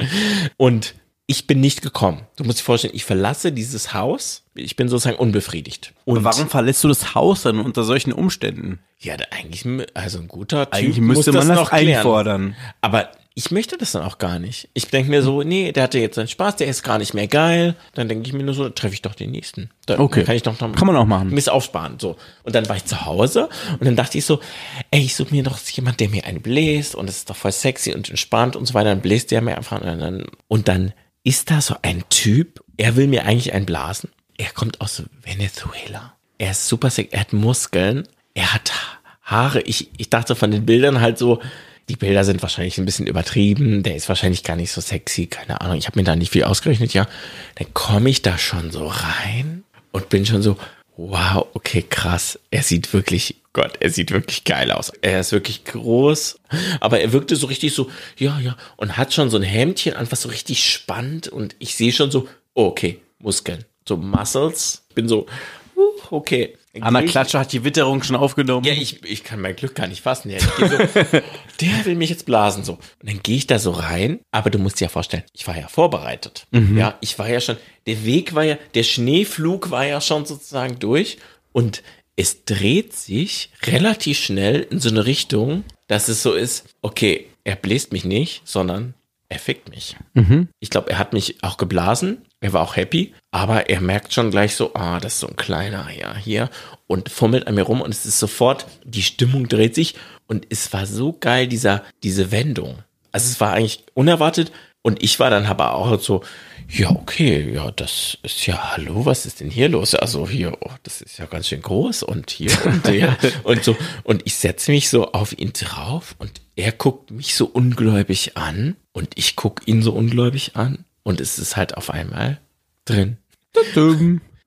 [0.58, 0.94] Und
[1.32, 2.28] ich bin nicht gekommen.
[2.36, 5.94] Du musst dir vorstellen, ich verlasse dieses Haus, ich bin sozusagen unbefriedigt.
[6.04, 8.80] Und Warum verlässt du das Haus dann unter solchen Umständen?
[9.00, 11.98] Ja, da eigentlich, also ein guter Typ Eigentlich muss müsste man das noch klären.
[12.00, 12.56] einfordern.
[12.82, 14.68] Aber ich möchte das dann auch gar nicht.
[14.74, 17.28] Ich denke mir so, nee, der hatte jetzt seinen Spaß, der ist gar nicht mehr
[17.28, 17.76] geil.
[17.94, 19.70] Dann denke ich mir nur so, treffe ich doch den nächsten.
[19.86, 20.26] Da Okay.
[20.26, 21.30] Kann ich doch noch Kann man auch machen.
[21.30, 21.98] Mir aufsparen.
[21.98, 22.18] So.
[22.44, 23.48] Und dann war ich zu Hause
[23.80, 24.42] und dann dachte ich so,
[24.92, 27.54] ey, ich suche mir doch jemand, der mir einen bläst und es ist doch voll
[27.54, 28.90] sexy und entspannt und so weiter.
[28.90, 30.92] Dann bläst der mir einfach und dann, und dann
[31.24, 34.10] ist da so ein Typ, er will mir eigentlich einen blasen.
[34.38, 36.14] Er kommt aus Venezuela.
[36.38, 38.72] Er ist super sexy, er hat Muskeln, er hat
[39.22, 39.62] Haare.
[39.62, 41.42] Ich, ich dachte von den Bildern halt so,
[41.90, 45.62] die Bilder sind wahrscheinlich ein bisschen übertrieben, der ist wahrscheinlich gar nicht so sexy, keine
[45.62, 45.78] Ahnung.
[45.78, 47.08] Ich habe mir da nicht viel ausgerechnet, ja.
[47.56, 50.58] Dann komme ich da schon so rein und bin schon so,
[51.10, 52.40] wow, okay, krass.
[52.52, 54.92] Er sieht wirklich, Gott, er sieht wirklich geil aus.
[55.02, 56.40] Er ist wirklich groß,
[56.80, 60.12] aber er wirkte so richtig so, ja, ja, und hat schon so ein Hemdchen an,
[60.12, 64.84] was so richtig spannend und ich sehe schon so, okay, Muskeln, so Muscles.
[64.94, 65.26] Bin so,
[65.76, 66.58] uh, okay.
[66.80, 68.66] Anna Klatscher hat die Witterung schon aufgenommen.
[68.66, 70.30] ja, ich, ich kann mein Glück gar nicht fassen.
[70.30, 70.66] Ja, so,
[71.62, 72.74] der will mich jetzt blasen so.
[72.74, 75.58] Und dann gehe ich da so rein, aber du musst dir ja vorstellen, ich war
[75.58, 76.48] ja vorbereitet.
[76.78, 77.58] Ja, ich war ja schon,
[77.88, 81.18] der Weg war ja, der Schneeflug war ja schon sozusagen durch
[81.52, 81.84] und
[82.16, 87.56] es dreht sich relativ schnell in so eine Richtung, dass es so ist, okay, er
[87.56, 88.94] bläst mich nicht, sondern
[89.32, 89.96] er fickt mich.
[90.60, 92.26] Ich glaube, er hat mich auch geblasen.
[92.42, 95.36] Er war auch happy, aber er merkt schon gleich so, ah, das ist so ein
[95.36, 96.50] kleiner, ja, hier
[96.88, 99.96] und fummelt an mir rum und es ist sofort, die Stimmung dreht sich
[100.28, 102.80] und es war so geil, dieser, diese Wendung.
[103.12, 104.52] Also es war eigentlich unerwartet
[104.82, 106.24] und ich war dann aber auch so,
[106.68, 109.94] ja, okay, ja, das ist ja, hallo, was ist denn hier los?
[109.94, 113.78] Also hier, oh, das ist ja ganz schön groß und hier und der und so.
[114.04, 118.76] Und ich setze mich so auf ihn drauf und er guckt mich so ungläubig an
[118.92, 122.40] und ich guck ihn so ungläubig an und es ist halt auf einmal
[122.86, 123.18] drin.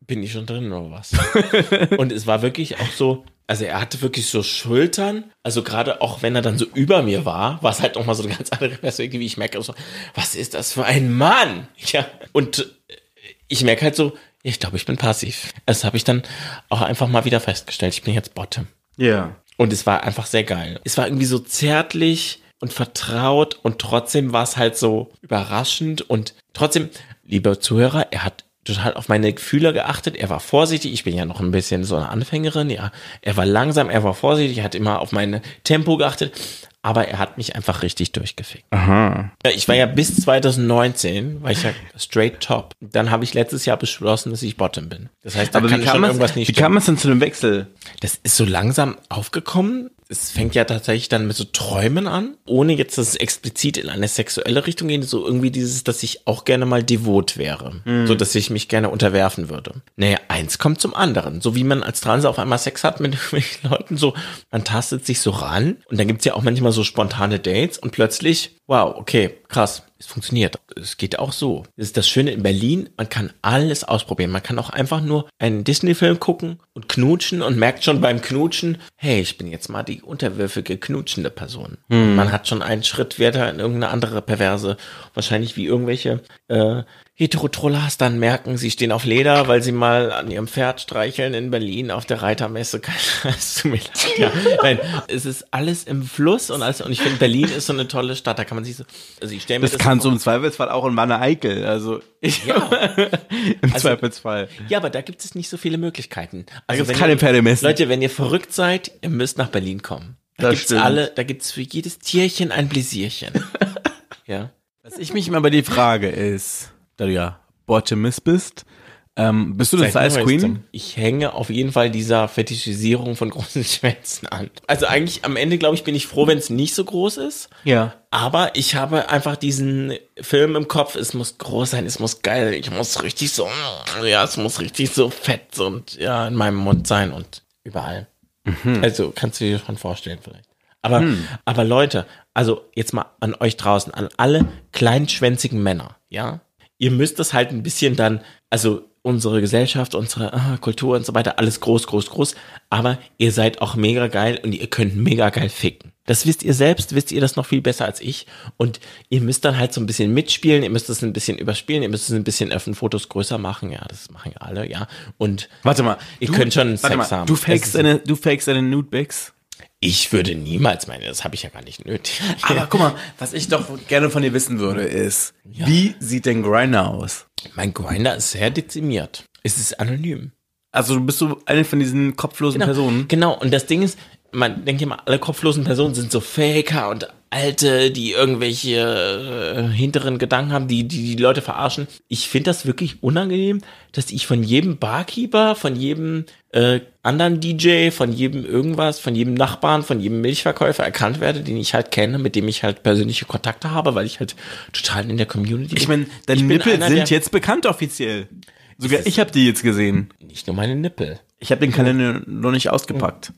[0.07, 1.13] Bin ich schon drin oder was?
[1.99, 6.23] und es war wirklich auch so, also er hatte wirklich so Schultern, also gerade auch
[6.23, 8.77] wenn er dann so über mir war, war es halt nochmal so eine ganz andere
[8.77, 9.25] Perspektive.
[9.25, 9.75] Ich merke so,
[10.15, 11.69] was ist das für ein Mann?
[11.93, 12.95] Ja, und äh,
[13.49, 15.53] ich merke halt so, ich glaube, ich bin passiv.
[15.67, 16.23] Das habe ich dann
[16.69, 17.95] auch einfach mal wieder festgestellt.
[17.95, 18.69] Ich bin jetzt Bottom.
[18.97, 19.35] Ja.
[19.57, 20.81] Und es war einfach sehr geil.
[20.85, 26.35] Es war irgendwie so zärtlich und vertraut und trotzdem war es halt so überraschend und
[26.55, 26.89] trotzdem,
[27.25, 30.17] lieber Zuhörer, er hat total auf meine Gefühle geachtet.
[30.17, 30.93] Er war vorsichtig.
[30.93, 32.71] Ich bin ja noch ein bisschen so eine Anfängerin.
[32.71, 32.91] Ja,
[33.21, 36.33] er war langsam, er war vorsichtig, er hat immer auf meine Tempo geachtet.
[36.85, 38.67] Aber er hat mich einfach richtig durchgefickt.
[38.69, 39.31] Aha.
[39.55, 42.75] Ich war ja bis 2019, war ich ja straight top.
[42.83, 45.09] Dann habe ich letztes Jahr beschlossen, dass ich Bottom bin.
[45.23, 46.63] Das heißt, da Aber kann wie schon kam, es, irgendwas nicht wie stimmen.
[46.63, 47.69] kam es denn zu dem Wechsel?
[48.01, 49.89] Das ist so langsam aufgekommen.
[50.09, 53.89] Es fängt ja tatsächlich dann mit so Träumen an, ohne jetzt, dass es explizit in
[53.89, 58.15] eine sexuelle Richtung geht, so irgendwie dieses, dass ich auch gerne mal devot wäre, so
[58.15, 59.83] dass ich mich gerne unterwerfen würde.
[59.97, 63.15] Naja, eins kommt zum anderen, so wie man als Transe auf einmal Sex hat mit
[63.15, 64.15] irgendwelchen Leuten, so
[64.51, 67.93] man tastet sich so ran und dann gibt's ja auch manchmal so spontane Dates und
[67.93, 70.59] plötzlich, wow, okay, krass, es funktioniert.
[70.77, 71.65] Es geht auch so.
[71.77, 74.31] Das ist das Schöne in Berlin, man kann alles ausprobieren.
[74.31, 78.79] Man kann auch einfach nur einen Disney-Film gucken und knutschen und merkt schon beim Knutschen,
[78.97, 81.79] hey, ich bin jetzt mal die unterwürfige, knutschende Person.
[81.89, 84.77] Man hat schon einen Schritt weiter in irgendeine andere Perverse.
[85.15, 86.83] Wahrscheinlich wie irgendwelche äh,
[87.17, 91.53] Heterotrollas dann merken, sie stehen auf Leder, weil sie mal an ihrem Pferd streicheln in
[91.53, 92.81] Berlin auf der Reitermesse.
[93.25, 94.33] Es tut mir leid, ja.
[94.63, 97.87] Nein, es ist alles im Fluss und alles, und ich finde, Berlin ist so eine
[97.87, 98.85] tolle Stadt, da kann man sich so,
[99.23, 101.65] also ich stelle mir Das das, kannst du im Zweifelsfall auch in Wanne Eickel.
[101.65, 102.57] Also ich, Ja.
[103.63, 104.49] im Zweifelsfall.
[104.69, 106.47] Ja, aber da gibt es nicht so viele Möglichkeiten.
[106.67, 107.65] Also gibt's wenn keine Pferdemessen.
[107.65, 110.17] Leute, wenn ihr verrückt seid, ihr müsst nach Berlin kommen.
[110.37, 110.83] Da Das gibt's stimmt.
[110.83, 113.33] alle, da gibt's für jedes Tierchen ein Bläsierchen.
[114.27, 114.51] ja.
[114.85, 118.67] Was ich mich immer bei dir frage ist, da du ja Bottomist bist,
[119.17, 120.25] ähm, bist du eine Seit Size.
[120.25, 120.65] Queen?
[120.73, 124.51] Ich hänge auf jeden Fall dieser Fetischisierung von großen Schwänzen an.
[124.67, 127.49] Also eigentlich am Ende, glaube ich, bin ich froh, wenn es nicht so groß ist.
[127.65, 127.95] Ja.
[128.11, 132.53] Aber ich habe einfach diesen Film im Kopf, es muss groß sein, es muss geil,
[132.53, 133.49] ich muss richtig so,
[134.05, 138.07] ja, es muss richtig so fett und ja, in meinem Mund sein und überall.
[138.83, 140.54] Also kannst du dir schon vorstellen vielleicht.
[140.85, 141.03] Aber,
[141.45, 146.41] aber Leute, also jetzt mal an euch draußen, an alle kleinschwänzigen Männer, ja.
[146.79, 148.21] Ihr müsst das halt ein bisschen dann,
[148.51, 152.35] also unsere Gesellschaft, unsere ah, Kultur und so weiter, alles groß, groß, groß.
[152.69, 155.93] Aber ihr seid auch mega geil und ihr könnt mega geil ficken.
[156.07, 158.27] Das wisst ihr selbst, wisst ihr das noch viel besser als ich.
[158.57, 161.83] Und ihr müsst dann halt so ein bisschen mitspielen, ihr müsst es ein bisschen überspielen,
[161.83, 163.71] ihr müsst es ein bisschen öffnen, Fotos größer machen.
[163.71, 164.87] Ja, das machen ja alle, ja.
[165.17, 165.97] Und Warte mal.
[166.19, 167.27] Ihr du, könnt schon Sex mal, haben.
[167.27, 169.33] Du fakest ist- eine, du fakest eine Nudebags.
[169.81, 172.21] Ich würde niemals meine, das habe ich ja gar nicht nötig.
[172.43, 176.43] Aber guck mal, was ich doch gerne von dir wissen würde, ist, wie sieht denn
[176.43, 177.27] Grinder aus?
[177.55, 179.25] mein Grinder ist sehr dezimiert.
[179.43, 180.33] Es ist anonym.
[180.73, 183.07] Also du bist so eine von diesen kopflosen Personen.
[183.07, 183.99] Genau, und das Ding ist,
[184.35, 190.19] man denkt immer, alle kopflosen Personen sind so Faker und Alte, die irgendwelche äh, hinteren
[190.19, 191.89] Gedanken haben, die, die die Leute verarschen.
[192.07, 193.61] Ich finde das wirklich unangenehm,
[193.91, 199.35] dass ich von jedem Barkeeper, von jedem äh, anderen DJ, von jedem irgendwas, von jedem
[199.35, 203.25] Nachbarn, von jedem Milchverkäufer erkannt werde, den ich halt kenne, mit dem ich halt persönliche
[203.25, 204.37] Kontakte habe, weil ich halt
[204.73, 208.29] total in der Community Ich meine, deine Ich bin Nippel einer, sind jetzt bekannt offiziell.
[208.79, 210.11] Sogar ich habe die jetzt gesehen.
[210.21, 211.19] Nicht nur meine Nippel.
[211.41, 213.33] Ich habe den Kalender noch nicht ausgepackt.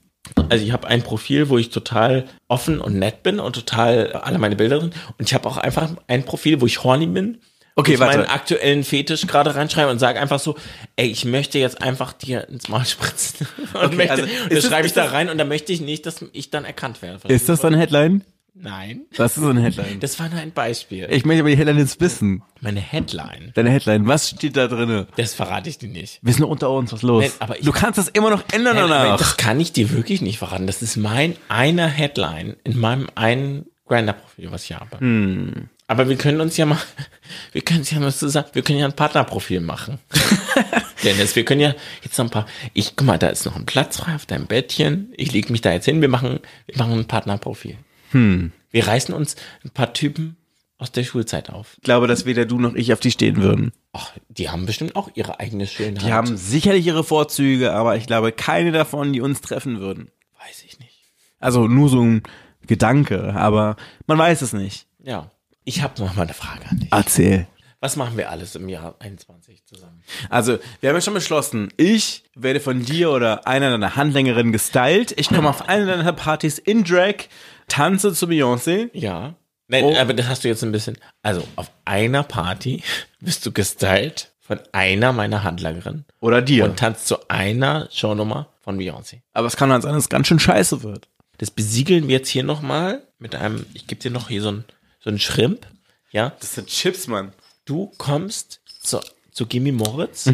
[0.48, 4.38] Also ich habe ein Profil, wo ich total offen und nett bin und total alle
[4.38, 4.92] meine Bilder drin.
[5.18, 7.38] Und ich habe auch einfach ein Profil, wo ich horny bin.
[7.78, 8.18] Okay, ich warte.
[8.18, 10.56] meinen aktuellen Fetisch gerade reinschreibe und sage einfach so,
[10.96, 13.46] ey, ich möchte jetzt einfach dir ins Maul spritzen.
[13.74, 16.24] Und, möchte, also und das schreibe ich da rein und da möchte ich nicht, dass
[16.32, 17.28] ich dann erkannt werde.
[17.28, 18.24] Ist das deine Headline?
[18.58, 19.02] Nein.
[19.16, 20.00] Was ist so eine Headline?
[20.00, 21.06] Das war nur ein Beispiel.
[21.10, 22.42] Ich möchte aber die Headline jetzt wissen.
[22.60, 23.52] Meine Headline.
[23.54, 25.06] Deine Headline, was steht da drinne?
[25.16, 26.20] Das verrate ich dir nicht.
[26.22, 27.22] Wir sind nur unter uns, was los?
[27.24, 29.18] Nein, aber ich- du kannst das immer noch ändern Nein, danach.
[29.18, 30.66] das kann ich dir wirklich nicht verraten.
[30.66, 34.98] Das ist mein einer Headline in meinem einen Grinder-Profil, was ich habe.
[35.00, 35.68] Hm.
[35.86, 36.78] Aber wir können uns ja mal,
[37.52, 39.98] wir können uns ja mal zusammen, wir können ja ein Partnerprofil machen.
[41.04, 43.66] Dennis, wir können ja jetzt noch ein paar, ich, guck mal, da ist noch ein
[43.66, 45.12] Platz frei auf deinem Bettchen.
[45.16, 47.76] Ich leg mich da jetzt hin, wir machen, wir machen ein Partnerprofil.
[48.10, 48.52] Hm.
[48.70, 50.36] Wir reißen uns ein paar Typen
[50.78, 51.74] aus der Schulzeit auf.
[51.78, 53.72] Ich glaube, dass weder du noch ich auf die stehen würden.
[53.92, 56.02] Ach, die haben bestimmt auch ihre eigene Schönheit.
[56.02, 60.10] Die haben sicherlich ihre Vorzüge, aber ich glaube keine davon, die uns treffen würden.
[60.46, 61.00] weiß ich nicht.
[61.40, 62.22] Also nur so ein
[62.66, 63.76] Gedanke, aber
[64.06, 64.86] man weiß es nicht.
[65.02, 65.30] Ja.
[65.64, 66.92] Ich habe noch mal eine Frage an dich.
[66.92, 67.46] Erzähl.
[67.80, 70.02] Was machen wir alles im Jahr 21 zusammen?
[70.30, 75.12] Also, wir haben ja schon beschlossen, ich werde von dir oder einer deiner Handlängerinnen gestylt.
[75.18, 77.28] Ich komme auf eine deiner Partys in Drag,
[77.68, 78.90] tanze zu Beyoncé.
[78.92, 79.34] Ja.
[79.68, 79.96] Nein, Oh.
[79.96, 80.96] aber das hast du jetzt ein bisschen.
[81.22, 82.82] Also, auf einer Party
[83.20, 86.64] bist du gestylt von einer meiner Handlerinnen Oder dir.
[86.66, 89.22] und tanzt zu einer Shownummer von Beyoncé.
[89.32, 91.08] aber es kann halt sein, dass es ganz schön scheiße wird.
[91.38, 94.64] Das besiegeln wir jetzt hier nochmal mit einem, ich gebe dir noch hier so ein,
[95.00, 95.66] so ein Shrimp.
[96.12, 96.32] Ja.
[96.40, 97.32] Das sind Chips, Mann.
[97.64, 99.00] Du kommst zu,
[99.32, 100.30] zu Gimme Moritz.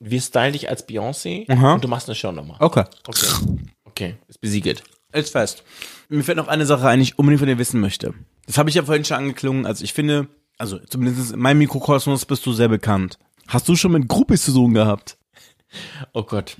[0.00, 1.64] Wir stylen dich als Beyoncé Mhm.
[1.64, 2.56] Und du machst eine Shownummer.
[2.58, 2.84] Okay.
[3.06, 3.26] Okay.
[3.84, 4.14] Okay.
[4.26, 4.82] Ist besiegelt.
[5.12, 5.64] Ist fest.
[6.08, 8.14] Mir fällt noch eine Sache ein, die ich unbedingt von dir wissen möchte.
[8.46, 9.66] Das habe ich ja vorhin schon angeklungen.
[9.66, 13.18] Also ich finde, also zumindest in meinem Mikrokosmos bist du sehr bekannt.
[13.48, 15.18] Hast du schon mit Groupies zu tun gehabt?
[16.12, 16.56] Oh Gott.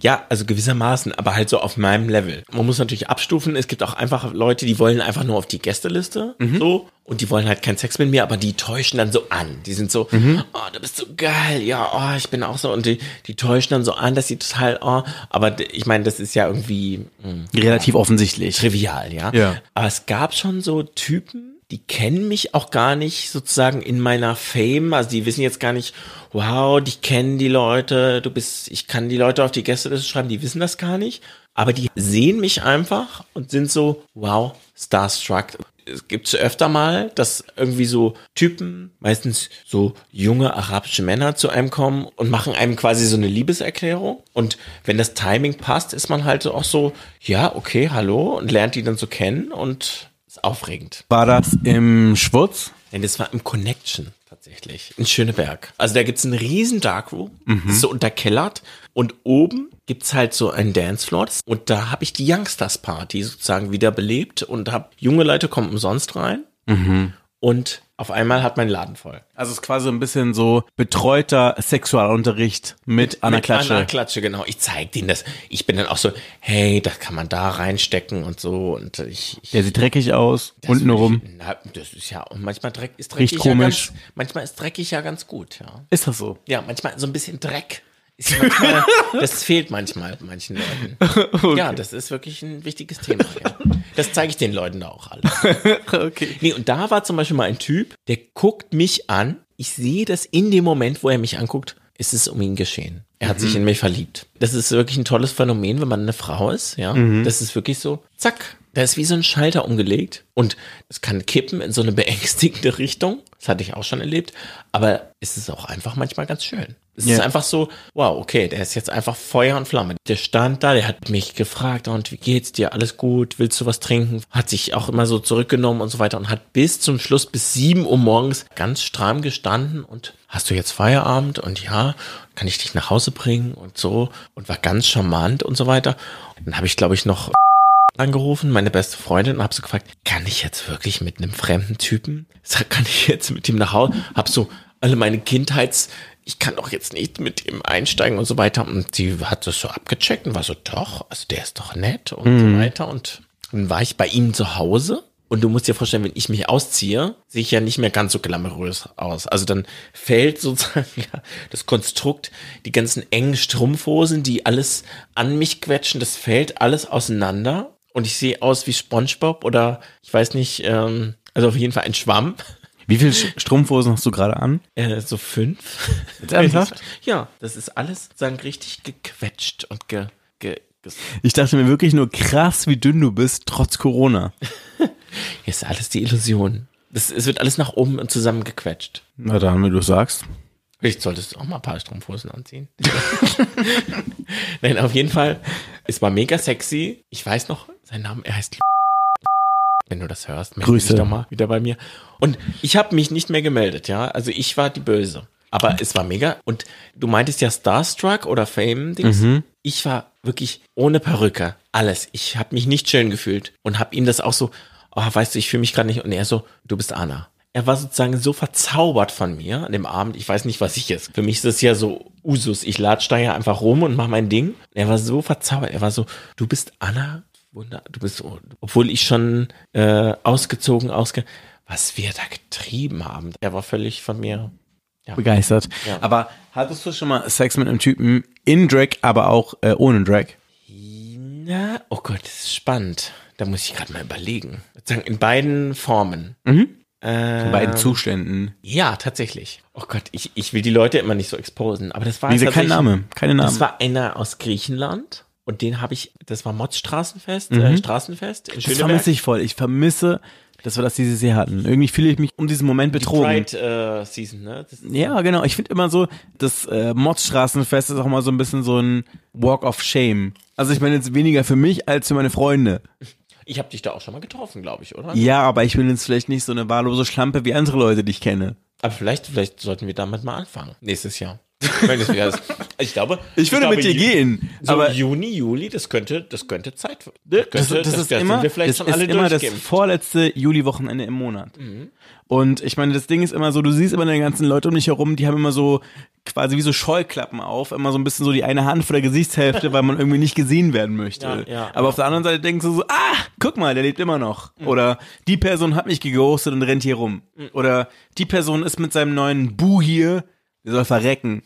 [0.00, 2.42] Ja, also gewissermaßen, aber halt so auf meinem Level.
[2.52, 3.56] Man muss natürlich abstufen.
[3.56, 7.30] Es gibt auch einfach Leute, die wollen einfach nur auf die Gästeliste, so, und die
[7.30, 9.58] wollen halt keinen Sex mit mir, aber die täuschen dann so an.
[9.66, 12.86] Die sind so, oh, du bist so geil, ja, oh, ich bin auch so, und
[12.86, 16.34] die, die täuschen dann so an, dass sie total, oh, aber ich meine, das ist
[16.34, 18.56] ja irgendwie mh, Relativ offensichtlich.
[18.56, 19.32] trivial, ja.
[19.34, 19.56] Ja.
[19.74, 24.36] Aber es gab schon so Typen, die kennen mich auch gar nicht sozusagen in meiner
[24.36, 24.92] Fame.
[24.92, 25.94] Also die wissen jetzt gar nicht,
[26.30, 30.28] wow, die kennen die Leute, du bist, ich kann die Leute auf die Gästeliste schreiben,
[30.28, 31.22] die wissen das gar nicht.
[31.54, 35.46] Aber die sehen mich einfach und sind so, wow, starstruck.
[35.86, 41.70] Es gibt öfter mal, dass irgendwie so Typen, meistens so junge arabische Männer zu einem
[41.70, 44.22] kommen und machen einem quasi so eine Liebeserklärung.
[44.34, 48.74] Und wenn das Timing passt, ist man halt auch so, ja, okay, hallo, und lernt
[48.74, 51.04] die dann so kennen und ist aufregend.
[51.10, 52.72] War das im Schwurz?
[52.90, 55.74] Denn das war im Connection tatsächlich in Schöneberg.
[55.76, 58.62] Also da gibt's einen riesen Darkroom, das ist so unterkellert
[58.94, 63.72] und oben gibt's halt so einen Dancefloor und da habe ich die Youngsters Party sozusagen
[63.72, 66.44] wieder belebt und habe junge Leute kommen umsonst rein
[67.42, 69.20] und auf einmal hat mein Laden voll.
[69.34, 73.74] Also es ist quasi so ein bisschen so betreuter Sexualunterricht mit, einer Klatsche.
[73.76, 74.44] Einer Klatsche, genau.
[74.46, 75.24] Ich zeig denen das.
[75.48, 79.38] Ich bin dann auch so, hey, das kann man da reinstecken und so und ich,
[79.42, 81.22] ich Der sieht dreckig aus, das unten würde ich- rum.
[81.38, 83.88] Na, das ist ja, und manchmal dreck, ist dreckig Riecht ja komisch.
[83.88, 85.84] ganz, manchmal ist dreckig ja ganz gut, ja.
[85.90, 86.38] Ist das so?
[86.46, 87.82] Ja, manchmal so ein bisschen Dreck.
[88.18, 88.84] Manchmal,
[89.20, 91.56] das fehlt manchmal manchen Leuten.
[91.56, 93.24] Ja, das ist wirklich ein wichtiges Thema.
[93.42, 93.56] Ja.
[93.96, 95.32] Das zeige ich den Leuten da auch alles.
[95.92, 96.28] Okay.
[96.40, 99.38] Nee, und da war zum Beispiel mal ein Typ, der guckt mich an.
[99.56, 103.04] Ich sehe das in dem Moment, wo er mich anguckt, ist es um ihn geschehen.
[103.18, 104.26] Er hat sich in mich verliebt.
[104.38, 106.94] Das ist wirklich ein tolles Phänomen, wenn man eine Frau ist, ja.
[107.22, 108.56] Das ist wirklich so, zack.
[108.74, 110.56] Da ist wie so ein Schalter umgelegt und
[110.88, 113.20] es kann kippen in so eine beängstigende Richtung.
[113.38, 114.32] Das hatte ich auch schon erlebt.
[114.72, 116.74] Aber es ist auch einfach manchmal ganz schön.
[116.96, 117.14] Es Ja.
[117.14, 119.96] ist einfach so, wow, okay, der ist jetzt einfach Feuer und Flamme.
[120.08, 122.72] Der stand da, der hat mich gefragt, und wie geht's dir?
[122.74, 123.38] Alles gut?
[123.38, 124.22] Willst du was trinken?
[124.30, 127.52] Hat sich auch immer so zurückgenommen und so weiter und hat bis zum Schluss, bis
[127.54, 131.38] sieben Uhr morgens ganz stramm gestanden und hast du jetzt Feierabend?
[131.38, 131.94] Und ja,
[132.34, 135.96] kann ich dich nach Hause bringen und so und war ganz charmant und so weiter.
[136.44, 137.30] Dann habe ich, glaube ich, noch
[137.96, 141.78] angerufen, meine beste Freundin, und habe so gefragt, kann ich jetzt wirklich mit einem fremden
[141.78, 142.26] Typen?
[142.42, 143.94] Sag, Kann ich jetzt mit ihm nach Hause?
[144.14, 144.48] Hab so
[144.80, 145.88] alle meine Kindheits,
[146.24, 148.66] ich kann doch jetzt nicht mit ihm einsteigen und so weiter.
[148.66, 152.12] Und sie hat das so abgecheckt und war so, doch, also der ist doch nett
[152.12, 152.88] und so weiter.
[152.88, 155.04] Und dann war ich bei ihm zu Hause.
[155.28, 158.12] Und du musst dir vorstellen, wenn ich mich ausziehe, sehe ich ja nicht mehr ganz
[158.12, 159.26] so glamourös aus.
[159.26, 162.30] Also dann fällt sozusagen ja, das Konstrukt,
[162.66, 164.84] die ganzen engen Strumpfhosen, die alles
[165.14, 167.78] an mich quetschen, das fällt alles auseinander.
[167.92, 171.84] Und ich sehe aus wie SpongeBob oder ich weiß nicht, ähm, also auf jeden Fall
[171.84, 172.34] ein Schwamm.
[172.86, 174.60] Wie viele Strumpfhosen hast du gerade an?
[174.74, 175.58] Äh, so fünf.
[176.30, 176.82] ernsthaft?
[177.02, 180.06] Ja, das ist alles sozusagen richtig gequetscht und ge,
[180.40, 184.32] ge, ges- Ich dachte mir wirklich nur krass, wie dünn du bist, trotz Corona.
[184.78, 184.88] Hier
[185.46, 186.66] ist alles die Illusion.
[186.90, 189.02] Das, es wird alles nach oben und zusammengequetscht.
[189.16, 190.24] Na dann, wie du sagst.
[190.80, 192.68] Vielleicht solltest du auch mal ein paar Strumpfhosen anziehen.
[194.60, 195.40] Nein, auf jeden Fall.
[195.84, 197.04] Es war mega sexy.
[197.10, 198.58] Ich weiß noch, sein Name, er heißt
[199.88, 200.88] wenn du das hörst, melde Grüße.
[200.88, 201.76] dich doch mal wieder bei mir.
[202.18, 204.08] Und ich habe mich nicht mehr gemeldet, ja.
[204.08, 205.26] Also ich war die Böse.
[205.50, 206.36] Aber es war mega.
[206.46, 206.64] Und
[206.96, 209.42] du meintest ja Starstruck oder Fame-Dings.
[209.62, 211.56] Ich war wirklich ohne Perücke.
[211.72, 212.08] Alles.
[212.12, 213.52] Ich habe mich nicht schön gefühlt.
[213.62, 214.50] Und habe ihm das auch so,
[214.94, 216.02] oh, weißt du, ich fühle mich gerade nicht.
[216.02, 217.28] Und er so, du bist Anna.
[217.52, 220.16] Er war sozusagen so verzaubert von mir an dem Abend.
[220.16, 221.10] Ich weiß nicht, was ich jetzt.
[221.14, 222.62] Für mich ist das ja so Usus.
[222.62, 224.54] Ich latsch da ja einfach rum und mach mein Ding.
[224.72, 225.72] Er war so verzaubert.
[225.72, 227.24] Er war so, du bist Anna.
[227.52, 231.24] Wunder, du bist, so- obwohl ich schon äh, ausgezogen, ausge,
[231.66, 233.32] was wir da getrieben haben.
[233.40, 234.50] Er war völlig von mir.
[235.16, 235.68] Begeistert.
[235.86, 235.98] Ja.
[236.00, 240.04] Aber hattest du schon mal Sex mit einem Typen in Drag, aber auch äh, ohne
[240.04, 240.26] Drag?
[240.68, 243.12] Na, oh Gott, das ist spannend.
[243.36, 244.62] Da muss ich gerade mal überlegen.
[245.04, 246.36] In beiden Formen.
[246.44, 246.68] In
[247.00, 248.54] Äh, beiden Zuständen.
[248.62, 249.60] Ja, tatsächlich.
[249.74, 252.34] Oh Gott, ich, ich will die Leute immer nicht so exposen, aber das war Wie
[252.34, 253.02] gesagt, kein Name.
[253.16, 253.48] Keine Namen.
[253.50, 257.60] Das war einer aus Griechenland und den habe ich, das war Mods Straßenfest, Mhm.
[257.60, 258.86] äh, Straßenfest in das Schöneberg.
[258.88, 259.40] vermisse ich voll.
[259.40, 260.20] Ich vermisse,
[260.62, 261.64] dass wir das dieses Jahr hatten.
[261.64, 263.24] Irgendwie fühle ich mich um diesen Moment Die betrogen.
[263.44, 263.58] Pride
[264.02, 264.64] äh, Season, ne?
[264.70, 265.42] Das, Ja, genau.
[265.42, 266.06] Ich finde immer so,
[266.38, 270.34] das äh, Mods-Straßenfest ist auch mal so ein bisschen so ein Walk of Shame.
[270.56, 272.80] Also ich meine jetzt weniger für mich als für meine Freunde.
[273.44, 275.14] ich habe dich da auch schon mal getroffen, glaube ich, oder?
[275.16, 278.10] Ja, aber ich bin jetzt vielleicht nicht so eine wahllose Schlampe wie andere Leute, die
[278.12, 278.54] ich kenne.
[278.82, 280.76] Aber vielleicht, vielleicht sollten wir damit mal anfangen.
[280.80, 281.40] Nächstes Jahr.
[281.62, 282.42] Ist.
[282.78, 286.48] Ich glaube, Ich würde glaube, mit dir gehen, So aber Juni, Juli, das könnte, das
[286.48, 286.98] könnte Zeit.
[287.24, 291.04] das, könnte- das, ist da immer, sind wir vielleicht das ist immer das vorletzte Juli-Wochenende
[291.04, 291.50] im Monat.
[292.28, 294.74] Und ich meine, das Ding ist immer so, du siehst immer die ganzen Leute um
[294.74, 295.80] dich herum, die haben immer so
[296.24, 299.02] quasi wie so Scheuklappen auf, immer so ein bisschen so die eine Hand vor der
[299.02, 301.26] Gesichtshälfte, weil man irgendwie nicht gesehen werden möchte.
[301.46, 304.00] Ja, ja, Aber auf der anderen Seite denkst du so, ah, guck mal, der lebt
[304.00, 304.52] immer noch.
[304.64, 304.98] Oder
[305.28, 307.22] die Person hat mich geghostet und rennt hier rum.
[307.52, 307.88] Oder
[308.18, 310.24] die Person ist mit seinem neuen Bu hier,
[310.64, 311.42] der soll verrecken.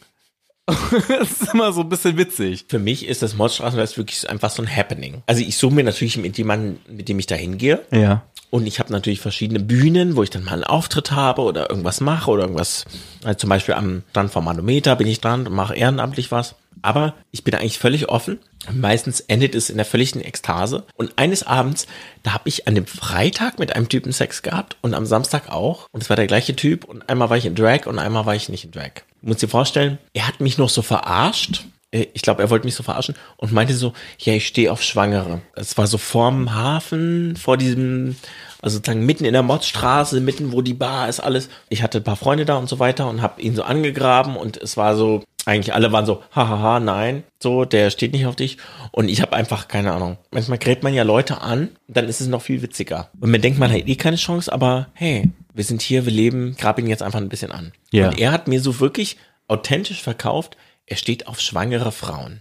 [0.66, 2.66] das ist immer so ein bisschen witzig.
[2.68, 5.22] Für mich ist das Mordstraßenfest wirklich einfach so ein Happening.
[5.26, 7.84] Also ich suche mir natürlich mit jemandem, mit dem ich da hingehe.
[7.92, 8.24] Ja.
[8.50, 12.00] Und ich habe natürlich verschiedene Bühnen, wo ich dann mal einen Auftritt habe oder irgendwas
[12.00, 12.84] mache oder irgendwas.
[13.22, 16.56] Also zum Beispiel am Stand vom Manometer bin ich dran und mache ehrenamtlich was.
[16.82, 18.38] Aber ich bin eigentlich völlig offen.
[18.72, 20.84] Meistens endet es in der völligen Ekstase.
[20.96, 21.86] Und eines Abends,
[22.22, 25.86] da habe ich an dem Freitag mit einem Typen Sex gehabt und am Samstag auch.
[25.92, 26.84] Und es war der gleiche Typ.
[26.84, 28.92] Und einmal war ich in Drag und einmal war ich nicht in Drag.
[29.22, 31.64] Du musst dir vorstellen, er hat mich noch so verarscht.
[31.90, 34.82] Äh, Ich glaube, er wollte mich so verarschen und meinte so, ja, ich stehe auf
[34.82, 35.40] Schwangere.
[35.54, 38.16] Es war so vorm Hafen, vor diesem,
[38.60, 41.48] also sozusagen mitten in der Mottstraße, mitten wo die Bar ist, alles.
[41.68, 44.56] Ich hatte ein paar Freunde da und so weiter und habe ihn so angegraben und
[44.56, 48.58] es war so, eigentlich alle waren so, hahaha, nein, so, der steht nicht auf dich.
[48.90, 50.18] Und ich habe einfach keine Ahnung.
[50.30, 53.10] Manchmal gräbt man ja Leute an, dann ist es noch viel witziger.
[53.20, 56.56] Und man denkt, man hat eh keine Chance, aber hey, wir sind hier, wir leben,
[56.58, 57.72] grab ihn jetzt einfach ein bisschen an.
[57.92, 58.08] Ja.
[58.08, 59.16] Und er hat mir so wirklich
[59.48, 62.40] authentisch verkauft, er steht auf schwangere Frauen.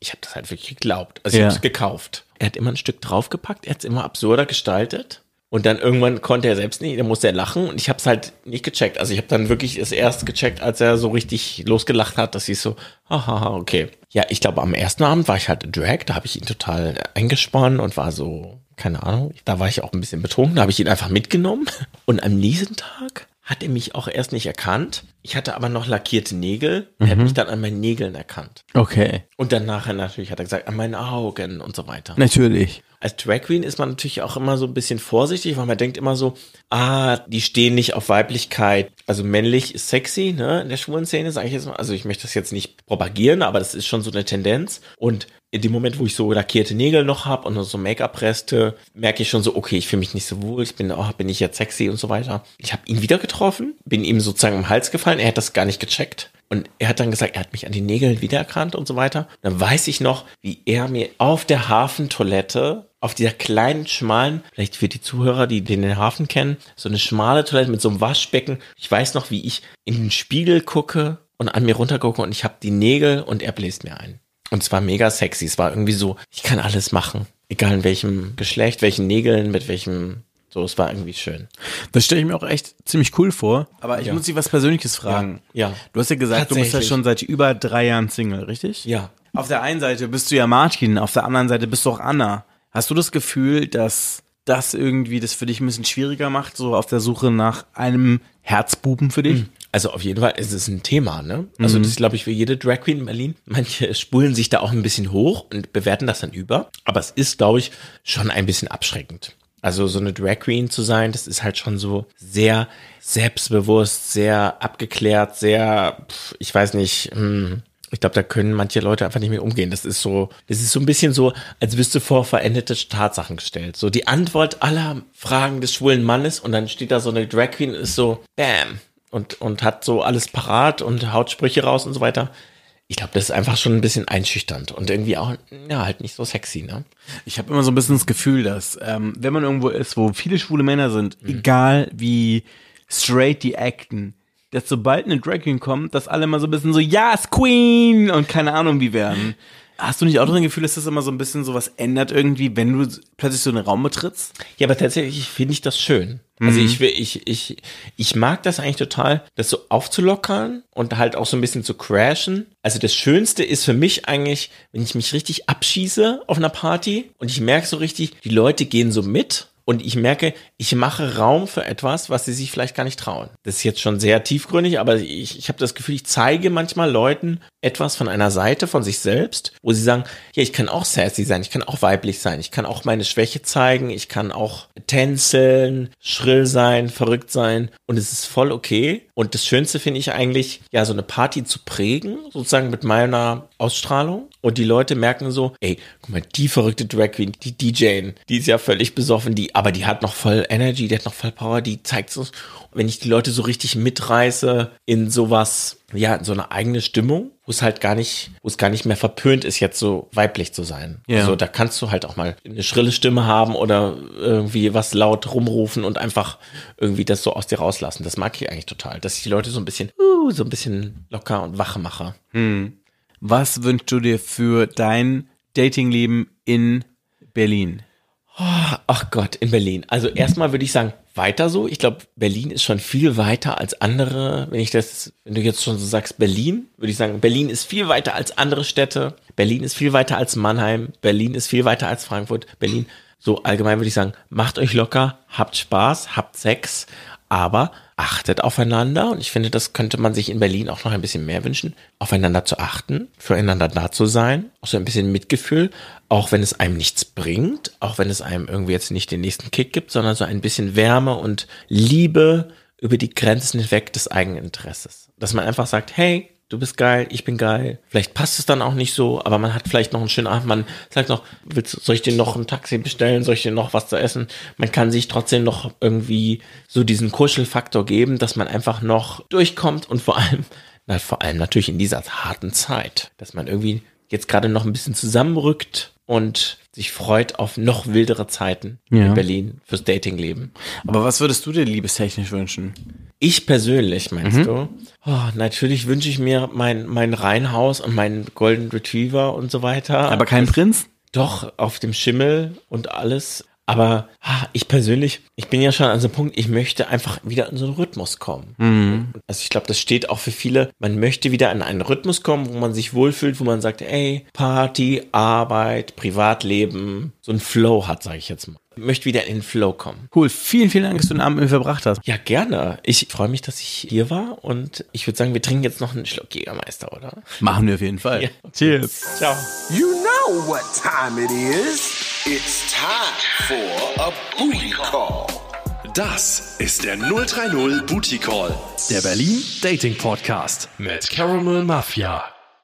[0.00, 1.20] Ich habe das halt wirklich geglaubt.
[1.24, 1.46] Also ich Ja.
[1.48, 2.24] habe es gekauft.
[2.38, 5.22] Er hat immer ein Stück draufgepackt, er hat es immer absurder gestaltet.
[5.50, 8.06] Und dann irgendwann konnte er selbst nicht, dann musste er lachen und ich habe es
[8.06, 8.98] halt nicht gecheckt.
[8.98, 12.48] Also ich habe dann wirklich es erst gecheckt, als er so richtig losgelacht hat, dass
[12.48, 12.76] ich so,
[13.08, 13.88] haha, okay.
[14.10, 16.44] Ja, ich glaube, am ersten Abend war ich halt in Drag, da habe ich ihn
[16.44, 20.62] total eingesponnen und war so, keine Ahnung, da war ich auch ein bisschen betrunken, da
[20.62, 21.66] habe ich ihn einfach mitgenommen.
[22.04, 25.04] Und am nächsten Tag hat er mich auch erst nicht erkannt.
[25.22, 26.88] Ich Ich hatte aber noch lackierte Nägel.
[26.98, 28.64] Er hat mich dann an meinen Nägeln erkannt.
[28.72, 29.24] Okay.
[29.36, 32.14] Und dann nachher natürlich hat er gesagt, an meinen Augen und so weiter.
[32.16, 32.82] Natürlich.
[33.00, 35.96] Als Drag Queen ist man natürlich auch immer so ein bisschen vorsichtig, weil man denkt
[35.96, 36.34] immer so,
[36.68, 38.90] ah, die stehen nicht auf Weiblichkeit.
[39.06, 41.76] Also männlich ist sexy, ne, in der schwulen Szene, sage ich jetzt mal.
[41.76, 44.80] Also ich möchte das jetzt nicht propagieren, aber das ist schon so eine Tendenz.
[44.96, 49.22] Und in dem Moment, wo ich so lackierte Nägel noch habe und so Make-up-Reste, merke
[49.22, 51.40] ich schon so, okay, ich fühle mich nicht so wohl, ich bin, oh, bin ich
[51.40, 52.44] jetzt sexy und so weiter.
[52.58, 55.64] Ich habe ihn wieder getroffen, bin ihm sozusagen im Hals gefallen, er hat das gar
[55.64, 56.30] nicht gecheckt.
[56.50, 59.28] Und er hat dann gesagt, er hat mich an die Nägeln wiedererkannt und so weiter.
[59.42, 64.76] Dann weiß ich noch, wie er mir auf der Hafentoilette, auf dieser kleinen, schmalen, vielleicht
[64.76, 68.58] für die Zuhörer, die den Hafen kennen, so eine schmale Toilette mit so einem Waschbecken.
[68.76, 72.44] Ich weiß noch, wie ich in den Spiegel gucke und an mir runtergucke und ich
[72.44, 74.20] habe die Nägel und er bläst mir ein.
[74.50, 75.44] Und es war mega sexy.
[75.44, 77.26] Es war irgendwie so, ich kann alles machen.
[77.48, 81.48] Egal in welchem Geschlecht, welchen Nägeln, mit welchem, so, es war irgendwie schön.
[81.92, 83.68] Das stelle ich mir auch echt ziemlich cool vor.
[83.80, 84.14] Aber ich Ja.
[84.14, 85.40] muss dich was Persönliches fragen.
[85.52, 85.68] Ja.
[85.68, 85.74] Ja.
[85.92, 88.84] Du hast ja gesagt, du bist ja schon seit über drei Jahren Single, richtig?
[88.84, 89.10] Ja.
[89.34, 92.00] Auf der einen Seite bist du ja Martin, auf der anderen Seite bist du auch
[92.00, 92.44] Anna.
[92.70, 96.74] Hast du das Gefühl, dass das irgendwie das für dich ein bisschen schwieriger macht, so
[96.74, 99.44] auf der Suche nach einem Herzbuben für dich?
[99.70, 101.46] Also auf jeden Fall ist es ein Thema, ne?
[101.58, 103.34] Also das ist, glaube ich, für jede Drag Queen in Berlin.
[103.44, 106.70] Manche spulen sich da auch ein bisschen hoch und bewerten das dann über.
[106.86, 107.70] Aber es ist, glaube ich,
[108.02, 109.36] schon ein bisschen abschreckend.
[109.60, 112.68] Also so eine Drag Queen zu sein, das ist halt schon so sehr
[113.00, 116.06] selbstbewusst, sehr abgeklärt, sehr,
[116.38, 119.70] ich weiß nicht, hm, ich glaube, da können manche Leute einfach nicht mehr umgehen.
[119.70, 123.36] Das ist so, das ist so ein bisschen so, als wirst du vor veränderte Tatsachen
[123.36, 123.76] gestellt.
[123.76, 127.50] So die Antwort aller Fragen des schwulen Mannes und dann steht da so eine Drag
[127.50, 128.78] Queen ist so, bam,
[129.10, 132.30] und, und hat so alles parat und haut Sprüche raus und so weiter.
[132.90, 135.34] Ich glaube, das ist einfach schon ein bisschen einschüchternd und irgendwie auch,
[135.68, 136.84] ja, halt nicht so sexy, ne?
[137.26, 140.12] Ich habe immer so ein bisschen das Gefühl, dass ähm, wenn man irgendwo ist, wo
[140.14, 142.44] viele schwule Männer sind, egal wie
[142.88, 144.14] straight die acten,
[144.52, 148.10] dass sobald eine Drag Queen kommt, dass alle immer so ein bisschen so, yes, Queen
[148.10, 149.34] und keine Ahnung wie werden.
[149.78, 152.10] Hast du nicht auch das Gefühl, dass das immer so ein bisschen so was ändert
[152.10, 154.34] irgendwie, wenn du plötzlich so einen Raum betrittst?
[154.58, 156.20] Ja, aber tatsächlich finde ich das schön.
[156.40, 157.56] Also ich will, ich, ich,
[157.96, 161.74] ich mag das eigentlich total, das so aufzulockern und halt auch so ein bisschen zu
[161.74, 162.46] crashen.
[162.62, 167.10] Also das Schönste ist für mich eigentlich, wenn ich mich richtig abschieße auf einer Party
[167.18, 171.18] und ich merke so richtig, die Leute gehen so mit und ich merke, ich mache
[171.18, 173.28] Raum für etwas, was sie sich vielleicht gar nicht trauen.
[173.42, 176.90] Das ist jetzt schon sehr tiefgründig, aber ich, ich habe das Gefühl, ich zeige manchmal
[176.90, 180.04] Leuten etwas von einer Seite von sich selbst, wo sie sagen,
[180.34, 183.04] ja, ich kann auch sassy sein, ich kann auch weiblich sein, ich kann auch meine
[183.04, 189.02] Schwäche zeigen, ich kann auch tänzeln, schrill sein, verrückt sein und es ist voll okay.
[189.14, 193.48] Und das Schönste finde ich eigentlich, ja, so eine Party zu prägen, sozusagen mit meiner
[193.58, 194.28] Ausstrahlung.
[194.40, 198.38] Und die Leute merken so, ey, guck mal, die verrückte Drag Queen, die DJin, die
[198.38, 201.32] ist ja völlig besoffen, die, aber die hat noch voll Energy, die hat noch voll
[201.32, 202.24] Power, die zeigt so.
[202.72, 207.32] Wenn ich die Leute so richtig mitreiße in sowas, ja, in so eine eigene Stimmung,
[207.48, 210.52] wo es halt gar nicht, wo es gar nicht mehr verpönt ist, jetzt so weiblich
[210.52, 211.00] zu sein.
[211.06, 211.20] Ja.
[211.20, 215.32] Also da kannst du halt auch mal eine schrille Stimme haben oder irgendwie was laut
[215.32, 216.36] rumrufen und einfach
[216.76, 218.04] irgendwie das so aus dir rauslassen.
[218.04, 220.50] Das mag ich eigentlich total, dass ich die Leute so ein bisschen, uh, so ein
[220.50, 222.14] bisschen locker und wach mache.
[223.20, 226.84] Was wünschst du dir für dein Datingleben in
[227.32, 227.80] Berlin?
[228.36, 229.86] Ach Gott, in Berlin.
[229.88, 231.68] Also erstmal würde ich sagen, weiter so.
[231.68, 234.46] Ich glaube, Berlin ist schon viel weiter als andere.
[234.50, 237.64] Wenn ich das, wenn du jetzt schon so sagst, Berlin, würde ich sagen, Berlin ist
[237.64, 239.14] viel weiter als andere Städte.
[239.36, 240.88] Berlin ist viel weiter als Mannheim.
[241.02, 242.46] Berlin ist viel weiter als Frankfurt.
[242.58, 242.86] Berlin,
[243.18, 246.86] so allgemein würde ich sagen, macht euch locker, habt Spaß, habt Sex,
[247.28, 249.10] aber achtet aufeinander.
[249.10, 251.74] Und ich finde, das könnte man sich in Berlin auch noch ein bisschen mehr wünschen,
[251.98, 255.70] aufeinander zu achten, füreinander da zu sein, auch so ein bisschen Mitgefühl,
[256.08, 259.50] auch wenn es einem nichts bringt, auch wenn es einem irgendwie jetzt nicht den nächsten
[259.50, 262.48] Kick gibt, sondern so ein bisschen Wärme und Liebe
[262.80, 265.08] über die Grenzen hinweg des eigenen Interesses.
[265.18, 267.78] Dass man einfach sagt, hey, du bist geil, ich bin geil.
[267.88, 270.46] Vielleicht passt es dann auch nicht so, aber man hat vielleicht noch einen schönen Abend.
[270.46, 273.22] Man sagt noch, willst, soll ich dir noch ein Taxi bestellen?
[273.22, 274.28] Soll ich dir noch was zu essen?
[274.56, 279.88] Man kann sich trotzdem noch irgendwie so diesen Kuschelfaktor geben, dass man einfach noch durchkommt
[279.88, 280.44] und vor allem,
[280.86, 284.72] na, vor allem natürlich in dieser harten Zeit, dass man irgendwie jetzt gerade noch ein
[284.72, 289.06] bisschen zusammenrückt und sich freut auf noch wildere Zeiten Ja.
[289.06, 290.52] in Berlin fürs Datingleben.
[290.86, 292.72] Aber was würdest du dir liebestechnisch wünschen?
[293.18, 294.68] Ich persönlich, meinst du?
[295.04, 300.12] Oh, natürlich wünsche ich mir mein, mein Reihenhaus und meinen Golden Retriever und so weiter.
[300.12, 300.86] Aber kein Prinz?
[301.10, 303.44] Doch, auf dem Schimmel und alles.
[303.68, 307.20] Aber ah, ich persönlich, ich bin ja schon an so einem Punkt, ich möchte einfach
[307.22, 309.12] wieder in so einen Rhythmus kommen.
[309.26, 312.48] Also ich glaube, das steht auch für viele, man möchte wieder in einen Rhythmus kommen,
[312.48, 318.02] wo man sich wohlfühlt, wo man sagt, ey, Party, Arbeit, Privatleben, so ein Flow hat,
[318.02, 318.56] sage ich jetzt mal.
[318.74, 320.08] Ich möchte wieder in den Flow kommen.
[320.14, 320.30] Cool.
[320.30, 322.00] Vielen, vielen Dank, dass du den Abend mit mir verbracht hast.
[322.04, 322.78] Ja, gerne.
[322.84, 325.94] Ich freue mich, dass ich hier war und ich würde sagen, wir trinken jetzt noch
[325.94, 327.22] einen Schluck Jägermeister, oder?
[327.40, 328.22] Machen wir auf jeden Fall.
[328.22, 328.28] Ja.
[328.52, 329.18] Cheers.
[329.18, 329.34] Ciao.
[329.76, 332.07] You know what time it is.
[332.30, 335.28] It's time for a booty call.
[335.94, 338.54] Das ist der 030 Booty Call,
[338.90, 342.37] der Berlin Dating Podcast mit Caramel Mafia.